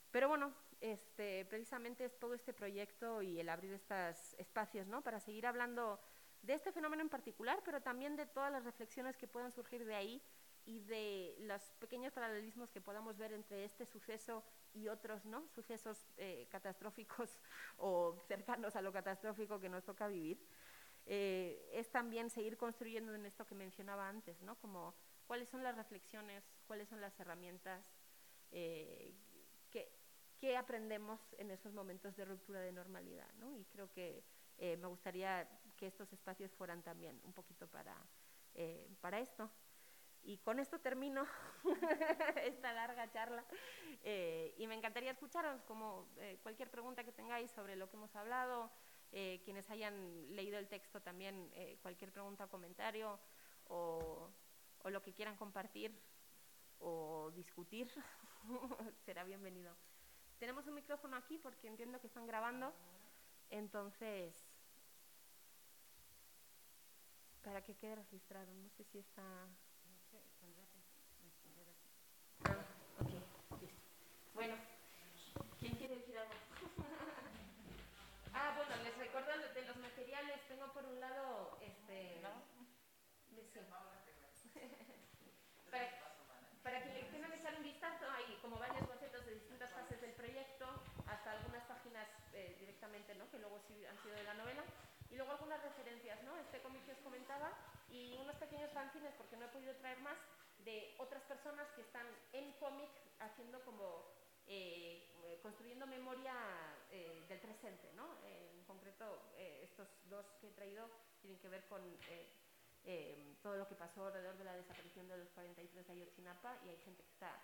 pero 0.09 0.27
bueno, 0.27 0.51
este, 0.81 1.45
precisamente 1.45 2.05
es 2.05 2.17
todo 2.17 2.33
este 2.33 2.53
proyecto 2.53 3.21
y 3.21 3.39
el 3.39 3.49
abrir 3.49 3.73
estos 3.73 4.33
espacios 4.39 4.87
¿no? 4.87 5.03
para 5.03 5.19
seguir 5.19 5.45
hablando 5.45 5.99
de 6.45 6.53
este 6.53 6.71
fenómeno 6.71 7.01
en 7.01 7.09
particular, 7.09 7.61
pero 7.65 7.81
también 7.81 8.15
de 8.15 8.25
todas 8.25 8.51
las 8.51 8.63
reflexiones 8.63 9.17
que 9.17 9.27
puedan 9.27 9.51
surgir 9.51 9.85
de 9.85 9.95
ahí 9.95 10.21
y 10.65 10.79
de 10.79 11.35
los 11.39 11.61
pequeños 11.79 12.13
paralelismos 12.13 12.71
que 12.71 12.81
podamos 12.81 13.17
ver 13.17 13.33
entre 13.33 13.65
este 13.65 13.85
suceso 13.85 14.43
y 14.73 14.87
otros 14.87 15.25
¿no? 15.25 15.47
sucesos 15.49 16.07
eh, 16.17 16.47
catastróficos 16.49 17.39
o 17.77 18.17
cercanos 18.27 18.75
a 18.75 18.81
lo 18.81 18.91
catastrófico 18.91 19.59
que 19.59 19.69
nos 19.69 19.83
toca 19.83 20.07
vivir, 20.07 20.39
eh, 21.05 21.69
es 21.73 21.89
también 21.91 22.29
seguir 22.29 22.57
construyendo 22.57 23.13
en 23.13 23.25
esto 23.25 23.45
que 23.45 23.55
mencionaba 23.55 24.09
antes, 24.09 24.41
¿no? 24.41 24.55
como 24.55 24.95
cuáles 25.27 25.49
son 25.49 25.63
las 25.63 25.75
reflexiones, 25.75 26.43
cuáles 26.67 26.89
son 26.89 26.99
las 26.99 27.19
herramientas, 27.19 27.91
eh, 28.51 29.13
qué, 29.69 29.91
qué, 30.39 30.57
aprendemos 30.57 31.19
en 31.37 31.51
esos 31.51 31.73
momentos 31.73 32.15
de 32.15 32.25
ruptura 32.25 32.59
de 32.59 32.71
normalidad. 32.71 33.31
¿no? 33.35 33.55
Y 33.55 33.65
creo 33.65 33.91
que 33.91 34.23
eh, 34.57 34.77
me 34.77 34.87
gustaría 34.87 35.47
que 35.77 35.87
estos 35.87 36.11
espacios 36.13 36.51
fueran 36.53 36.81
también 36.81 37.19
un 37.23 37.33
poquito 37.33 37.67
para, 37.67 37.95
eh, 38.53 38.89
para 39.01 39.19
esto. 39.19 39.49
Y 40.23 40.37
con 40.39 40.59
esto 40.59 40.79
termino 40.79 41.25
esta 42.43 42.73
larga 42.73 43.09
charla 43.11 43.45
eh, 44.01 44.55
y 44.57 44.65
me 44.65 44.73
encantaría 44.73 45.11
escucharos 45.11 45.61
como 45.63 46.07
cualquier 46.41 46.71
pregunta 46.71 47.03
que 47.03 47.11
tengáis 47.11 47.51
sobre 47.51 47.75
lo 47.75 47.89
que 47.89 47.97
hemos 47.97 48.15
hablado, 48.15 48.71
quienes 49.11 49.69
hayan 49.69 50.35
leído 50.35 50.57
el 50.57 50.67
texto 50.67 50.99
también, 50.99 51.49
cualquier 51.81 52.11
pregunta 52.11 52.45
o 52.45 52.49
comentario 52.49 53.19
o, 53.67 54.29
lo 54.85 55.01
que 55.01 55.13
quieran 55.13 55.35
compartir 55.35 55.91
o 56.79 57.31
discutir, 57.35 57.89
será 59.05 59.23
bienvenido. 59.23 59.75
Tenemos 60.37 60.67
un 60.67 60.75
micrófono 60.75 61.15
aquí 61.15 61.37
porque 61.37 61.67
entiendo 61.67 61.99
que 61.99 62.07
están 62.07 62.27
grabando, 62.27 62.73
entonces, 63.49 64.35
para 67.43 67.61
que 67.63 67.75
quede 67.75 67.95
registrado, 67.95 68.53
no 68.53 68.69
sé 68.69 68.83
si 68.85 68.99
está... 68.99 69.21
No 69.23 69.99
sé, 70.11 70.19
Ah, 72.43 72.65
ok, 72.99 73.09
listo. 73.09 73.79
Bueno, 74.33 74.55
¿quién 75.59 75.75
quiere 75.77 75.95
decir 75.97 76.17
algo? 76.17 76.33
ah, 78.33 78.53
bueno, 78.57 78.83
les 78.83 78.97
recuerdo 78.97 79.31
de 79.53 79.61
los 79.65 79.77
materiales. 79.77 80.47
Tengo 80.47 80.71
por 80.73 80.85
un 80.85 80.99
lado, 80.99 81.57
este... 81.61 82.19
¿No? 82.21 82.29
Han 92.85 93.97
sido 94.03 94.15
de 94.15 94.23
la 94.23 94.33
novela. 94.33 94.63
Y 95.09 95.15
luego 95.15 95.31
algunas 95.31 95.61
referencias, 95.61 96.21
¿no? 96.23 96.35
Este 96.37 96.61
cómic 96.61 96.85
que 96.85 96.93
os 96.93 96.99
comentaba 96.99 97.51
y 97.89 98.17
unos 98.17 98.35
pequeños 98.37 98.71
fanzines, 98.71 99.13
porque 99.17 99.37
no 99.37 99.45
he 99.45 99.49
podido 99.49 99.75
traer 99.75 99.99
más, 99.99 100.17
de 100.59 100.95
otras 100.97 101.21
personas 101.23 101.67
que 101.75 101.81
están 101.81 102.07
en 102.33 102.51
cómic 102.53 102.89
haciendo 103.19 103.63
como, 103.65 104.05
eh, 104.47 105.39
construyendo 105.43 105.85
memoria 105.85 106.33
eh, 106.89 107.23
del 107.27 107.39
presente, 107.39 107.91
¿no? 107.93 108.17
en 108.25 108.63
concreto, 108.63 109.29
eh, 109.37 109.61
estos 109.63 109.87
dos 110.09 110.25
que 110.41 110.47
he 110.47 110.51
traído 110.51 110.89
tienen 111.21 111.39
que 111.39 111.49
ver 111.49 111.65
con 111.67 111.81
todo 113.43 113.57
lo 113.57 113.67
que 113.67 113.75
pasó 113.75 114.07
alrededor 114.07 114.37
de 114.37 114.43
la 114.43 114.55
desaparición 114.55 115.07
de 115.07 115.17
los 115.17 115.29
43 115.29 115.87
de 115.87 115.93
Ayotzinapa 115.93 116.57
y 116.65 116.69
hay 116.69 116.77
gente 116.77 117.03
que 117.03 117.11
está 117.11 117.39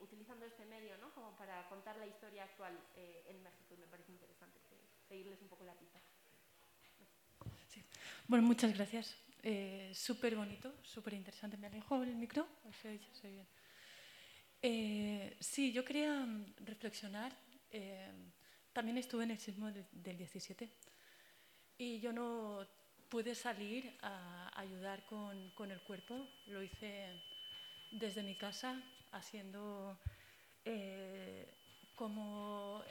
utilizando 0.00 0.46
este 0.46 0.64
medio 0.66 0.96
¿no? 0.98 1.12
como 1.14 1.36
para 1.36 1.68
contar 1.68 1.96
la 1.96 2.06
historia 2.06 2.44
actual 2.44 2.78
en 2.94 3.42
México 3.42 3.76
me 3.78 3.86
parece 3.86 4.12
interesante 4.12 4.58
seguirles 5.10 5.42
un 5.42 5.48
poco 5.48 5.64
la 5.64 5.74
pista. 5.74 6.00
Bueno, 8.28 8.46
muchas 8.46 8.72
gracias. 8.72 9.16
Eh, 9.42 9.90
súper 9.92 10.36
bonito, 10.36 10.72
súper 10.84 11.14
interesante. 11.14 11.56
¿Me 11.56 11.66
alejo 11.66 12.00
el 12.04 12.14
micro? 12.14 12.46
Eh, 14.62 15.36
sí, 15.40 15.72
yo 15.72 15.84
quería 15.84 16.14
mm, 16.14 16.54
reflexionar. 16.64 17.32
Eh, 17.72 18.08
también 18.72 18.98
estuve 18.98 19.24
en 19.24 19.32
el 19.32 19.40
sismo 19.40 19.72
del, 19.72 20.16
17 20.16 20.70
y 21.78 21.98
yo 21.98 22.12
no 22.12 22.64
pude 23.08 23.34
salir 23.34 23.98
a 24.02 24.52
ayudar 24.60 25.04
con, 25.06 25.70
el 25.70 25.80
cuerpo. 25.80 26.28
Lo 26.46 26.62
hice 26.62 27.20
desde 27.90 28.22
mi 28.22 28.36
casa, 28.36 28.80
haciendo 29.12 29.98
como 31.94 32.84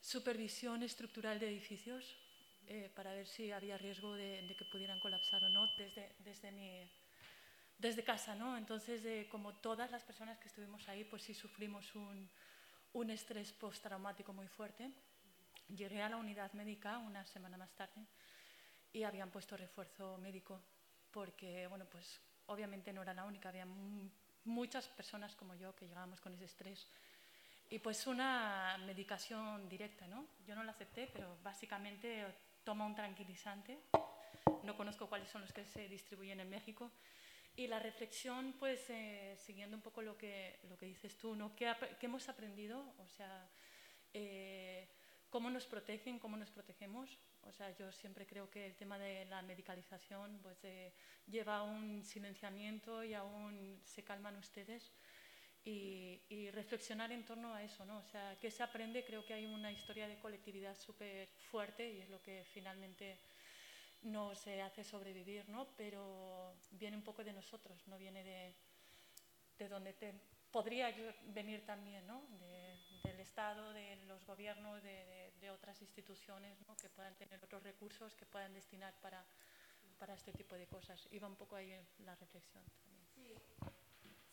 supervisión 0.00 0.82
estructural 0.84 1.38
de 1.40 1.48
edificios 1.48 2.16
eh, 2.68 2.90
para 2.94 3.12
ver 3.12 3.26
si 3.26 3.52
había 3.52 3.78
riesgo 3.78 4.14
de, 4.14 4.54
que 4.58 4.64
pudieran 4.64 4.98
colapsar 4.98 5.44
o 5.44 5.48
no 5.48 5.66
desde, 5.76 6.14
desde, 6.18 6.50
mi, 6.50 6.88
desde 7.78 8.02
casa. 8.02 8.34
¿no? 8.34 8.56
Entonces, 8.56 9.04
eh, 9.04 9.28
como 9.30 9.54
todas 9.54 9.90
las 9.90 10.04
personas 10.04 10.38
que 10.38 10.48
estuvimos 10.48 10.88
ahí, 10.88 11.04
pues 11.04 11.22
sí 11.22 11.34
sufrimos 11.34 11.94
un, 11.94 12.28
un 12.92 13.10
estrés 13.10 13.52
postraumático 13.52 14.32
muy 14.32 14.48
fuerte. 14.48 14.90
Llegué 15.68 16.02
a 16.02 16.08
la 16.08 16.16
unidad 16.16 16.52
médica 16.52 16.98
una 16.98 17.24
semana 17.26 17.56
más 17.56 17.74
tarde 17.74 18.06
y 18.92 19.02
habían 19.02 19.30
puesto 19.30 19.56
refuerzo 19.56 20.18
médico 20.18 20.60
porque, 21.10 21.66
bueno, 21.66 21.84
pues 21.86 22.20
obviamente 22.46 22.92
no 22.92 23.02
era 23.02 23.14
la 23.14 23.24
única, 23.24 23.48
había 23.48 23.66
muchas 24.46 24.88
personas 24.88 25.34
como 25.34 25.54
yo 25.54 25.74
que 25.74 25.86
llegábamos 25.86 26.20
con 26.20 26.34
ese 26.34 26.44
estrés 26.44 26.88
y 27.68 27.78
pues 27.80 28.06
una 28.06 28.78
medicación 28.86 29.68
directa, 29.68 30.06
¿no? 30.06 30.26
Yo 30.46 30.54
no 30.54 30.62
la 30.62 30.72
acepté, 30.72 31.08
pero 31.12 31.36
básicamente 31.42 32.24
toma 32.62 32.86
un 32.86 32.94
tranquilizante. 32.94 33.78
No 34.62 34.76
conozco 34.76 35.08
cuáles 35.08 35.28
son 35.28 35.42
los 35.42 35.52
que 35.52 35.64
se 35.64 35.88
distribuyen 35.88 36.40
en 36.40 36.48
México. 36.48 36.92
Y 37.56 37.66
la 37.66 37.78
reflexión, 37.78 38.54
pues, 38.58 38.88
eh, 38.90 39.36
siguiendo 39.38 39.76
un 39.76 39.82
poco 39.82 40.02
lo 40.02 40.16
que, 40.16 40.60
lo 40.68 40.76
que 40.76 40.86
dices 40.86 41.16
tú, 41.16 41.34
¿no? 41.34 41.56
¿Qué, 41.56 41.74
hemos 42.02 42.28
aprendido? 42.28 42.94
O 42.98 43.08
sea, 43.08 43.48
eh, 44.12 44.88
¿cómo 45.30 45.50
nos 45.50 45.66
protegen? 45.66 46.18
¿Cómo 46.18 46.36
nos 46.36 46.50
protegemos? 46.50 47.18
O 47.48 47.52
sea, 47.52 47.70
yo 47.76 47.90
siempre 47.92 48.26
creo 48.26 48.50
que 48.50 48.66
el 48.66 48.76
tema 48.76 48.98
de 48.98 49.24
la 49.26 49.42
medicalización 49.42 50.40
pues, 50.42 50.58
eh, 50.64 50.92
lleva 51.26 51.58
a 51.58 51.62
un 51.62 52.02
silenciamiento 52.02 53.04
y 53.04 53.14
aún 53.14 53.80
se 53.84 54.02
calman 54.02 54.36
ustedes 54.36 54.92
y, 55.64 56.50
reflexionar 56.52 57.10
en 57.12 57.24
torno 57.24 57.52
a 57.52 57.62
eso, 57.62 57.84
¿no? 57.84 57.98
O 57.98 58.02
sea, 58.02 58.38
¿qué 58.40 58.50
se 58.50 58.62
aprende? 58.62 59.04
Creo 59.04 59.24
que 59.24 59.34
hay 59.34 59.46
una 59.46 59.72
historia 59.72 60.06
de 60.06 60.18
colectividad 60.18 60.76
súper 60.78 61.28
fuerte 61.50 61.92
y 61.92 62.00
es 62.00 62.08
lo 62.08 62.22
que 62.22 62.44
finalmente 62.52 63.18
nos 64.02 64.46
hace 64.46 64.84
sobrevivir, 64.84 65.48
¿no? 65.48 65.66
Pero 65.76 66.54
viene 66.70 66.96
un 66.96 67.02
poco 67.02 67.24
de 67.24 67.32
nosotros, 67.32 67.86
no 67.88 67.98
viene 67.98 68.22
de, 68.22 68.54
de 69.58 69.68
donde 69.68 69.92
te, 69.92 70.14
podría 70.52 70.94
venir 71.34 71.66
también, 71.66 72.06
¿no? 72.06 72.22
Del 73.06 73.20
Estado, 73.20 73.72
de 73.72 73.96
los 74.06 74.24
gobiernos, 74.24 74.82
de, 74.82 75.32
de, 75.40 75.50
otras 75.50 75.80
instituciones, 75.80 76.60
¿no? 76.66 76.76
Que 76.76 76.88
puedan 76.90 77.14
tener 77.16 77.42
otros 77.42 77.62
recursos 77.62 78.14
que 78.14 78.26
puedan 78.26 78.52
destinar 78.52 78.94
para, 79.00 79.24
para 79.98 80.14
este 80.14 80.32
tipo 80.32 80.56
de 80.56 80.66
cosas. 80.66 81.06
Iba 81.10 81.28
un 81.28 81.36
poco 81.36 81.56
ahí 81.56 81.72
la 81.98 82.14
reflexión 82.16 82.64
también. 82.64 83.06
Sí. 83.14 83.34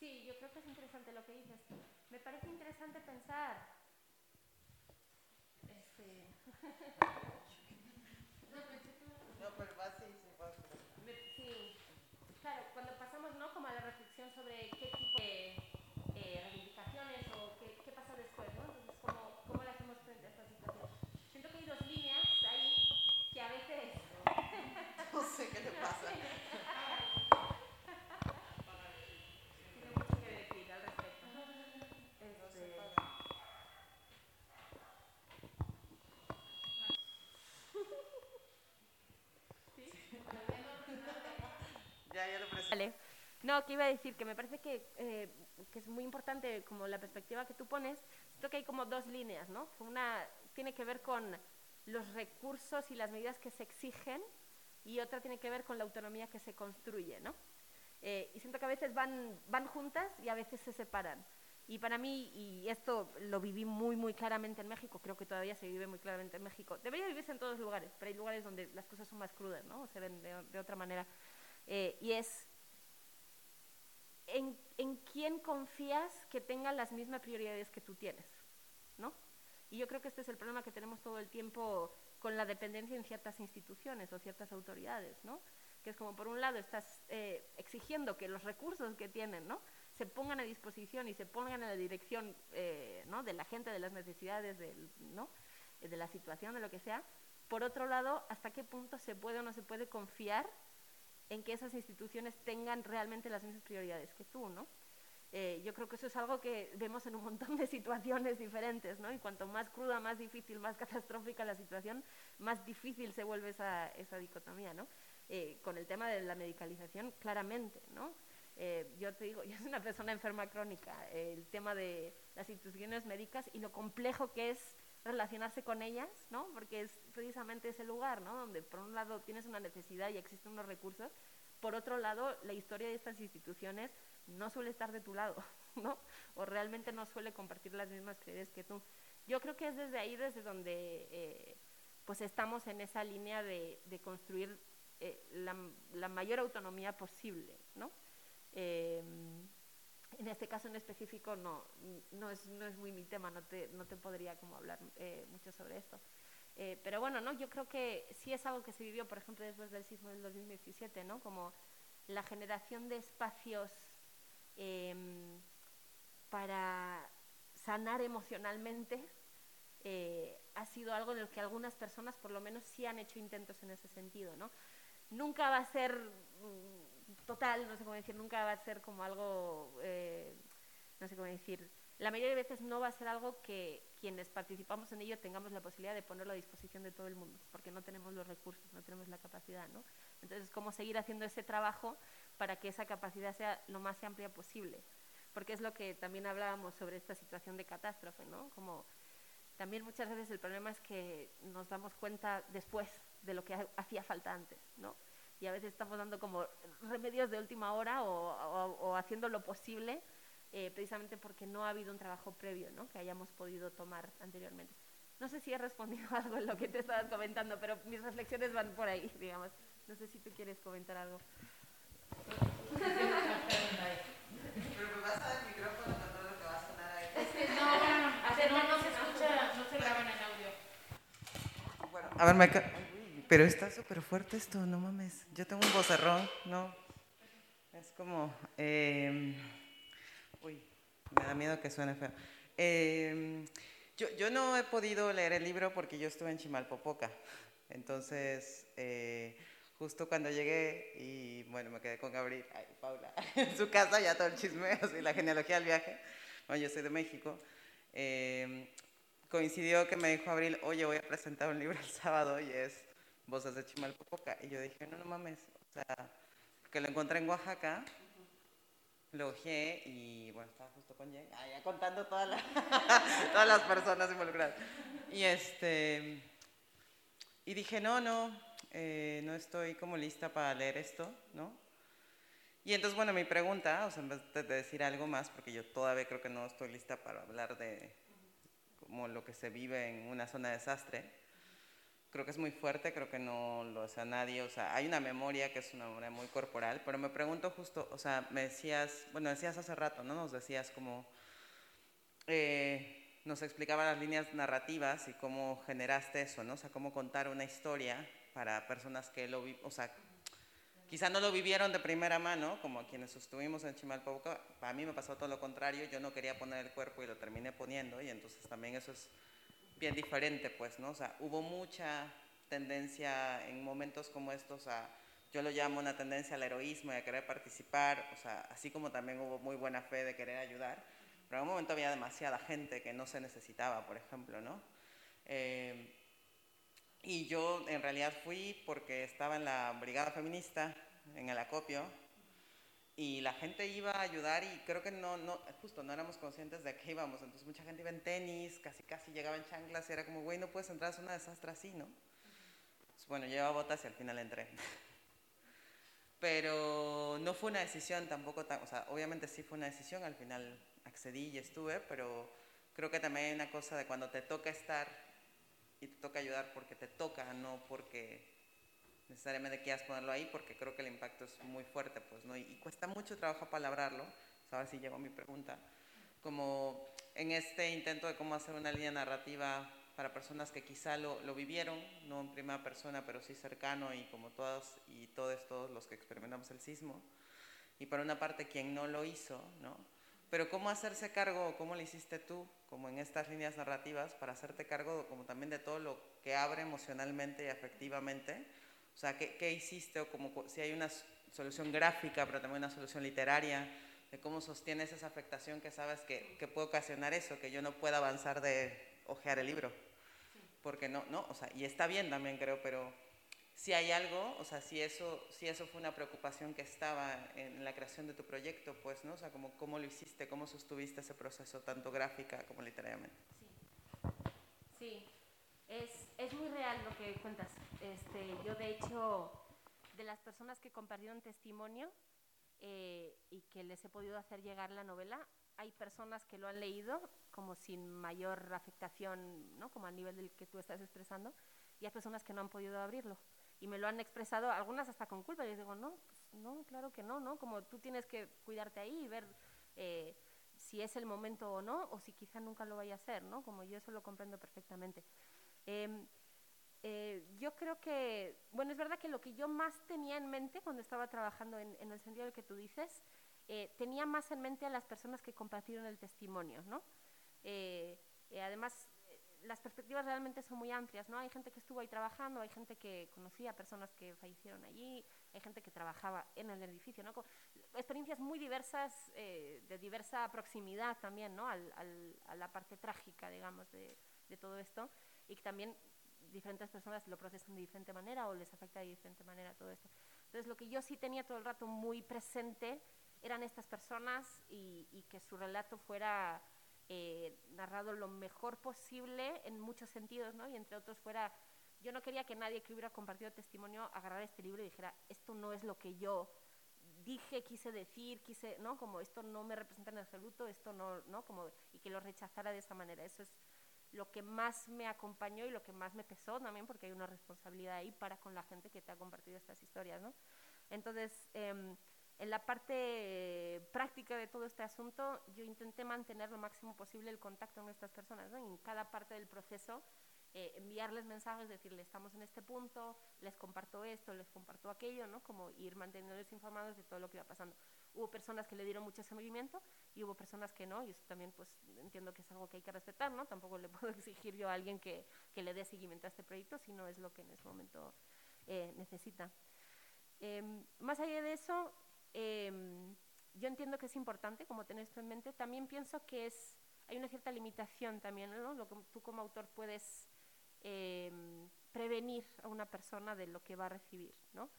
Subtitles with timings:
[0.03, 1.61] Sí, yo creo que es interesante lo que dices.
[2.09, 3.55] Me parece interesante pensar.
[5.69, 6.27] Este...
[9.39, 10.03] no, pero va así,
[11.37, 11.77] Sí,
[12.41, 13.53] claro, cuando pasamos ¿no?
[13.53, 15.55] como a la reflexión sobre qué tipo de
[16.15, 18.63] eh, reivindicaciones o qué, qué, pasa después, ¿no?
[18.63, 20.89] Entonces, ¿cómo, ¿cómo le hacemos frente a esta situación?
[21.31, 22.75] Siento que hay dos líneas ahí
[23.31, 23.93] que a veces...
[25.13, 26.11] no sé qué le pasa.
[43.43, 45.29] No, que iba a decir que me parece que, eh,
[45.69, 48.01] que, es muy importante como la perspectiva que tú pones.
[48.31, 49.67] Siento que hay como dos líneas, ¿no?
[49.79, 51.37] Una tiene que ver con
[51.85, 54.21] los recursos y las medidas que se exigen
[54.85, 57.35] y otra tiene que ver con la autonomía que se construye, ¿no?
[58.01, 61.25] Eh, y siento que a veces van, van juntas y a veces se separan.
[61.67, 65.55] Y para mí, y esto lo viví muy, muy claramente en México, creo que todavía
[65.55, 68.43] se vive muy claramente en México, debería vivirse en todos los lugares, pero hay lugares
[68.43, 69.83] donde las cosas son más crudas, ¿no?
[69.83, 71.05] O se ven de, de otra manera.
[71.67, 72.47] Eh, y es
[74.27, 78.25] en, en, quién confías que tenga las mismas prioridades que tú tienes,
[78.97, 79.13] ¿no?
[79.69, 82.45] Y yo creo que este es el problema que tenemos todo el tiempo con la
[82.45, 85.41] dependencia en ciertas instituciones o ciertas autoridades, ¿no?
[85.81, 89.61] Que es como, por un lado, estás eh, exigiendo que los recursos que tienen, ¿no?
[89.93, 93.23] se pongan a disposición y se pongan en la dirección eh, ¿no?
[93.23, 95.29] de la gente, de las necesidades, del, ¿no?
[95.81, 97.03] de la situación, de lo que sea.
[97.47, 100.49] Por otro lado, ¿hasta qué punto se puede o no se puede confiar
[101.29, 104.67] en que esas instituciones tengan realmente las mismas prioridades que tú, ¿no?
[105.35, 108.99] Eh, yo creo que eso es algo que vemos en un montón de situaciones diferentes,
[108.99, 109.11] ¿no?
[109.11, 112.03] Y cuanto más cruda, más difícil, más catastrófica la situación,
[112.37, 114.87] más difícil se vuelve esa, esa dicotomía, ¿no?
[115.29, 118.13] Eh, con el tema de la medicalización, claramente, ¿no?
[118.55, 123.07] Eh, yo te digo, yo soy una persona enferma crónica, el tema de las instituciones
[123.07, 126.47] médicas y lo complejo que es relacionarse con ellas, ¿no?
[126.53, 128.35] Porque es precisamente ese lugar, ¿no?
[128.35, 131.11] Donde por un lado tienes una necesidad y existen unos recursos,
[131.59, 133.91] por otro lado la historia de estas instituciones
[134.27, 135.35] no suele estar de tu lado,
[135.75, 135.97] ¿no?
[136.35, 138.81] O realmente no suele compartir las mismas creencias que tú.
[139.27, 141.57] Yo creo que es desde ahí desde donde eh,
[142.05, 144.57] pues estamos en esa línea de, construir
[144.99, 147.91] eh, la, mayor autonomía posible, ¿no?
[148.53, 149.01] Eh,
[150.19, 151.65] en este caso en específico no,
[152.11, 155.25] no, es, no es muy mi tema, no te, no te podría como hablar eh,
[155.29, 155.99] mucho sobre esto.
[156.55, 157.33] Eh, pero bueno, ¿no?
[157.33, 160.21] yo creo que sí es algo que se vivió, por ejemplo, después del sismo del
[160.21, 161.19] 2017, ¿no?
[161.19, 161.53] como
[162.07, 163.71] la generación de espacios
[164.55, 165.41] em,
[166.29, 167.09] para
[167.55, 169.03] sanar emocionalmente
[169.83, 173.19] eh, ha sido algo en el que algunas personas por lo menos sí han hecho
[173.19, 174.35] intentos en ese sentido.
[174.35, 174.51] ¿no?
[175.09, 176.82] Nunca va a ser mm,
[177.25, 180.35] total, no sé cómo decir, nunca va a ser como algo, eh,
[180.99, 184.29] no sé cómo decir, la mayoría de veces no va a ser algo que quienes
[184.29, 187.71] participamos en ello tengamos la posibilidad de ponerlo a disposición de todo el mundo, porque
[187.71, 189.67] no tenemos los recursos, no tenemos la capacidad.
[189.69, 189.83] ¿no?
[190.21, 191.97] Entonces, ¿cómo seguir haciendo ese trabajo
[192.37, 194.83] para que esa capacidad sea lo más amplia posible?
[195.33, 198.49] Porque es lo que también hablábamos sobre esta situación de catástrofe, ¿no?
[198.51, 198.85] Como
[199.57, 204.03] también muchas veces el problema es que nos damos cuenta después de lo que hacía
[204.03, 204.95] falta antes, ¿no?
[205.43, 206.47] Y a veces estamos dando como
[206.83, 210.01] remedios de última hora o haciendo lo posible
[210.55, 212.87] eh, precisamente porque no ha habido un trabajo previo ¿no?
[212.87, 214.75] que hayamos podido tomar anteriormente.
[215.19, 218.53] No sé si he respondido algo en lo que te estabas comentando, pero mis reflexiones
[218.53, 219.51] van por ahí, digamos.
[219.87, 221.17] No sé si tú quieres comentar algo.
[222.69, 222.85] Pero
[224.95, 227.07] me vas a dar el micrófono con todo lo que va a sonar ahí.
[227.17, 227.65] Es que no,
[228.59, 230.49] no, no se escucha, no se graba en el audio.
[231.91, 232.82] Bueno, a ver, me
[233.33, 235.25] pero está súper fuerte esto, no mames.
[235.33, 236.71] Yo tengo un vocerrón, no.
[237.73, 238.31] Es como...
[238.59, 239.33] eh,
[240.39, 240.63] Uy,
[241.19, 242.11] me da miedo que suene feo.
[242.55, 243.43] Eh,
[243.97, 247.09] yo, yo no he podido leer el libro porque yo estuve en Chimalpopoca.
[247.69, 249.35] Entonces, eh,
[249.79, 254.13] justo cuando llegué y bueno, me quedé con Gabriel, ay, Paula, en su casa, ya
[254.13, 255.97] todo el chisme, así, la genealogía del viaje.
[256.47, 257.35] Bueno, yo soy de México.
[257.93, 258.69] Eh,
[259.27, 262.92] coincidió que me dijo Abril, oye, voy a presentar un libro el sábado y es
[263.27, 264.37] Voces de Chimalpopoca.
[264.41, 266.09] Y yo dije, no, no mames, o sea,
[266.71, 267.83] que lo encontré en Oaxaca
[269.11, 272.43] lo ojeé y bueno, estaba justo con Jen, ah, ya contando toda la-
[273.31, 274.55] todas las personas involucradas.
[275.11, 276.19] Y este,
[277.45, 278.35] y dije, no, no,
[278.71, 281.53] eh, no estoy como lista para leer esto, ¿no?
[282.65, 285.53] Y entonces, bueno, mi pregunta, o sea, en vez de de decir algo más, porque
[285.53, 287.93] yo todavía creo que no estoy lista para hablar de
[288.79, 291.03] como lo que se vive en una zona de desastre,
[292.13, 294.85] creo que es muy fuerte, creo que no lo hace a nadie, o sea, hay
[294.85, 298.43] una memoria que es una memoria muy corporal, pero me pregunto justo, o sea, me
[298.43, 300.13] decías, bueno, decías hace rato, ¿no?
[300.13, 301.07] Nos decías como,
[302.27, 306.53] eh, nos explicaba las líneas narrativas y cómo generaste eso, ¿no?
[306.53, 309.91] O sea, cómo contar una historia para personas que lo, o sea,
[310.91, 314.93] quizá no lo vivieron de primera mano, como quienes estuvimos en Chimalpopoca, a mí me
[314.93, 318.11] pasó todo lo contrario, yo no quería poner el cuerpo y lo terminé poniendo, y
[318.11, 319.09] entonces también eso es
[319.83, 320.91] bien diferente, pues, ¿no?
[320.91, 322.09] O sea, hubo mucha
[322.47, 324.89] tendencia en momentos como estos a,
[325.33, 328.93] yo lo llamo una tendencia al heroísmo y a querer participar, o sea, así como
[328.93, 330.81] también hubo muy buena fe de querer ayudar,
[331.27, 334.61] pero en un momento había demasiada gente que no se necesitaba, por ejemplo, ¿no?
[335.25, 335.93] Eh,
[337.01, 340.73] y yo en realidad fui porque estaba en la brigada feminista,
[341.13, 341.83] en el acopio,
[342.95, 346.63] y la gente iba a ayudar y creo que no, no, justo no éramos conscientes
[346.63, 347.21] de a qué íbamos.
[347.21, 350.37] Entonces mucha gente iba en tenis, casi casi llegaba en chanclas y era como, güey,
[350.37, 351.85] no puedes entrar, es una desastre así, ¿no?
[352.81, 354.47] Entonces, bueno, llevaba botas y al final entré.
[356.19, 360.15] Pero no fue una decisión tampoco tan, o sea, obviamente sí fue una decisión, al
[360.15, 362.31] final accedí y estuve, pero
[362.73, 364.87] creo que también hay una cosa de cuando te toca estar
[365.81, 368.32] y te toca ayudar porque te toca, no porque
[369.09, 372.35] necesariamente quieras ponerlo ahí, porque creo que el impacto es muy fuerte, pues, ¿no?
[372.35, 375.57] Y, y cuesta mucho trabajo palabrarlo, pues ahora sí llegó mi pregunta,
[376.21, 381.21] como en este intento de cómo hacer una línea narrativa para personas que quizá lo,
[381.21, 385.71] lo vivieron, no en primera persona, pero sí cercano y como todos y todos, todos
[385.71, 387.01] los que experimentamos el sismo,
[387.79, 389.77] y por una parte quien no lo hizo, ¿no?
[390.29, 394.65] Pero cómo hacerse cargo, cómo lo hiciste tú, como en estas líneas narrativas, para hacerte
[394.65, 398.47] cargo como también de todo lo que abre emocionalmente y afectivamente,
[398.93, 399.99] o sea, ¿qué, qué hiciste?
[399.99, 400.89] O como si hay una
[401.31, 403.67] solución gráfica, pero también una solución literaria,
[404.11, 407.71] de cómo sostienes esa afectación que sabes que, que puede ocasionar eso, que yo no
[407.71, 408.71] pueda avanzar de
[409.07, 409.71] ojear el libro.
[410.61, 412.93] Porque no, no, o sea, y está bien también creo, pero
[413.55, 417.63] si hay algo, o sea, si eso, si eso fue una preocupación que estaba en
[417.63, 419.13] la creación de tu proyecto, pues, ¿no?
[419.13, 423.15] O sea, como, cómo lo hiciste, cómo sostuviste ese proceso, tanto gráfica como literariamente.
[424.77, 425.05] Sí,
[425.67, 427.47] es, es muy real lo que cuentas.
[427.83, 429.29] Este, yo, de hecho,
[429.97, 431.91] de las personas que compartieron testimonio
[432.61, 435.27] eh, y que les he podido hacer llegar la novela,
[435.57, 439.69] hay personas que lo han leído como sin mayor afectación, ¿no?
[439.69, 441.33] como al nivel del que tú estás expresando,
[441.81, 443.17] y hay personas que no han podido abrirlo.
[443.59, 445.43] Y me lo han expresado, algunas hasta con culpa.
[445.45, 447.37] Y les digo, no, pues, no, claro que no, ¿no?
[447.37, 449.27] Como tú tienes que cuidarte ahí y ver
[449.75, 450.15] eh,
[450.55, 453.43] si es el momento o no, o si quizá nunca lo vaya a ser, ¿no?
[453.43, 455.03] Como yo eso lo comprendo perfectamente.
[455.65, 456.07] Em,
[456.85, 460.61] eh, yo creo que, bueno, es verdad que lo que yo más tenía en mente
[460.61, 463.01] cuando estaba trabajando en, el sentido del que tú dices,
[463.47, 466.83] eh, tenía más en mente a las personas que compartieron el testimonio, ¿no?
[467.45, 467.97] Eh,
[468.41, 468.89] además,
[469.43, 471.17] las perspectivas realmente son muy amplias, ¿no?
[471.17, 475.39] Hay gente que estuvo ahí trabajando, hay gente que conocía personas que fallecieron allí, hay
[475.39, 477.13] gente que trabajaba en el edificio, ¿no?
[477.75, 481.47] Experiencias muy diversas, de diversa proximidad también, ¿no?
[481.47, 483.97] Al, al, a la parte trágica, digamos, de,
[484.41, 484.89] todo esto,
[485.27, 485.77] y también
[486.33, 489.89] diferentes personas lo procesan de diferente manera o les afecta de diferente manera todo esto.
[490.25, 492.81] Entonces, lo que yo sí tenía todo el rato muy presente
[493.21, 496.41] eran estas personas y, que su relato fuera
[496.89, 500.47] eh, narrado lo mejor posible en muchos sentidos, ¿no?
[500.47, 501.31] Y entre otros fuera,
[501.81, 505.33] yo no quería que nadie que hubiera compartido testimonio agarrara este libro y dijera, esto
[505.33, 506.29] no es lo que yo
[507.03, 508.77] dije, quise decir, quise, ¿no?
[508.77, 511.23] Como esto no me representa en absoluto, esto no, ¿no?
[511.25, 513.03] Como, y que lo rechazara de esa manera.
[513.03, 513.33] Eso es
[513.93, 517.07] lo que más me acompañó y lo que más me pesó también, porque hay una
[517.07, 520.13] responsabilidad ahí para con la gente que te ha compartido estas historias, ¿no?
[520.69, 521.75] Entonces, eh,
[522.19, 527.19] en la parte práctica de todo este asunto, yo intenté mantener lo máximo posible el
[527.19, 528.39] contacto con estas personas, ¿no?
[528.39, 529.81] Y en cada parte del proceso,
[530.33, 535.21] eh, enviarles mensajes, decirles, estamos en este punto, les comparto esto, les comparto aquello, ¿no?
[535.21, 537.55] Como ir manteniéndoles informados de todo lo que iba pasando.
[537.95, 539.61] Hubo personas que le dieron mucho seguimiento
[539.95, 542.63] y hubo personas que no, y eso también pues entiendo que es algo que hay
[542.63, 543.25] que respetar, ¿no?
[543.25, 546.57] Tampoco le puedo exigir yo a alguien que, que le dé seguimiento a este proyecto
[546.57, 547.93] si no es lo que en ese momento
[548.47, 549.31] eh, necesita.
[550.19, 550.41] Eh,
[550.79, 551.73] más allá de eso,
[552.13, 552.51] eh,
[553.35, 556.55] yo entiendo que es importante, como tener esto en mente, también pienso que es,
[556.87, 558.53] hay una cierta limitación también, ¿no?
[558.53, 560.07] Lo que tú como autor puedes
[560.61, 561.11] eh,
[561.71, 564.49] prevenir a una persona de lo que va a recibir, ¿no?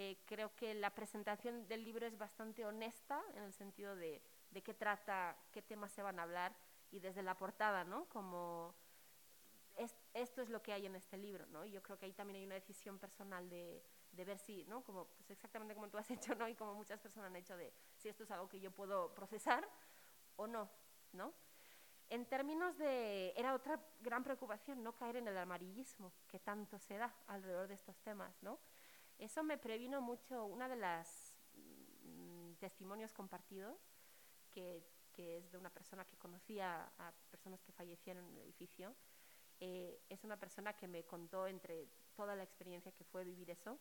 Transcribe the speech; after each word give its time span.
Eh, 0.00 0.16
creo 0.26 0.54
que 0.54 0.74
la 0.74 0.94
presentación 0.94 1.66
del 1.66 1.82
libro 1.84 2.06
es 2.06 2.16
bastante 2.16 2.64
honesta 2.64 3.20
en 3.34 3.42
el 3.42 3.52
sentido 3.52 3.96
de, 3.96 4.22
de 4.52 4.62
qué 4.62 4.72
trata, 4.72 5.36
qué 5.50 5.60
temas 5.60 5.90
se 5.90 6.02
van 6.02 6.20
a 6.20 6.22
hablar 6.22 6.54
y 6.92 7.00
desde 7.00 7.20
la 7.20 7.36
portada, 7.36 7.82
¿no? 7.82 8.04
Como 8.04 8.76
es, 9.76 9.92
esto 10.14 10.40
es 10.40 10.50
lo 10.50 10.62
que 10.62 10.72
hay 10.72 10.86
en 10.86 10.94
este 10.94 11.16
libro, 11.16 11.46
¿no? 11.46 11.64
Y 11.64 11.72
yo 11.72 11.82
creo 11.82 11.98
que 11.98 12.06
ahí 12.06 12.12
también 12.12 12.36
hay 12.36 12.46
una 12.46 12.54
decisión 12.54 12.96
personal 13.00 13.50
de, 13.50 13.84
de 14.12 14.24
ver 14.24 14.38
si, 14.38 14.64
¿no? 14.66 14.84
Como, 14.84 15.06
pues 15.08 15.32
exactamente 15.32 15.74
como 15.74 15.88
tú 15.88 15.98
has 15.98 16.08
hecho, 16.12 16.32
¿no? 16.36 16.48
Y 16.48 16.54
como 16.54 16.76
muchas 16.76 17.00
personas 17.00 17.26
han 17.30 17.34
hecho 17.34 17.56
de 17.56 17.74
si 17.96 18.08
esto 18.08 18.22
es 18.22 18.30
algo 18.30 18.48
que 18.48 18.60
yo 18.60 18.70
puedo 18.70 19.12
procesar 19.16 19.68
o 20.36 20.46
no, 20.46 20.70
¿no? 21.10 21.34
En 22.08 22.24
términos 22.24 22.78
de, 22.78 23.32
era 23.36 23.52
otra 23.52 23.80
gran 23.98 24.22
preocupación 24.22 24.80
no 24.84 24.94
caer 24.94 25.16
en 25.16 25.26
el 25.26 25.36
amarillismo 25.36 26.12
que 26.28 26.38
tanto 26.38 26.78
se 26.78 26.98
da 26.98 27.12
alrededor 27.26 27.66
de 27.66 27.74
estos 27.74 27.98
temas, 27.98 28.40
¿no? 28.44 28.60
Eso 29.18 29.42
me 29.42 29.58
previno 29.58 30.00
mucho, 30.00 30.44
una 30.44 30.68
de 30.68 30.76
las 30.76 31.36
mmm, 31.54 32.52
testimonios 32.54 33.12
compartidos, 33.12 33.76
que, 34.50 34.84
que, 35.12 35.38
es 35.38 35.50
de 35.50 35.58
una 35.58 35.70
persona 35.70 36.04
que 36.04 36.16
conocía 36.16 36.90
a 36.98 37.12
personas 37.30 37.60
que 37.62 37.72
fallecieron 37.72 38.24
en 38.26 38.36
el 38.36 38.42
edificio, 38.42 38.94
eh, 39.60 40.00
es 40.08 40.22
una 40.22 40.38
persona 40.38 40.74
que 40.74 40.86
me 40.86 41.04
contó 41.04 41.48
entre 41.48 41.88
toda 42.14 42.36
la 42.36 42.44
experiencia 42.44 42.92
que 42.92 43.04
fue 43.04 43.24
vivir 43.24 43.50
eso, 43.50 43.80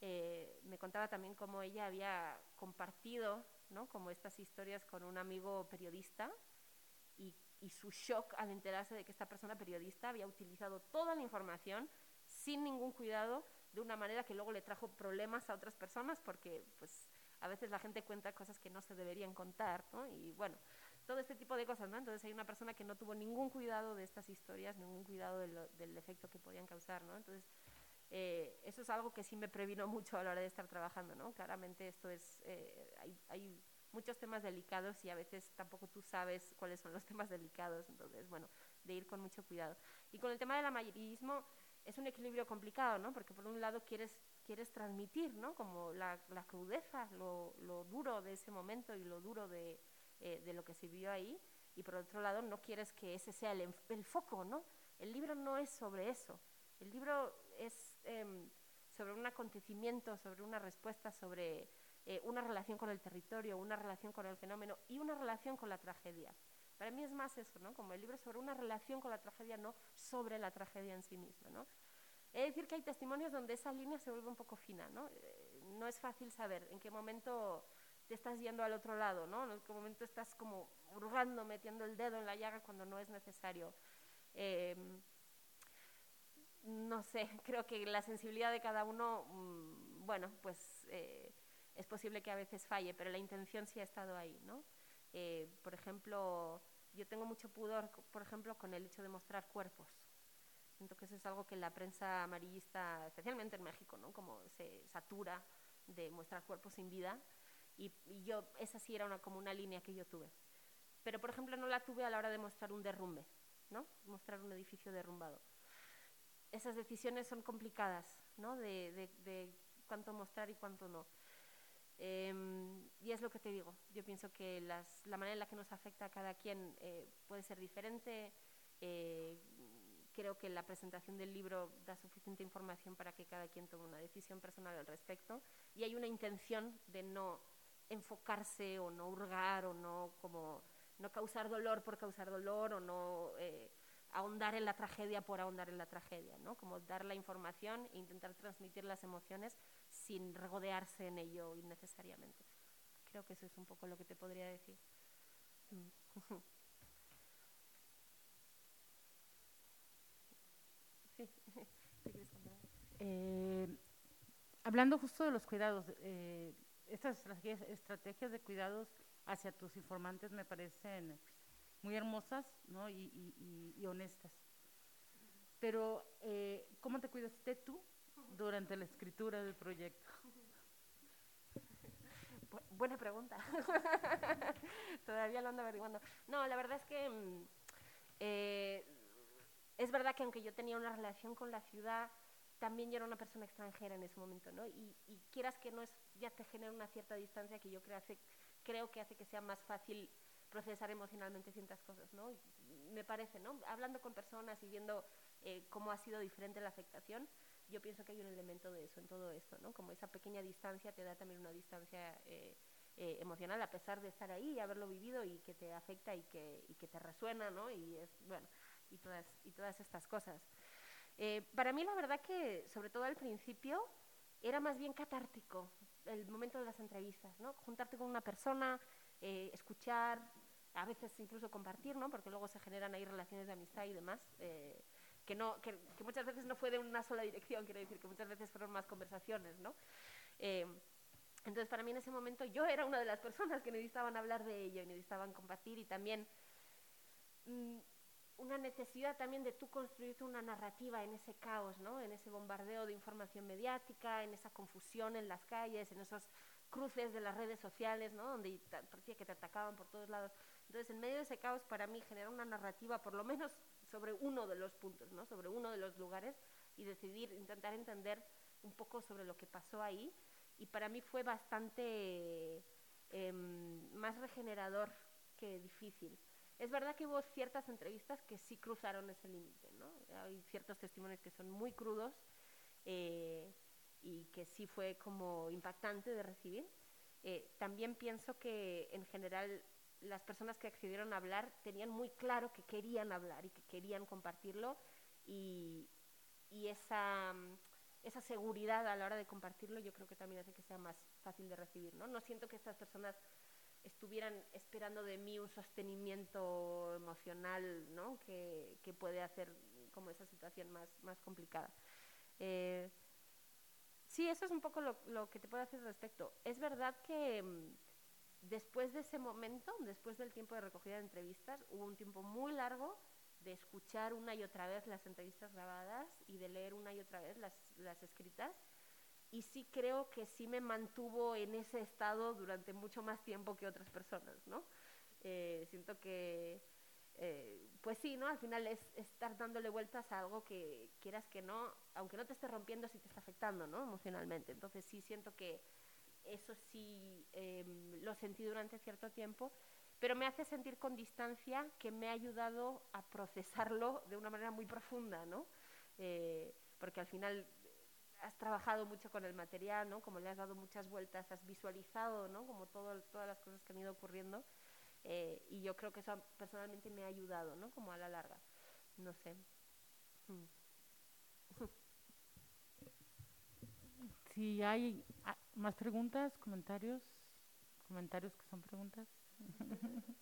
eh, 0.00 0.60
me 0.64 0.76
contaba 0.76 1.08
también 1.08 1.34
cómo 1.34 1.62
ella 1.62 1.86
había 1.86 2.38
compartido 2.54 3.46
¿no? 3.70 3.88
como 3.88 4.10
estas 4.10 4.38
historias 4.38 4.84
con 4.84 5.02
un 5.02 5.16
amigo 5.16 5.66
periodista 5.70 6.30
y, 7.16 7.34
y, 7.60 7.70
su 7.70 7.90
shock 7.90 8.34
al 8.36 8.50
enterarse 8.50 8.94
de 8.94 9.06
que 9.06 9.12
esta 9.12 9.26
persona 9.26 9.56
periodista 9.56 10.10
había 10.10 10.26
utilizado 10.26 10.80
toda 10.80 11.14
la 11.14 11.22
información 11.22 11.88
sin 12.26 12.62
ningún 12.62 12.92
cuidado 12.92 13.46
de 13.76 13.82
una 13.82 13.96
manera 13.96 14.24
que 14.24 14.34
luego 14.34 14.50
le 14.50 14.62
trajo 14.62 14.88
problemas 14.88 15.48
a 15.48 15.54
otras 15.54 15.76
personas 15.76 16.18
porque 16.20 16.64
pues 16.78 17.08
a 17.40 17.48
veces 17.48 17.70
la 17.70 17.78
gente 17.78 18.02
cuenta 18.02 18.34
cosas 18.34 18.58
que 18.58 18.70
no 18.70 18.80
se 18.80 18.94
deberían 18.94 19.34
contar 19.34 19.84
¿no? 19.92 20.08
y 20.08 20.32
bueno 20.32 20.56
todo 21.04 21.18
este 21.18 21.34
tipo 21.34 21.54
de 21.56 21.66
cosas 21.66 21.88
¿no? 21.90 21.98
entonces 21.98 22.24
hay 22.24 22.32
una 22.32 22.46
persona 22.46 22.72
que 22.74 22.84
no 22.84 22.96
tuvo 22.96 23.14
ningún 23.14 23.50
cuidado 23.50 23.94
de 23.94 24.02
estas 24.02 24.28
historias 24.30 24.76
ningún 24.78 25.04
cuidado 25.04 25.38
de 25.38 25.68
del 25.76 25.96
efecto 25.96 26.28
que 26.30 26.38
podían 26.38 26.66
causar 26.66 27.04
¿no? 27.04 27.16
entonces 27.16 27.44
eh, 28.10 28.60
eso 28.62 28.82
es 28.82 28.90
algo 28.90 29.12
que 29.12 29.24
sí 29.24 29.36
me 29.36 29.48
previno 29.48 29.86
mucho 29.86 30.18
a 30.18 30.22
la 30.22 30.30
hora 30.32 30.40
de 30.40 30.46
estar 30.46 30.68
trabajando, 30.68 31.14
¿no? 31.14 31.32
Claramente 31.32 31.88
esto 31.88 32.08
es, 32.08 32.38
eh, 32.44 32.94
hay, 33.00 33.18
hay, 33.28 33.62
muchos 33.92 34.18
temas 34.18 34.42
delicados 34.42 35.02
y 35.06 35.10
a 35.10 35.14
veces 35.14 35.52
tampoco 35.54 35.88
tú 35.88 36.02
sabes 36.02 36.52
cuáles 36.58 36.80
son 36.80 36.92
los 36.92 37.02
temas 37.06 37.30
delicados, 37.30 37.88
entonces, 37.88 38.28
bueno, 38.28 38.46
de 38.84 38.92
ir 38.92 39.06
con 39.06 39.20
mucho 39.20 39.42
cuidado. 39.44 39.74
Y 40.12 40.18
con 40.18 40.30
el 40.30 40.38
tema 40.38 40.56
del 40.56 40.66
amarillismo 40.66 41.46
es 41.86 41.96
un 41.98 42.06
equilibrio 42.06 42.46
complicado, 42.46 42.98
¿no? 42.98 43.12
Porque 43.12 43.32
por 43.32 43.46
un 43.46 43.60
lado 43.60 43.80
quieres, 43.86 44.10
quieres 44.44 44.70
transmitir, 44.72 45.32
¿no? 45.34 45.54
Como 45.54 45.92
la, 45.92 46.18
crudeza, 46.46 47.08
lo, 47.12 47.54
lo, 47.60 47.84
duro 47.84 48.20
de 48.20 48.32
ese 48.32 48.50
momento 48.50 48.94
y 48.94 49.04
lo 49.04 49.20
duro 49.20 49.48
de, 49.48 49.80
eh, 50.20 50.42
de 50.44 50.52
lo 50.52 50.64
que 50.64 50.74
se 50.74 50.88
vio 50.88 51.10
ahí, 51.10 51.40
y 51.76 51.82
por 51.82 51.94
otro 51.94 52.20
lado 52.20 52.42
no 52.42 52.60
quieres 52.60 52.92
que 52.92 53.14
ese 53.14 53.32
sea 53.32 53.52
el, 53.52 53.72
el 53.88 54.04
foco, 54.04 54.44
¿no? 54.44 54.64
El 54.98 55.12
libro 55.12 55.34
no 55.34 55.56
es 55.56 55.70
sobre 55.70 56.08
eso. 56.08 56.40
El 56.80 56.90
libro 56.90 57.32
es 57.58 57.94
eh, 58.04 58.48
sobre 58.96 59.12
un 59.12 59.26
acontecimiento, 59.26 60.16
sobre 60.16 60.42
una 60.42 60.58
respuesta, 60.58 61.12
sobre 61.12 61.68
eh, 62.06 62.20
una 62.24 62.40
relación 62.40 62.78
con 62.78 62.90
el 62.90 63.00
territorio, 63.00 63.58
una 63.58 63.76
relación 63.76 64.12
con 64.12 64.26
el 64.26 64.36
fenómeno 64.36 64.76
y 64.88 64.98
una 64.98 65.14
relación 65.14 65.56
con 65.56 65.68
la 65.68 65.78
tragedia. 65.78 66.32
Para 66.78 66.90
mí 66.90 67.02
es 67.02 67.12
más 67.12 67.36
eso, 67.38 67.58
¿no? 67.58 67.72
Como 67.74 67.94
el 67.94 68.00
libro 68.00 68.18
sobre 68.18 68.38
una 68.38 68.54
relación 68.54 69.00
con 69.00 69.10
la 69.10 69.18
tragedia, 69.18 69.56
no 69.56 69.74
sobre 69.94 70.38
la 70.38 70.50
tragedia 70.50 70.94
en 70.94 71.02
sí 71.02 71.16
misma, 71.16 71.50
¿no? 71.50 71.66
Es 72.32 72.46
decir, 72.48 72.66
que 72.66 72.74
hay 72.74 72.82
testimonios 72.82 73.32
donde 73.32 73.54
esa 73.54 73.72
línea 73.72 73.98
se 73.98 74.10
vuelve 74.10 74.28
un 74.28 74.36
poco 74.36 74.56
fina, 74.56 74.88
¿no? 74.90 75.08
Eh, 75.08 75.60
no 75.78 75.86
es 75.86 75.98
fácil 75.98 76.30
saber 76.30 76.68
en 76.70 76.78
qué 76.80 76.90
momento 76.90 77.66
te 78.06 78.14
estás 78.14 78.38
yendo 78.38 78.62
al 78.62 78.72
otro 78.72 78.94
lado, 78.96 79.26
¿no? 79.26 79.50
En 79.50 79.60
qué 79.60 79.72
momento 79.72 80.04
estás 80.04 80.34
como 80.34 80.68
hurgando, 80.92 81.44
metiendo 81.44 81.84
el 81.84 81.96
dedo 81.96 82.18
en 82.18 82.26
la 82.26 82.36
llaga 82.36 82.60
cuando 82.60 82.84
no 82.84 82.98
es 82.98 83.08
necesario. 83.08 83.72
Eh, 84.34 84.76
no 86.62 87.02
sé, 87.02 87.28
creo 87.44 87.66
que 87.66 87.84
la 87.86 88.02
sensibilidad 88.02 88.52
de 88.52 88.60
cada 88.60 88.84
uno, 88.84 89.24
mmm, 89.24 90.06
bueno, 90.06 90.30
pues 90.42 90.86
eh, 90.90 91.32
es 91.74 91.86
posible 91.86 92.22
que 92.22 92.30
a 92.30 92.36
veces 92.36 92.66
falle, 92.66 92.94
pero 92.94 93.10
la 93.10 93.18
intención 93.18 93.66
sí 93.66 93.80
ha 93.80 93.84
estado 93.84 94.16
ahí, 94.16 94.38
¿no? 94.44 94.62
Eh, 95.18 95.48
por 95.62 95.72
ejemplo, 95.72 96.60
yo 96.92 97.06
tengo 97.06 97.24
mucho 97.24 97.48
pudor, 97.48 97.90
por 98.10 98.20
ejemplo, 98.20 98.58
con 98.58 98.74
el 98.74 98.84
hecho 98.84 99.00
de 99.00 99.08
mostrar 99.08 99.48
cuerpos. 99.48 99.88
Siento 100.76 100.94
que 100.94 101.06
eso 101.06 101.16
es 101.16 101.24
algo 101.24 101.46
que 101.46 101.56
la 101.56 101.72
prensa 101.72 102.22
amarillista, 102.22 103.06
especialmente 103.06 103.56
en 103.56 103.62
México, 103.62 103.96
¿no? 103.96 104.12
Como 104.12 104.46
se 104.50 104.84
satura 104.92 105.42
de 105.86 106.10
mostrar 106.10 106.44
cuerpos 106.44 106.74
sin 106.74 106.90
vida. 106.90 107.18
Y, 107.78 107.90
yo, 108.24 108.44
esa 108.58 108.78
sí 108.78 108.94
era 108.94 109.06
una, 109.06 109.18
como 109.18 109.38
una 109.38 109.54
línea 109.54 109.80
que 109.80 109.94
yo 109.94 110.06
tuve. 110.06 110.30
Pero, 111.02 111.18
por 111.18 111.30
ejemplo, 111.30 111.56
no 111.56 111.66
la 111.66 111.80
tuve 111.80 112.04
a 112.04 112.10
la 112.10 112.18
hora 112.18 112.28
de 112.28 112.36
mostrar 112.36 112.70
un 112.70 112.82
derrumbe, 112.82 113.24
¿no? 113.70 113.86
Mostrar 114.04 114.42
un 114.42 114.52
edificio 114.52 114.92
derrumbado 114.92 115.40
esas 116.52 116.76
decisiones 116.76 117.26
son 117.26 117.42
complicadas, 117.42 118.06
¿no? 118.36 118.56
De 118.56 119.50
cuánto 119.86 120.12
mostrar 120.12 120.48
y 120.50 120.54
cuánto 120.54 120.88
no. 120.88 121.06
Eh, 121.98 122.34
y 123.00 123.12
es 123.12 123.20
lo 123.20 123.30
que 123.30 123.38
te 123.38 123.50
digo, 123.50 123.74
yo 123.90 124.04
pienso 124.04 124.32
que 124.32 124.60
las, 124.60 125.06
la 125.06 125.16
manera 125.16 125.32
en 125.34 125.38
la 125.38 125.46
que 125.46 125.56
nos 125.56 125.72
afecta 125.72 126.06
a 126.06 126.10
cada 126.10 126.34
quien 126.34 126.74
eh, 126.80 127.08
puede 127.26 127.42
ser 127.42 127.58
diferente. 127.58 128.32
Eh, 128.80 129.38
creo 130.14 130.38
que 130.38 130.48
la 130.48 130.64
presentación 130.64 131.16
del 131.16 131.32
libro 131.32 131.70
da 131.84 131.96
suficiente 131.96 132.42
información 132.42 132.96
para 132.96 133.12
que 133.12 133.26
cada 133.26 133.48
quien 133.48 133.68
tome 133.68 133.84
una 133.84 133.98
decisión 133.98 134.40
personal 134.40 134.76
al 134.76 134.86
respecto. 134.86 135.42
Y 135.74 135.84
hay 135.84 135.94
una 135.94 136.06
intención 136.06 136.78
de 136.86 137.02
no 137.02 137.40
enfocarse 137.88 138.78
o 138.78 138.90
no 138.90 139.08
hurgar 139.08 139.66
o 139.66 139.74
no 139.74 140.14
como 140.20 140.64
no 140.98 141.12
causar 141.12 141.48
dolor 141.48 141.84
por 141.84 141.98
causar 141.98 142.30
dolor 142.30 142.72
o 142.72 142.80
no 142.80 143.32
ahondar 144.16 144.54
en 144.54 144.64
la 144.64 144.74
tragedia 144.74 145.20
por 145.20 145.40
ahondar 145.40 145.68
en 145.68 145.76
la 145.76 145.86
tragedia, 145.86 146.38
¿no? 146.38 146.56
Como 146.56 146.80
dar 146.80 147.04
la 147.04 147.14
información 147.14 147.86
e 147.92 147.98
intentar 147.98 148.34
transmitir 148.34 148.84
las 148.84 149.04
emociones 149.04 149.56
sin 150.06 150.34
regodearse 150.34 151.08
en 151.08 151.18
ello 151.18 151.56
innecesariamente. 151.56 152.44
Creo 153.10 153.24
que 153.24 153.32
eso 153.32 153.46
es 153.46 153.56
un 153.56 153.66
poco 153.66 153.86
lo 153.86 153.96
que 153.96 154.04
te 154.04 154.16
podría 154.16 154.48
decir. 154.48 154.78
Eh, 162.98 163.68
hablando 164.64 164.98
justo 164.98 165.24
de 165.24 165.30
los 165.30 165.46
cuidados, 165.46 165.84
eh, 165.98 166.54
estas 166.86 167.18
estrategias 167.68 168.32
de 168.32 168.40
cuidados 168.40 168.88
hacia 169.26 169.52
tus 169.52 169.76
informantes 169.76 170.32
me 170.32 170.44
parecen 170.44 171.18
muy 171.82 171.94
hermosas 171.94 172.46
¿no? 172.68 172.88
y, 172.88 173.84
honestas. 173.86 174.32
Pero, 175.60 176.04
eh, 176.22 176.68
¿cómo 176.80 177.00
te 177.00 177.08
cuidaste 177.08 177.54
tú 177.56 177.80
durante 178.36 178.76
la 178.76 178.84
escritura 178.84 179.42
del 179.42 179.54
proyecto? 179.54 180.10
buena 182.70 182.96
pregunta. 182.96 183.38
Todavía 185.06 185.40
lo 185.40 185.48
ando 185.48 185.62
averiguando. 185.62 186.00
No, 186.28 186.46
la 186.46 186.56
verdad 186.56 186.78
es 186.78 186.84
que 186.86 187.08
mm, 187.08 187.44
eh, 188.20 188.84
es 189.78 189.90
verdad 189.90 190.14
que 190.14 190.22
aunque 190.22 190.42
yo 190.42 190.52
tenía 190.54 190.76
una 190.76 190.94
relación 190.94 191.34
con 191.34 191.50
la 191.50 191.60
ciudad, 191.62 192.10
también 192.58 192.90
yo 192.90 192.96
era 192.96 193.04
una 193.04 193.16
persona 193.16 193.44
extranjera 193.44 193.94
en 193.94 194.02
ese 194.02 194.18
momento, 194.18 194.50
¿no? 194.52 194.66
Y, 194.66 194.94
quieras 195.30 195.58
que 195.58 195.70
no 195.70 195.82
es, 195.82 195.90
ya 196.18 196.30
te 196.30 196.44
genera 196.44 196.72
una 196.72 196.86
cierta 196.88 197.14
distancia 197.16 197.58
que 197.58 197.70
yo 197.70 197.82
creo, 197.82 197.96
hace, 197.96 198.18
creo 198.62 198.90
que 198.90 199.00
hace 199.00 199.14
que 199.14 199.26
sea 199.26 199.40
más 199.40 199.62
fácil 199.64 200.08
procesar 200.50 200.90
emocionalmente 200.90 201.52
ciertas 201.52 201.82
cosas, 201.82 202.12
¿no? 202.14 202.30
me 202.92 203.04
parece, 203.04 203.38
¿no? 203.40 203.60
Hablando 203.66 204.00
con 204.00 204.14
personas 204.14 204.62
y 204.62 204.68
viendo 204.68 205.04
eh, 205.42 205.66
cómo 205.68 205.90
ha 205.90 205.98
sido 205.98 206.20
diferente 206.20 206.60
la 206.60 206.68
afectación, 206.68 207.28
yo 207.68 207.80
pienso 207.80 208.04
que 208.04 208.12
hay 208.12 208.20
un 208.20 208.28
elemento 208.28 208.70
de 208.70 208.84
eso 208.84 209.00
en 209.00 209.06
todo 209.06 209.30
esto, 209.30 209.58
¿no? 209.58 209.72
Como 209.72 209.92
esa 209.92 210.06
pequeña 210.06 210.42
distancia 210.42 210.92
te 210.92 211.04
da 211.04 211.14
también 211.14 211.40
una 211.40 211.50
distancia 211.50 212.20
eh, 212.26 212.56
eh, 212.98 213.18
emocional 213.20 213.60
a 213.60 213.70
pesar 213.70 214.00
de 214.00 214.08
estar 214.08 214.30
ahí 214.30 214.52
y 214.52 214.58
haberlo 214.58 214.88
vivido 214.88 215.22
y 215.22 215.38
que 215.40 215.54
te 215.54 215.74
afecta 215.74 216.14
y 216.14 216.22
que, 216.22 216.64
y 216.66 216.74
que 216.76 216.88
te 216.88 216.98
resuena, 216.98 217.50
¿no? 217.50 217.70
Y 217.70 217.96
es, 217.98 218.10
bueno, 218.26 218.48
y 218.90 218.96
todas, 218.96 219.26
y 219.44 219.52
todas 219.52 219.78
estas 219.80 220.06
cosas. 220.06 220.40
Eh, 221.18 221.42
para 221.54 221.74
mí 221.74 221.84
la 221.84 221.94
verdad 221.94 222.20
que, 222.22 222.66
sobre 222.68 222.88
todo 222.88 223.04
al 223.04 223.16
principio, 223.16 223.86
era 224.42 224.60
más 224.60 224.78
bien 224.78 224.94
catártico 224.94 225.70
el 226.06 226.26
momento 226.28 226.58
de 226.58 226.64
las 226.64 226.80
entrevistas, 226.80 227.38
¿no? 227.40 227.52
Juntarte 227.54 227.98
con 227.98 228.06
una 228.06 228.22
persona, 228.22 228.80
eh, 229.20 229.50
escuchar, 229.52 230.18
a 230.72 230.84
veces 230.86 231.12
incluso 231.18 231.50
compartir, 231.50 231.96
¿no? 231.96 232.08
Porque 232.08 232.30
luego 232.30 232.48
se 232.48 232.60
generan 232.60 232.94
ahí 232.94 233.04
relaciones 233.04 233.46
de 233.46 233.52
amistad 233.52 233.84
y 233.84 233.92
demás, 233.92 234.20
que, 235.26 235.34
no, 235.34 235.60
que, 235.60 235.74
muchas 236.02 236.24
veces 236.24 236.44
no 236.44 236.56
fue 236.56 236.70
de 236.70 236.78
una 236.78 237.02
sola 237.02 237.22
dirección, 237.22 237.64
quiero 237.64 237.80
decir, 237.80 237.98
que 237.98 238.06
muchas 238.06 238.28
veces 238.28 238.50
fueron 238.50 238.70
más 238.70 238.86
conversaciones, 238.86 239.58
¿no? 239.58 239.74
entonces, 240.38 241.68
para 241.68 241.82
mí 241.82 241.92
en 241.92 241.96
ese 241.98 242.10
momento 242.10 242.44
yo 242.44 242.66
era 242.66 242.84
una 242.84 242.98
de 242.98 243.04
las 243.04 243.20
personas 243.20 243.62
que 243.62 243.70
necesitaban 243.70 244.16
hablar 244.16 244.44
de 244.44 244.64
ello 244.64 244.82
y 244.82 244.86
necesitaban 244.86 245.32
compartir 245.32 245.78
y 245.78 245.84
también... 245.84 246.26
Mm, 247.46 247.78
una 248.38 248.58
necesidad 248.58 249.16
también 249.16 249.42
de 249.44 249.52
tú 249.52 249.68
construirte 249.70 250.24
una 250.24 250.42
narrativa 250.42 251.02
en 251.02 251.14
ese 251.14 251.34
caos, 251.34 251.78
¿no? 251.78 252.00
En 252.00 252.12
ese 252.12 252.30
bombardeo 252.30 252.86
de 252.86 252.92
información 252.92 253.46
mediática, 253.46 254.24
en 254.24 254.34
esa 254.34 254.50
confusión 254.50 255.16
en 255.16 255.28
las 255.28 255.44
calles, 255.46 255.90
en 255.92 256.00
esos 256.00 256.28
cruces 256.70 257.12
de 257.12 257.20
las 257.20 257.36
redes 257.36 257.58
sociales, 257.60 258.12
¿no? 258.12 258.24
Donde 258.24 258.60
parecía 258.90 259.16
que 259.16 259.24
te 259.24 259.32
atacaban 259.32 259.76
por 259.76 259.88
todos 259.88 260.08
lados. 260.08 260.32
Entonces, 260.66 260.90
en 260.90 261.00
medio 261.00 261.16
de 261.16 261.22
ese 261.22 261.38
caos, 261.38 261.62
para 261.64 261.86
mí, 261.86 262.00
generar 262.02 262.28
una 262.28 262.44
narrativa, 262.44 263.02
por 263.02 263.14
lo 263.14 263.24
menos 263.24 263.56
sobre 263.90 264.12
uno 264.12 264.46
de 264.46 264.56
los 264.56 264.74
puntos, 264.74 265.12
¿no? 265.12 265.26
Sobre 265.26 265.48
uno 265.48 265.70
de 265.70 265.76
los 265.76 265.96
lugares 265.98 266.36
y 266.76 266.84
decidir, 266.84 267.32
intentar 267.32 267.74
entender 267.74 268.22
un 268.62 268.72
poco 268.72 269.00
sobre 269.00 269.24
lo 269.24 269.36
que 269.36 269.46
pasó 269.46 269.82
ahí. 269.82 270.12
Y 270.58 270.66
para 270.66 270.88
mí 270.88 271.00
fue 271.00 271.22
bastante 271.22 272.62
em, 273.10 273.92
más 273.92 274.16
regenerador 274.18 274.90
que 275.36 275.58
difícil. 275.60 276.18
Es 276.58 276.70
verdad 276.70 276.96
que 276.96 277.06
hubo 277.06 277.20
ciertas 277.20 277.68
entrevistas 277.68 278.22
que 278.22 278.38
sí 278.38 278.56
cruzaron 278.56 279.10
ese 279.10 279.28
límite, 279.28 279.70
¿no? 279.72 279.90
Hay 280.22 280.42
ciertos 280.50 280.78
testimonios 280.78 281.20
que 281.20 281.30
son 281.30 281.50
muy 281.50 281.72
crudos 281.72 282.14
eh, 282.86 283.52
y 284.02 284.24
que 284.26 284.46
sí 284.46 284.66
fue 284.66 284.96
como 284.96 285.50
impactante 285.50 286.10
de 286.10 286.22
recibir. 286.22 286.66
Eh, 287.22 287.50
también 287.58 287.94
pienso 287.94 288.38
que 288.38 288.88
en 288.92 289.04
general 289.06 289.62
las 290.00 290.22
personas 290.22 290.58
que 290.58 290.66
accedieron 290.66 291.12
a 291.12 291.16
hablar 291.16 291.50
tenían 291.62 291.88
muy 291.88 292.10
claro 292.10 292.52
que 292.52 292.62
querían 292.62 293.12
hablar 293.12 293.44
y 293.44 293.50
que 293.50 293.62
querían 293.62 294.06
compartirlo 294.06 294.76
y, 295.26 295.88
y 296.50 296.68
esa, 296.68 297.34
esa 298.02 298.20
seguridad 298.20 298.86
a 298.86 298.96
la 298.96 299.06
hora 299.06 299.16
de 299.16 299.26
compartirlo 299.26 299.80
yo 299.80 299.92
creo 299.92 300.06
que 300.06 300.16
también 300.16 300.42
hace 300.42 300.52
que 300.52 300.62
sea 300.62 300.78
más 300.78 300.96
fácil 301.22 301.48
de 301.48 301.56
recibir, 301.56 301.94
¿no? 301.94 302.06
No 302.06 302.20
siento 302.20 302.48
que 302.48 302.56
estas 302.56 302.76
personas 302.76 303.16
estuvieran 303.82 304.44
esperando 304.52 305.02
de 305.02 305.16
mí 305.16 305.38
un 305.38 305.48
sostenimiento 305.48 306.94
emocional, 306.96 307.94
¿no? 307.94 308.18
Que, 308.20 308.78
que 308.82 308.92
puede 308.92 309.22
hacer 309.22 309.52
como 309.92 310.10
esa 310.10 310.26
situación 310.26 310.70
más, 310.70 310.88
más 311.02 311.20
complicada. 311.20 311.70
Eh, 312.38 312.90
sí, 314.06 314.28
eso 314.28 314.44
es 314.44 314.50
un 314.50 314.60
poco 314.60 314.80
lo, 314.80 314.98
lo, 315.06 315.30
que 315.30 315.40
te 315.40 315.48
puedo 315.48 315.62
hacer 315.62 315.80
al 315.80 315.86
respecto. 315.86 316.34
Es 316.44 316.58
verdad 316.58 316.94
que 317.02 317.42
mm, 317.42 317.85
después 318.48 318.92
de 318.92 319.00
ese 319.00 319.18
momento, 319.18 319.72
después 319.80 320.16
del 320.18 320.32
tiempo 320.32 320.54
de 320.54 320.62
recogida 320.62 320.96
de 320.96 321.02
entrevistas, 321.02 321.64
hubo 321.70 321.84
un 321.84 321.96
tiempo 321.96 322.22
muy 322.22 322.52
largo 322.52 322.98
de 323.40 323.52
escuchar 323.52 324.14
una 324.14 324.34
y 324.34 324.42
otra 324.42 324.66
vez 324.66 324.86
las 324.86 325.06
entrevistas 325.06 325.52
grabadas 325.52 326.08
y 326.26 326.38
de 326.38 326.48
leer 326.48 326.74
una 326.74 326.92
y 326.92 327.00
otra 327.00 327.20
vez 327.20 327.36
las, 327.36 327.52
las 327.76 328.02
escritas 328.02 328.52
y 329.30 329.42
sí 329.42 329.68
creo 329.70 330.10
que 330.10 330.26
sí 330.26 330.46
me 330.46 330.60
mantuvo 330.60 331.36
en 331.36 331.54
ese 331.54 331.80
estado 331.80 332.34
durante 332.34 332.72
mucho 332.72 333.02
más 333.02 333.22
tiempo 333.24 333.56
que 333.56 333.66
otras 333.66 333.90
personas, 333.90 334.46
¿no? 334.46 334.64
Eh, 335.20 335.66
siento 335.68 335.98
que, 335.98 336.62
eh, 337.14 337.68
pues 337.80 337.98
sí, 337.98 338.16
¿no? 338.16 338.28
Al 338.28 338.38
final 338.38 338.66
es, 338.66 338.80
estar 338.94 339.36
dándole 339.36 339.68
vueltas 339.68 340.10
a 340.12 340.20
algo 340.20 340.44
que 340.44 340.90
quieras 341.00 341.26
que 341.28 341.42
no, 341.42 341.74
aunque 341.94 342.16
no 342.16 342.26
te 342.26 342.34
esté 342.34 342.46
rompiendo, 342.48 342.88
sí 342.88 342.98
te 342.98 343.08
está 343.08 343.20
afectando, 343.20 343.66
¿no? 343.66 343.82
Emocionalmente. 343.82 344.52
Entonces 344.52 344.84
sí 344.84 345.00
siento 345.02 345.34
que 345.34 345.60
eso 346.28 346.54
sí 346.54 347.26
em, 347.32 348.00
lo 348.02 348.14
sentí 348.14 348.44
durante 348.44 348.78
cierto 348.78 349.10
tiempo, 349.10 349.52
pero 349.98 350.14
me 350.14 350.26
hace 350.26 350.44
sentir 350.44 350.78
con 350.78 350.96
distancia 350.96 351.70
que 351.78 351.90
me 351.90 352.08
ha 352.08 352.12
ayudado 352.12 352.82
a 352.92 353.02
procesarlo 353.08 354.02
de 354.08 354.16
una 354.16 354.30
manera 354.30 354.50
muy 354.50 354.66
profunda, 354.66 355.24
¿no? 355.26 355.46
Eh, 355.98 356.54
porque 356.78 357.00
al 357.00 357.06
final 357.06 357.46
has 358.18 358.36
trabajado 358.38 358.84
mucho 358.86 359.10
con 359.10 359.24
el 359.24 359.34
material, 359.34 359.88
¿no? 359.88 360.00
Como 360.00 360.20
le 360.20 360.28
has 360.28 360.36
dado 360.36 360.54
muchas 360.54 360.88
vueltas, 360.88 361.30
has 361.32 361.44
visualizado, 361.46 362.28
¿no? 362.28 362.46
Como 362.46 362.66
todo, 362.66 363.00
todas 363.04 363.26
las 363.26 363.38
cosas 363.40 363.62
que 363.62 363.72
han 363.72 363.78
ido 363.80 363.92
ocurriendo. 363.92 364.44
Eh, 365.04 365.42
y 365.50 365.62
yo 365.62 365.76
creo 365.76 365.92
que 365.92 366.00
eso 366.00 366.20
personalmente 366.36 366.90
me 366.90 367.04
ha 367.04 367.08
ayudado, 367.08 367.56
¿no? 367.56 367.70
Como 367.72 367.92
a 367.92 367.98
la 367.98 368.08
larga. 368.08 368.38
No 368.96 369.12
sé. 369.14 369.36
Mm. 370.28 370.44
Si 374.36 374.62
hay 374.62 375.02
ah, 375.24 375.34
más 375.54 375.74
preguntas, 375.74 376.36
comentarios, 376.36 377.02
comentarios 377.88 378.34
que 378.34 378.44
son 378.44 378.62
preguntas. 378.62 379.08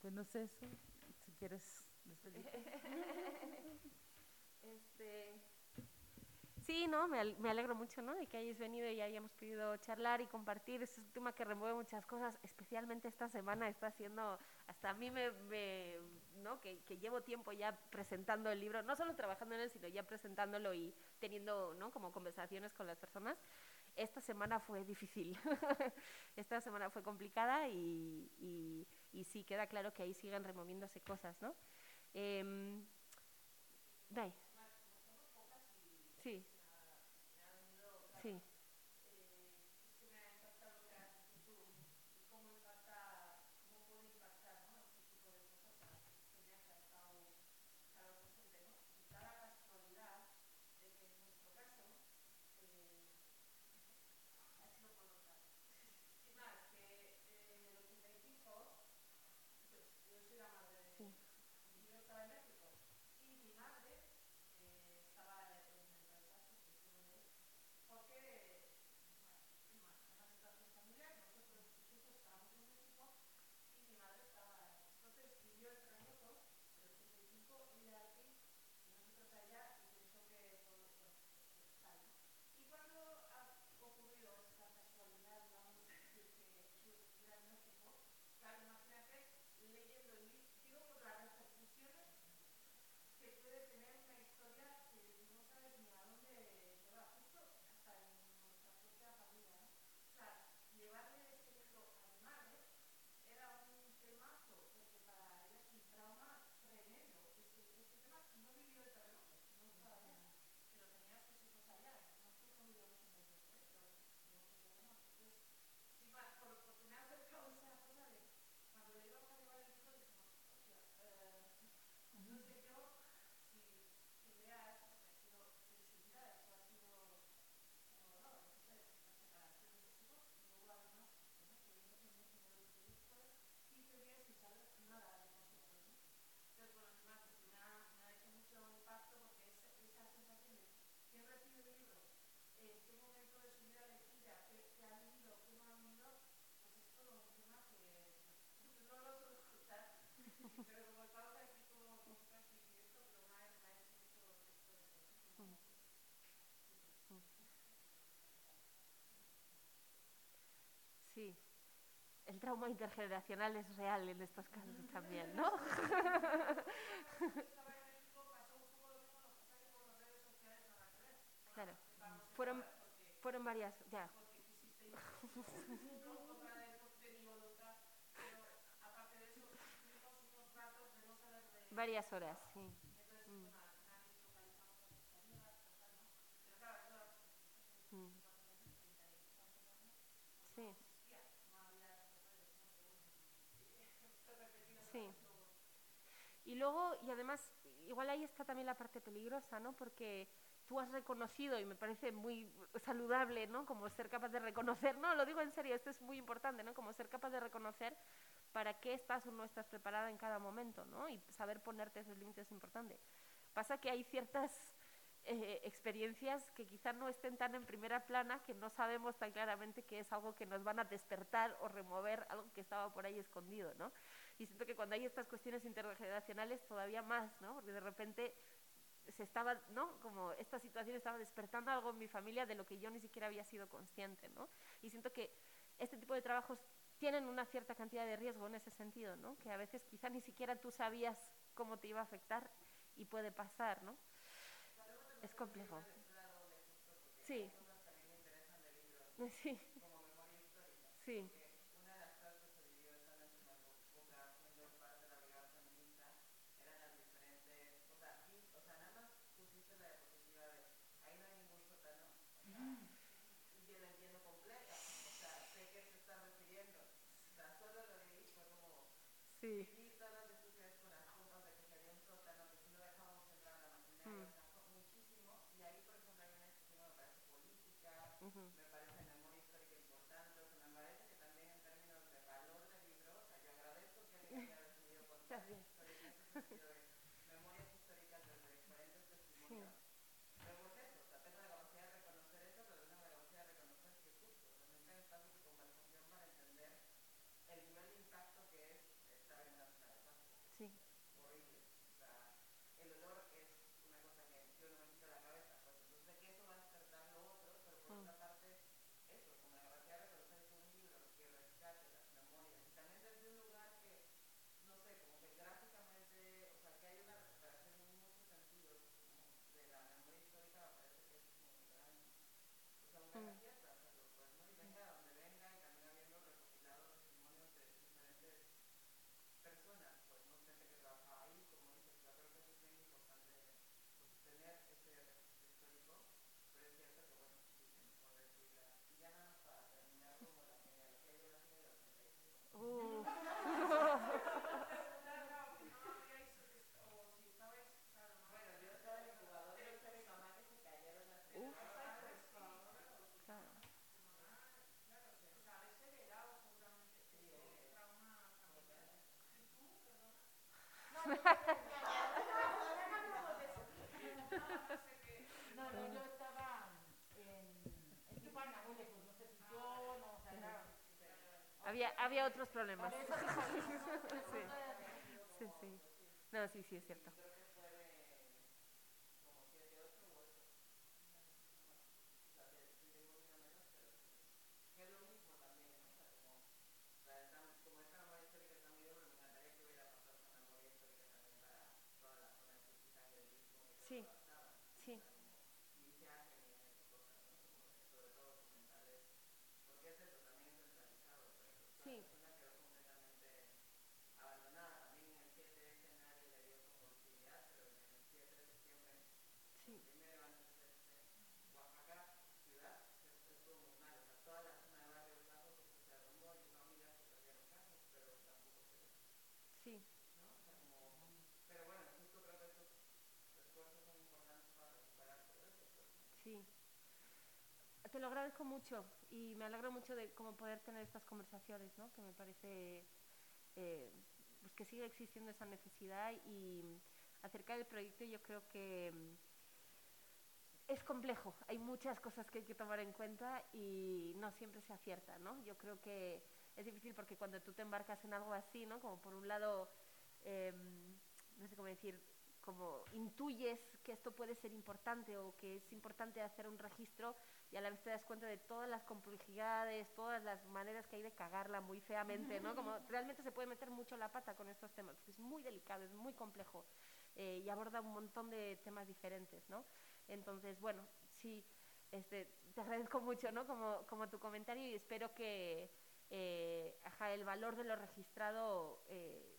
pues 0.00 0.14
no 0.14 0.24
sé 0.24 0.44
eso, 0.44 0.66
si 1.26 1.32
quieres 1.32 1.86
este 4.62 5.34
Sí, 6.62 6.88
no, 6.88 7.06
me, 7.06 7.20
alegro 7.20 7.74
mucho, 7.74 8.00
¿no? 8.00 8.14
De 8.14 8.26
que 8.26 8.38
hayáis 8.38 8.58
venido 8.58 8.90
y 8.90 9.02
hayamos 9.02 9.30
podido 9.32 9.76
charlar 9.76 10.22
y 10.22 10.26
compartir. 10.26 10.82
Es 10.82 10.96
un 10.96 11.12
tema 11.12 11.34
que 11.34 11.44
remueve 11.44 11.74
muchas 11.74 12.06
cosas, 12.06 12.38
especialmente 12.42 13.08
esta 13.08 13.28
semana 13.28 13.68
está 13.68 13.88
haciendo, 13.88 14.38
hasta 14.66 14.88
a 14.88 14.94
mí 14.94 15.10
me, 15.10 15.28
¿no? 16.36 16.60
Que, 16.60 16.78
llevo 17.00 17.22
tiempo 17.22 17.52
ya 17.52 17.78
presentando 17.90 18.50
el 18.50 18.60
libro, 18.60 18.82
no 18.82 18.96
solo 18.96 19.14
trabajando 19.14 19.54
en 19.54 19.62
él, 19.62 19.70
sino 19.70 19.88
ya 19.88 20.02
presentándolo 20.02 20.74
y 20.74 20.94
teniendo, 21.18 21.74
¿no? 21.74 21.90
Como 21.90 22.12
conversaciones 22.12 22.72
con 22.74 22.86
las 22.86 22.98
personas. 22.98 23.38
Esta 23.96 24.20
semana 24.20 24.58
fue 24.58 24.84
difícil, 24.84 25.38
esta 26.36 26.60
semana 26.60 26.90
fue 26.90 27.02
complicada 27.02 27.68
y, 27.68 28.86
sí, 29.24 29.44
queda 29.44 29.68
claro 29.68 29.92
que 29.92 30.02
ahí 30.02 30.14
siguen 30.14 30.42
removiéndose 30.44 31.00
cosas, 31.00 31.40
¿no? 31.40 31.54
Eh, 32.12 32.82
Sí. 36.22 36.44
Sí. 38.22 38.53
El 162.34 162.40
trauma 162.40 162.68
intergeneracional 162.68 163.54
es 163.54 163.76
real 163.76 164.08
en 164.08 164.20
estos 164.20 164.48
casos 164.48 164.90
también, 164.92 165.36
¿no? 165.36 165.52
claro, 171.54 171.72
fueron, 172.34 172.64
fueron 173.22 173.44
varias, 173.44 173.72
ya. 173.92 174.10
varias 181.70 182.12
horas, 182.12 182.36
sí. 182.52 182.58
Mm. 183.30 183.46
Mm. 187.96 188.10
Sí. 190.56 190.74
Sí. 194.90 195.14
Y 196.44 196.54
luego, 196.56 196.94
y 197.02 197.10
además, 197.10 197.52
igual 197.86 198.10
ahí 198.10 198.22
está 198.24 198.44
también 198.44 198.66
la 198.66 198.76
parte 198.76 199.00
peligrosa, 199.00 199.58
¿no? 199.60 199.72
Porque 199.72 200.28
tú 200.66 200.80
has 200.80 200.90
reconocido, 200.90 201.58
y 201.58 201.64
me 201.64 201.74
parece 201.74 202.12
muy 202.12 202.50
saludable, 202.84 203.46
¿no? 203.46 203.66
Como 203.66 203.88
ser 203.90 204.08
capaz 204.08 204.28
de 204.28 204.38
reconocer, 204.38 204.98
no, 204.98 205.14
lo 205.14 205.26
digo 205.26 205.40
en 205.40 205.52
serio, 205.52 205.74
esto 205.74 205.90
es 205.90 206.00
muy 206.00 206.18
importante, 206.18 206.64
¿no? 206.64 206.74
Como 206.74 206.92
ser 206.92 207.08
capaz 207.08 207.30
de 207.30 207.40
reconocer 207.40 207.96
para 208.52 208.74
qué 208.80 208.94
estás 208.94 209.26
o 209.26 209.32
no 209.32 209.44
estás 209.44 209.66
preparada 209.66 210.10
en 210.10 210.16
cada 210.16 210.38
momento, 210.38 210.84
¿no? 210.84 211.08
Y 211.08 211.20
saber 211.30 211.60
ponerte 211.60 212.00
esos 212.00 212.16
límites 212.16 212.46
es 212.46 212.52
importante. 212.52 212.98
Pasa 213.52 213.78
que 213.78 213.90
hay 213.90 214.04
ciertas 214.04 214.52
eh, 215.26 215.60
experiencias 215.64 216.50
que 216.52 216.66
quizás 216.66 216.94
no 216.94 217.08
estén 217.08 217.36
tan 217.38 217.54
en 217.54 217.64
primera 217.64 218.06
plana, 218.06 218.44
que 218.44 218.52
no 218.54 218.68
sabemos 218.68 219.16
tan 219.16 219.32
claramente 219.32 219.82
que 219.82 220.00
es 220.00 220.12
algo 220.12 220.36
que 220.36 220.44
nos 220.44 220.62
van 220.62 220.78
a 220.78 220.84
despertar 220.84 221.56
o 221.62 221.68
remover 221.68 222.26
algo 222.28 222.44
que 222.52 222.60
estaba 222.60 222.92
por 222.92 223.06
ahí 223.06 223.18
escondido, 223.18 223.72
¿no? 223.76 223.90
Y 224.38 224.46
siento 224.46 224.66
que 224.66 224.74
cuando 224.74 224.94
hay 224.94 225.04
estas 225.04 225.28
cuestiones 225.28 225.64
intergeneracionales 225.64 226.66
todavía 226.66 227.02
más, 227.02 227.40
¿no? 227.40 227.54
Porque 227.54 227.72
de 227.72 227.80
repente 227.80 228.34
se 229.08 229.22
estaba, 229.22 229.54
¿no? 229.70 230.00
Como 230.00 230.32
esta 230.32 230.58
situación 230.58 230.96
estaba 230.96 231.18
despertando 231.18 231.70
algo 231.70 231.90
en 231.90 231.98
mi 231.98 232.08
familia 232.08 232.46
de 232.46 232.54
lo 232.54 232.64
que 232.66 232.78
yo 232.78 232.90
ni 232.90 233.00
siquiera 233.00 233.28
había 233.28 233.44
sido 233.44 233.68
consciente, 233.68 234.28
¿no? 234.30 234.48
Y 234.82 234.90
siento 234.90 235.12
que 235.12 235.30
este 235.78 235.96
tipo 235.96 236.14
de 236.14 236.22
trabajos 236.22 236.58
tienen 236.98 237.26
una 237.26 237.44
cierta 237.44 237.74
cantidad 237.74 238.06
de 238.06 238.16
riesgo 238.16 238.46
en 238.46 238.54
ese 238.54 238.70
sentido, 238.70 239.16
¿no? 239.16 239.38
Que 239.40 239.50
a 239.50 239.56
veces 239.56 239.84
quizá 239.84 240.08
ni 240.08 240.20
siquiera 240.20 240.56
tú 240.56 240.70
sabías 240.70 241.18
cómo 241.54 241.78
te 241.78 241.88
iba 241.88 242.00
a 242.00 242.04
afectar 242.04 242.50
y 242.96 243.04
puede 243.04 243.30
pasar, 243.30 243.82
¿no? 243.82 243.96
Es 245.22 245.34
complejo. 245.34 245.80
Sí. 247.24 247.50
Sí. 249.42 249.58
Sí. 251.04 251.30
Sí. 269.44 269.68
Me 278.56 278.64
parece 278.64 279.02
memoria 279.02 279.38
histórica 279.38 279.74
importante, 279.74 280.40
o 280.40 280.46
sea, 280.48 280.56
me 280.56 280.68
parece 280.68 281.04
que 281.06 281.14
también 281.16 281.50
en 281.50 281.60
términos 281.60 282.10
de 282.10 282.20
valor 282.20 282.66
del 282.68 282.82
libro, 282.86 283.12
o 283.20 283.24
sea, 283.28 283.36
yo 283.38 283.50
agradezco 283.50 284.00
que 284.06 284.16
alguien 284.16 284.38
haya 284.38 284.58
decidido 284.58 285.04
contar 285.06 285.38
esa 285.40 285.60
historia 285.60 285.98
en 286.08 286.14
sentido 286.24 286.66
de 286.72 286.80
memorias 287.28 287.68
históricas 287.70 288.24
desde 288.26 288.48
diferentes 288.48 289.04
testimonios. 289.04 289.76
Pero 290.38 290.56
pues 290.56 290.74
eso, 290.74 290.96
o 291.02 291.06
sea, 291.06 291.18
tengo 291.20 291.38
la 291.38 291.46
capacidad 291.46 291.82
de 291.82 291.88
reconocer 291.88 292.40
eso, 292.42 292.64
pero 292.66 292.84
tengo 292.86 293.02
la 293.02 293.08
capacidad 293.10 293.40
de 293.44 293.52
reconocer 293.52 293.92
que 293.92 293.94
justo, 294.04 294.32
o 294.32 294.40
sea, 294.40 294.56
necesitan 294.56 294.96
espacios 294.96 295.32
de 295.34 295.40
conversación 295.40 296.02
para 296.08 296.24
entender 296.24 296.78
el 297.46 297.62
nivel 297.62 297.86
de 297.88 297.94
impacto 297.94 298.46
que 298.48 298.72
es 298.72 298.78
estar 299.08 299.38
en 299.40 299.48
una 299.48 299.66
zona 299.66 299.88
de 299.88 299.96
paz. 299.98 300.16
Sí. 300.58 300.70
Horrible. 301.22 301.58
O 301.90 301.96
sea, 301.96 302.34
el 302.78 302.90
olor 302.92 303.24
es 303.30 303.46
una 303.86 303.98
cosa 303.98 304.22
que 304.24 304.56
yo 304.56 304.68
no 304.68 304.74
me 304.74 304.84
quito 304.84 305.04
de 305.04 305.10
la 305.10 305.20
cabeza, 305.20 305.54
pues 305.62 305.74
entonces 305.76 306.02
sé 306.04 306.14
que 306.16 306.28
eso 306.28 306.44
va 306.44 306.52
a 306.52 306.56
despertar 306.56 307.06
lo 307.06 307.22
otro, 307.24 307.58
pero 307.62 307.80
por 307.80 307.94
otra 307.94 308.16
parte, 308.16 308.60
eso, 309.08 309.36
como 309.40 309.58
la 309.58 309.58
capacidad 309.58 309.96
de 309.96 310.04
reconocer 310.06 310.48
que 310.50 310.58
un 310.60 310.72
libro 310.74 311.00
que 311.12 311.36
rescate 311.36 311.82
las 311.82 311.96
memorias, 311.96 312.58
y 312.66 312.70
también 312.72 313.00
desde 313.02 313.26
un 313.26 313.36
lugar 313.38 313.76
que, 313.80 314.06
no 314.62 314.74
sé, 314.76 314.94
como 314.96 315.18
que 315.18 315.32
gráficamente, 315.34 316.44
o 316.52 316.56
sea, 316.58 316.72
que 316.76 316.86
hay 316.86 316.98
una 316.98 317.14
recuperación 317.14 317.72
en 317.74 317.82
muchos 317.82 318.06
sentidos 318.06 318.80
como 318.82 319.02
de 319.02 319.08
la 319.12 319.18
memoria 319.18 319.26
histórica, 319.26 319.78
me 319.78 319.86
parece 319.86 320.10
que 320.12 320.16
es 320.16 320.24
como 320.24 320.40
un 320.40 320.46
gran, 320.46 320.64
o 321.58 321.68
sea, 321.68 321.72
una 321.72 321.82
gran 321.82 322.00
fiesta 322.00 322.56
hacerlo, 323.70 324.00
pues, 324.02 324.16
¿no? 324.16 324.38
Y 324.46 324.52
venga 324.52 324.84
donde 324.86 325.12
venga, 325.12 325.48
y 325.50 325.60
también 325.62 325.84
habiendo 325.84 326.18
recopilado 326.18 326.86
testimonios 326.86 327.66
de 328.22 328.30
diferentes 328.30 328.60
personas, 329.40 329.94
pues, 330.06 330.22
no 330.24 330.36
gente 330.38 330.66
que 330.66 330.76
trabajaba 330.76 331.22
ahí, 331.22 331.44
como 331.48 331.66
dices, 331.66 331.92
yo 332.04 332.12
creo 332.12 332.30
que 332.30 332.38
eso 332.38 332.38
es 332.52 332.56
bien 332.56 332.74
importante, 332.74 333.36
pues, 333.38 333.56
tener 334.22 334.50
ese 334.50 334.52
registro 334.52 334.84
histórico, 334.84 335.96
pero 336.52 336.64
es 336.64 336.72
cierto 336.72 336.94
que, 336.94 337.04
bueno, 337.04 337.46
sí, 337.56 337.90
que 337.92 338.02
mejor 338.02 338.26
decirla. 338.26 338.62
Y 338.88 338.96
ya 338.96 339.08
nada 339.10 339.24
más 339.24 339.38
para 339.42 339.62
terminar, 339.66 340.18
como 340.20 340.44
la 340.44 340.58
genealogía, 340.58 341.14
yo 341.16 341.28
nací 341.28 341.50
en 341.50 341.58
el 341.58 341.64
85. 341.64 342.10
Uh. 342.54 343.04
Bueno, 348.28 348.52
yo 348.60 348.70
estaba 348.70 348.96
en 348.96 349.04
el 349.04 349.10
incubador 349.10 349.58
y 349.60 349.64
esta 349.68 349.90
mi 349.90 350.00
mamá 350.00 350.30
que 350.34 350.42
se 350.42 350.56
cayeron 350.56 351.08
las 351.08 351.22
Uf. 351.34 351.54
Claro. 353.26 353.48
No, 365.54 365.70
no, 365.70 365.86
yo 365.86 366.04
estaba 366.04 366.68
en, 367.14 367.72
en 368.10 368.20
Tijuana, 368.20 368.60
muy 368.62 368.74
lejos, 368.74 369.02
no 369.04 369.12
sé 369.12 369.26
si 369.28 369.44
yo, 369.50 369.96
no, 369.98 370.14
o 370.16 370.20
sea, 370.20 370.32
era- 370.36 370.64
Había, 372.04 372.26
otros 372.26 372.48
problemas. 372.50 372.92
Sí. 375.38 375.46
sí, 375.46 375.46
sí. 375.60 375.80
No, 376.32 376.46
sí, 376.48 376.62
sí, 376.64 376.76
es 376.76 376.84
cierto. 376.84 377.10
que 384.76 384.84
es 384.84 384.90
lo 384.90 385.00
mismo 385.06 385.34
también, 385.38 385.70
¿no? 385.70 385.84
O 385.86 385.94
sea, 385.94 386.06
como, 386.10 386.30
o 386.34 387.04
sea, 387.04 387.22
está- 387.22 387.54
como 387.62 387.80
esta 387.82 387.98
memoria 388.02 388.24
histórica 388.24 388.54
está 388.54 388.68
muy 388.70 388.80
bien, 388.82 388.94
pero 388.96 389.06
me 389.06 389.14
encantaría 389.16 389.54
que 389.54 389.62
hubiera 389.62 389.84
pasado 390.06 390.30
esa 390.32 390.40
memoria 390.40 390.70
histórica 390.70 391.04
también 391.06 391.38
para 391.42 391.58
toda 392.00 392.18
la 392.18 392.28
zona 392.34 392.52
de 392.58 392.64
Cuchitán 392.66 393.06
y 393.12 393.16
del 393.16 393.30
Istmo, 393.38 393.62
que 393.66 393.74
Sí, 393.88 394.02
creo 394.02 394.02
que 394.02 394.02
pasaba, 394.04 394.50
sí, 394.84 395.02
y 395.86 395.90
se 395.92 396.08
hacen 396.10 396.42
y 396.42 396.50
han 396.50 396.60
hecho 396.60 396.82
cosas, 396.90 397.14
¿no? 397.22 397.38
Como 397.38 397.62
de- 397.70 397.86
sobre 397.92 398.08
todo 398.10 398.34
documentales, 398.42 399.04
porque 399.68 399.88
es 399.92 400.00
eso, 400.00 400.18
también 400.24 400.48
es 400.50 400.58
centralizado, 400.58 401.30
pero 401.36 401.52
pues, 401.54 401.72
Sí. 401.84 401.94
la 402.00 402.06
zona 402.08 402.32
quedó 402.34 402.50
completamente 402.56 403.44
abandonada, 404.16 404.80
también 404.88 405.14
en 405.14 405.20
el 405.22 405.30
7S 405.32 405.84
nadie 406.02 406.30
le 406.32 406.42
dio 406.48 406.56
como 406.64 406.80
visibilidad, 406.88 407.44
pero 407.54 407.68
en 407.70 407.76
el 407.76 408.00
7 408.10 408.34
de 408.34 408.46
septiembre 408.48 408.96
sí. 409.64 409.78
primero 409.86 410.24
antes 410.24 410.48
de 410.56 410.64
este, 410.64 411.04
Oaxaca, 411.54 412.08
ciudad, 412.48 412.80
es- 413.04 413.28
estuvo 413.36 413.56
muy 413.60 413.72
mal. 413.80 414.00
O 414.00 414.04
sea, 414.06 414.16
toda 414.24 414.42
la 414.42 414.52
zona 414.64 414.78
de 414.80 414.88
Barrios 414.94 415.24
Bajos 415.26 415.52
o 415.52 415.60
sea, 415.60 415.76
se 415.76 415.84
derrumbó 415.92 416.34
y 416.40 416.48
no 416.48 416.62
amigas 416.64 416.96
se 416.96 417.04
perdieron 417.12 417.44
casas, 417.52 417.80
pero 417.92 418.12
tampoco 418.24 418.64
se, 418.72 418.80
Sí, 419.62 419.84
¿no? 420.16 420.30
O 420.32 420.42
sea, 420.44 420.56
como, 420.60 420.92
pero 421.48 421.64
bueno, 421.66 421.82
justo 422.00 422.18
creo 422.24 422.38
que 422.38 422.46
estos 422.48 422.68
esfuerzos 423.44 423.84
son 423.84 423.96
importantes 424.00 424.52
para 424.56 424.72
recuperar 424.72 425.18
todo 425.28 425.40
eso, 425.44 425.64
pues, 425.74 425.86
¿no? 425.92 426.02
sí. 426.24 426.46
Te 427.92 428.00
lo 428.00 428.10
agradezco 428.24 428.44
mucho 428.46 428.86
y 429.10 429.34
me 429.34 429.44
alegro 429.44 429.70
mucho 429.70 429.94
de 429.94 430.10
cómo 430.14 430.34
poder 430.34 430.58
tener 430.60 430.82
estas 430.82 431.02
conversaciones, 431.04 431.76
¿no? 431.76 431.92
Que 431.92 432.00
me 432.00 432.14
parece 432.14 432.86
eh, 433.54 433.92
pues 434.40 434.54
que 434.54 434.64
sigue 434.64 434.86
existiendo 434.86 435.30
esa 435.30 435.44
necesidad 435.44 436.10
y 436.24 436.80
acerca 437.20 437.54
del 437.54 437.66
proyecto 437.66 438.02
yo 438.04 438.22
creo 438.22 438.42
que 438.48 438.90
mm, 438.94 440.72
es 440.72 440.82
complejo, 440.84 441.34
hay 441.48 441.58
muchas 441.58 442.00
cosas 442.00 442.30
que 442.30 442.38
hay 442.38 442.44
que 442.44 442.54
tomar 442.54 442.80
en 442.80 442.92
cuenta 442.94 443.44
y 443.52 444.14
no 444.16 444.32
siempre 444.32 444.62
se 444.62 444.72
acierta, 444.72 445.18
¿no? 445.18 445.38
Yo 445.42 445.58
creo 445.58 445.78
que 445.82 446.24
es 446.56 446.64
difícil 446.64 446.94
porque 446.94 447.16
cuando 447.16 447.42
tú 447.42 447.52
te 447.52 447.60
embarcas 447.60 448.02
en 448.06 448.14
algo 448.14 448.32
así, 448.32 448.64
¿no? 448.64 448.80
Como 448.80 449.02
por 449.02 449.12
un 449.12 449.28
lado, 449.28 449.68
em, 450.22 450.98
no 451.36 451.46
sé 451.46 451.56
cómo 451.56 451.68
decir, 451.68 452.00
como 452.40 452.84
intuyes 452.92 453.60
que 453.82 453.92
esto 453.92 454.12
puede 454.12 454.34
ser 454.34 454.54
importante 454.54 455.18
o 455.18 455.36
que 455.36 455.56
es 455.56 455.72
importante 455.72 456.22
hacer 456.22 456.48
un 456.48 456.58
registro, 456.58 457.14
y 457.54 457.56
a 457.56 457.60
la 457.60 457.70
vez 457.70 457.80
te 457.82 457.90
das 457.90 458.02
cuenta 458.02 458.26
de 458.26 458.36
todas 458.36 458.68
las 458.68 458.82
complejidades, 458.82 459.86
todas 459.94 460.20
las 460.24 460.44
maneras 460.46 460.88
que 460.88 460.96
hay 460.96 461.02
de 461.02 461.12
cagarla 461.12 461.60
muy 461.60 461.80
feamente, 461.80 462.40
¿no? 462.40 462.52
Como 462.56 462.76
realmente 462.88 463.22
se 463.22 463.30
puede 463.30 463.46
meter 463.46 463.70
mucho 463.70 463.96
la 463.96 464.10
pata 464.10 464.34
con 464.34 464.48
estos 464.48 464.72
temas, 464.72 464.96
porque 464.96 465.12
es 465.12 465.20
muy 465.20 465.40
delicado, 465.40 465.84
es 465.84 465.92
muy 465.92 466.12
complejo 466.14 466.64
eh, 467.14 467.40
y 467.44 467.48
aborda 467.48 467.80
un 467.80 467.92
montón 467.92 468.28
de 468.28 468.58
temas 468.64 468.88
diferentes, 468.88 469.48
¿no? 469.48 469.64
Entonces, 470.08 470.60
bueno, 470.60 470.82
sí, 471.12 471.44
este, 471.92 472.26
te 472.56 472.60
agradezco 472.60 473.00
mucho, 473.00 473.30
¿no? 473.30 473.46
Como, 473.46 473.86
como 473.86 474.08
tu 474.08 474.18
comentario 474.18 474.66
y 474.66 474.74
espero 474.74 475.14
que 475.14 475.70
eh, 476.10 476.76
ajá, 476.82 477.14
el 477.14 477.24
valor 477.24 477.54
de 477.54 477.62
lo 477.62 477.76
registrado, 477.76 478.82
eh, 478.88 479.38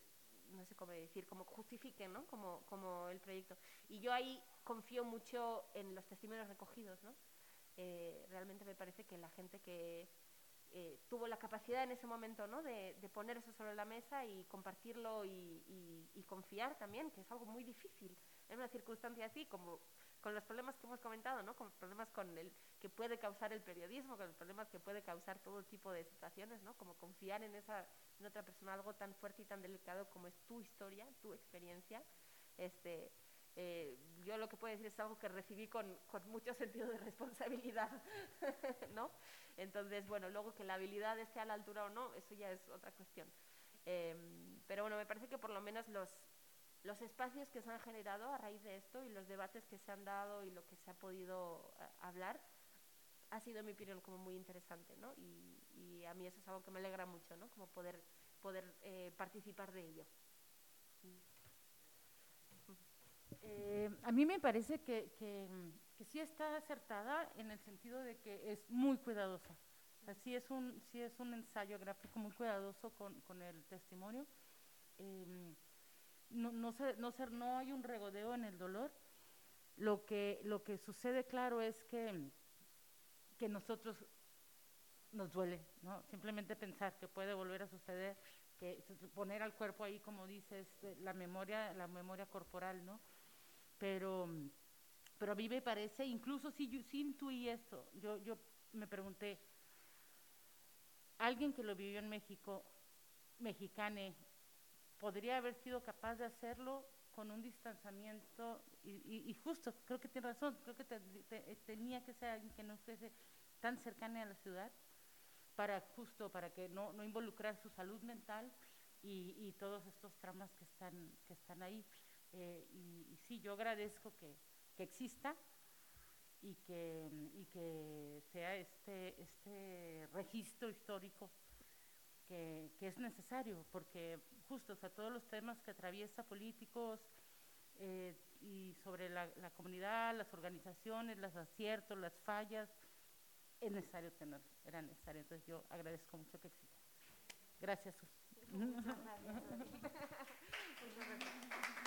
no 0.52 0.64
sé 0.64 0.74
cómo 0.74 0.92
decir, 0.92 1.26
como 1.26 1.44
justifique, 1.44 2.08
¿no? 2.08 2.26
Como, 2.28 2.62
como 2.64 3.10
el 3.10 3.20
proyecto. 3.20 3.58
Y 3.90 4.00
yo 4.00 4.10
ahí 4.10 4.42
confío 4.64 5.04
mucho 5.04 5.66
en 5.74 5.94
los 5.94 6.06
testimonios 6.06 6.48
recogidos, 6.48 7.04
¿no? 7.04 7.14
Eh, 7.76 8.26
realmente 8.30 8.64
me 8.64 8.74
parece 8.74 9.04
que 9.04 9.18
la 9.18 9.30
gente 9.30 9.60
que 9.60 10.08
eh, 10.70 10.98
tuvo 11.08 11.28
la 11.28 11.38
capacidad 11.38 11.84
en 11.84 11.92
ese 11.92 12.06
momento 12.06 12.46
¿no? 12.46 12.62
de, 12.62 12.94
poner 13.12 13.36
eso 13.36 13.52
sobre 13.52 13.74
la 13.74 13.84
mesa 13.84 14.24
y 14.24 14.44
compartirlo 14.44 15.24
y, 15.24 16.10
y, 16.14 16.22
confiar 16.24 16.76
también, 16.78 17.10
que 17.12 17.20
es 17.20 17.30
algo 17.30 17.46
muy 17.46 17.62
difícil 17.62 18.16
en 18.48 18.58
una 18.58 18.68
circunstancia 18.68 19.26
así, 19.26 19.46
como 19.46 19.80
con 20.20 20.34
los 20.34 20.42
problemas 20.42 20.76
que 20.76 20.86
hemos 20.86 21.00
comentado, 21.00 21.42
¿no? 21.42 21.54
con 21.54 21.70
problemas 21.72 22.10
con 22.10 22.36
el, 22.36 22.52
que 22.80 22.88
puede 22.88 23.18
causar 23.18 23.52
el 23.52 23.62
periodismo, 23.62 24.16
con 24.16 24.26
los 24.26 24.36
problemas 24.36 24.68
que 24.68 24.80
puede 24.80 25.02
causar 25.02 25.38
todo 25.38 25.62
tipo 25.64 25.92
de 25.92 26.04
situaciones, 26.04 26.60
¿no? 26.62 26.76
como 26.76 26.94
confiar 26.94 27.42
en, 27.44 27.54
esa, 27.54 27.86
en 28.18 28.26
otra 28.26 28.42
persona 28.42 28.74
algo 28.74 28.92
tan 28.94 29.14
fuerte 29.14 29.42
y 29.42 29.44
tan 29.44 29.62
delicado 29.62 30.10
como 30.10 30.26
es 30.26 30.34
tu 30.48 30.60
historia, 30.60 31.06
tu 31.22 31.32
experiencia. 31.32 32.02
Este, 32.56 33.12
eh, 33.56 33.98
yo 34.24 34.36
lo 34.36 34.48
que 34.48 34.56
puedo 34.56 34.72
decir 34.72 34.86
es 34.86 35.00
algo 35.00 35.18
que 35.18 35.28
recibí 35.28 35.66
con, 35.66 35.98
con 36.06 36.28
mucho 36.28 36.52
sentido 36.54 36.88
de 36.88 36.98
responsabilidad, 36.98 37.90
¿no? 38.92 39.10
Entonces, 39.56 40.06
bueno, 40.06 40.28
luego 40.28 40.54
que 40.54 40.64
la 40.64 40.74
habilidad 40.74 41.18
esté 41.18 41.40
a 41.40 41.46
la 41.46 41.54
altura 41.54 41.84
o 41.84 41.88
no, 41.88 42.14
eso 42.14 42.34
ya 42.34 42.50
es 42.50 42.68
otra 42.68 42.92
cuestión. 42.92 43.26
Em, 43.86 44.60
pero 44.66 44.82
bueno, 44.82 44.96
me 44.96 45.06
parece 45.06 45.28
que 45.28 45.38
por 45.38 45.50
lo 45.50 45.60
menos 45.60 45.88
los, 45.88 46.10
los 46.82 47.00
espacios 47.00 47.48
que 47.50 47.62
se 47.62 47.70
han 47.70 47.80
generado 47.80 48.32
a 48.32 48.38
raíz 48.38 48.62
de 48.62 48.76
esto 48.76 49.02
y 49.04 49.08
los 49.08 49.26
debates 49.26 49.64
que 49.66 49.78
se 49.78 49.92
han 49.92 50.04
dado 50.04 50.44
y 50.44 50.50
lo 50.50 50.66
que 50.66 50.76
se 50.76 50.90
ha 50.90 50.94
podido 50.94 51.72
eh, 51.80 51.84
hablar 52.02 52.40
ha 53.30 53.40
sido, 53.40 53.60
en 53.60 53.66
mi 53.66 53.72
opinión, 53.72 54.00
como 54.00 54.18
muy 54.18 54.36
interesante, 54.36 54.96
¿no? 54.96 55.12
Y, 55.16 56.04
a 56.06 56.14
mí 56.14 56.24
eso 56.24 56.38
es 56.38 56.46
algo 56.46 56.62
que 56.62 56.70
me 56.70 56.78
alegra 56.78 57.04
mucho, 57.04 57.36
¿no? 57.36 57.48
Como 57.50 57.66
poder, 57.66 58.00
poder 58.40 58.76
eh, 58.82 59.12
participar 59.16 59.72
de 59.72 59.84
ello. 59.88 60.06
Eh, 63.42 63.90
a 64.02 64.12
mí 64.12 64.26
me 64.26 64.40
parece 64.40 64.80
que, 64.80 65.12
que, 65.18 65.48
sí 66.04 66.20
está 66.20 66.56
acertada 66.56 67.30
en 67.36 67.50
el 67.50 67.58
sentido 67.58 68.00
de 68.02 68.18
que 68.18 68.52
es 68.52 68.68
muy 68.68 68.98
cuidadosa. 68.98 69.56
Así 70.06 70.34
es 70.34 70.50
un, 70.50 70.80
sí 70.90 71.00
es 71.00 71.18
un 71.18 71.34
ensayo 71.34 71.78
gráfico 71.78 72.18
muy 72.18 72.32
cuidadoso 72.32 72.90
con, 72.90 73.20
con 73.22 73.42
el 73.42 73.64
testimonio. 73.64 74.26
Em, 74.98 75.54
no, 76.30 76.52
no, 76.52 76.74
no, 76.98 77.14
no 77.30 77.58
hay 77.58 77.72
un 77.72 77.82
regodeo 77.82 78.34
en 78.34 78.44
el 78.44 78.58
dolor. 78.58 78.92
Lo 79.76 80.04
que, 80.06 80.40
lo 80.44 80.62
que 80.62 80.78
sucede, 80.78 81.24
claro, 81.24 81.60
es 81.60 81.84
que, 81.84 82.30
que 83.36 83.48
nosotros 83.48 84.06
nos 85.12 85.32
duele, 85.32 85.66
¿no? 85.82 86.02
Simplemente 86.04 86.56
pensar 86.56 86.96
que 86.98 87.08
puede 87.08 87.34
volver 87.34 87.62
a 87.62 87.68
suceder, 87.68 88.16
que 88.58 88.82
poner 89.14 89.42
al 89.42 89.54
cuerpo 89.54 89.84
ahí, 89.84 89.98
como 90.00 90.26
dices, 90.26 90.66
la 91.00 91.12
memoria, 91.12 91.72
la 91.74 91.86
memoria 91.86 92.26
corporal, 92.26 92.84
¿no? 92.84 93.00
Pero, 93.78 94.28
pero 95.18 95.32
a 95.32 95.34
mí 95.34 95.48
me 95.48 95.62
parece, 95.62 96.04
incluso 96.04 96.50
si 96.50 96.68
yo 96.68 96.82
si 96.82 97.00
intuí 97.00 97.48
esto, 97.48 97.86
yo, 97.94 98.18
yo 98.22 98.38
me 98.72 98.86
pregunté, 98.86 99.38
alguien 101.18 101.52
que 101.52 101.62
lo 101.62 101.74
vivió 101.74 101.98
en 101.98 102.08
México, 102.08 102.64
mexicane, 103.38 104.14
podría 104.98 105.38
haber 105.38 105.54
sido 105.54 105.82
capaz 105.82 106.16
de 106.16 106.24
hacerlo 106.24 106.86
con 107.10 107.30
un 107.30 107.42
distanciamiento, 107.42 108.62
y, 108.84 109.24
y, 109.26 109.34
justo, 109.42 109.72
creo 109.86 109.98
que 109.98 110.08
tiene 110.08 110.28
razón, 110.28 110.56
creo 110.62 110.76
que 110.76 110.84
tenía 111.64 112.04
que 112.04 112.12
ser 112.12 112.28
alguien 112.28 112.52
que 112.52 112.62
no 112.62 112.76
fuese 112.78 113.10
tan 113.60 113.78
cercano 113.78 114.20
a 114.20 114.26
la 114.26 114.34
ciudad, 114.36 114.70
para 115.56 115.80
justo, 115.96 116.30
para 116.30 116.50
que 116.50 116.68
no, 116.68 116.92
no 116.92 117.02
involucrar 117.02 117.56
su 117.56 117.70
salud 117.70 118.00
mental 118.02 118.52
y, 119.02 119.34
y 119.38 119.52
todos 119.52 119.86
estos 119.86 120.14
tramas 120.18 120.52
que 120.54 120.64
están, 120.64 121.10
que 121.26 121.32
están 121.32 121.62
ahí. 121.62 121.84
Eh, 122.38 122.68
y, 122.74 123.16
sí, 123.26 123.40
yo 123.40 123.54
agradezco 123.54 124.14
que, 124.18 124.36
que 124.76 124.82
exista 124.82 125.34
y 126.42 126.54
que, 126.56 127.08
y 127.32 127.46
que 127.46 128.22
sea 128.30 128.56
este, 128.56 129.20
este 129.20 130.06
registro 130.12 130.68
histórico 130.68 131.30
que, 132.28 132.70
que, 132.78 132.88
es 132.88 132.98
necesario, 132.98 133.64
porque 133.72 134.20
justo, 134.48 134.74
o 134.74 134.76
sea, 134.76 134.90
todos 134.90 135.10
los 135.10 135.26
temas 135.30 135.58
que 135.62 135.70
atraviesa 135.70 136.24
políticos 136.24 137.00
eh, 137.78 138.14
y 138.42 138.74
sobre 138.84 139.08
la, 139.08 139.30
la, 139.36 139.50
comunidad, 139.50 140.14
las 140.14 140.32
organizaciones, 140.34 141.16
los 141.16 141.34
aciertos, 141.36 141.96
las 141.96 142.12
fallas, 142.20 142.68
es 143.60 143.72
necesario 143.72 144.12
tener, 144.12 144.42
era 144.66 144.82
necesario. 144.82 145.22
Entonces 145.22 145.46
yo 145.46 145.64
agradezco 145.70 146.18
mucho 146.18 146.38
que 146.38 146.48
exista. 146.48 146.76
Gracias. 147.60 147.94
Muchas 148.50 148.98
gracias. 148.98 149.36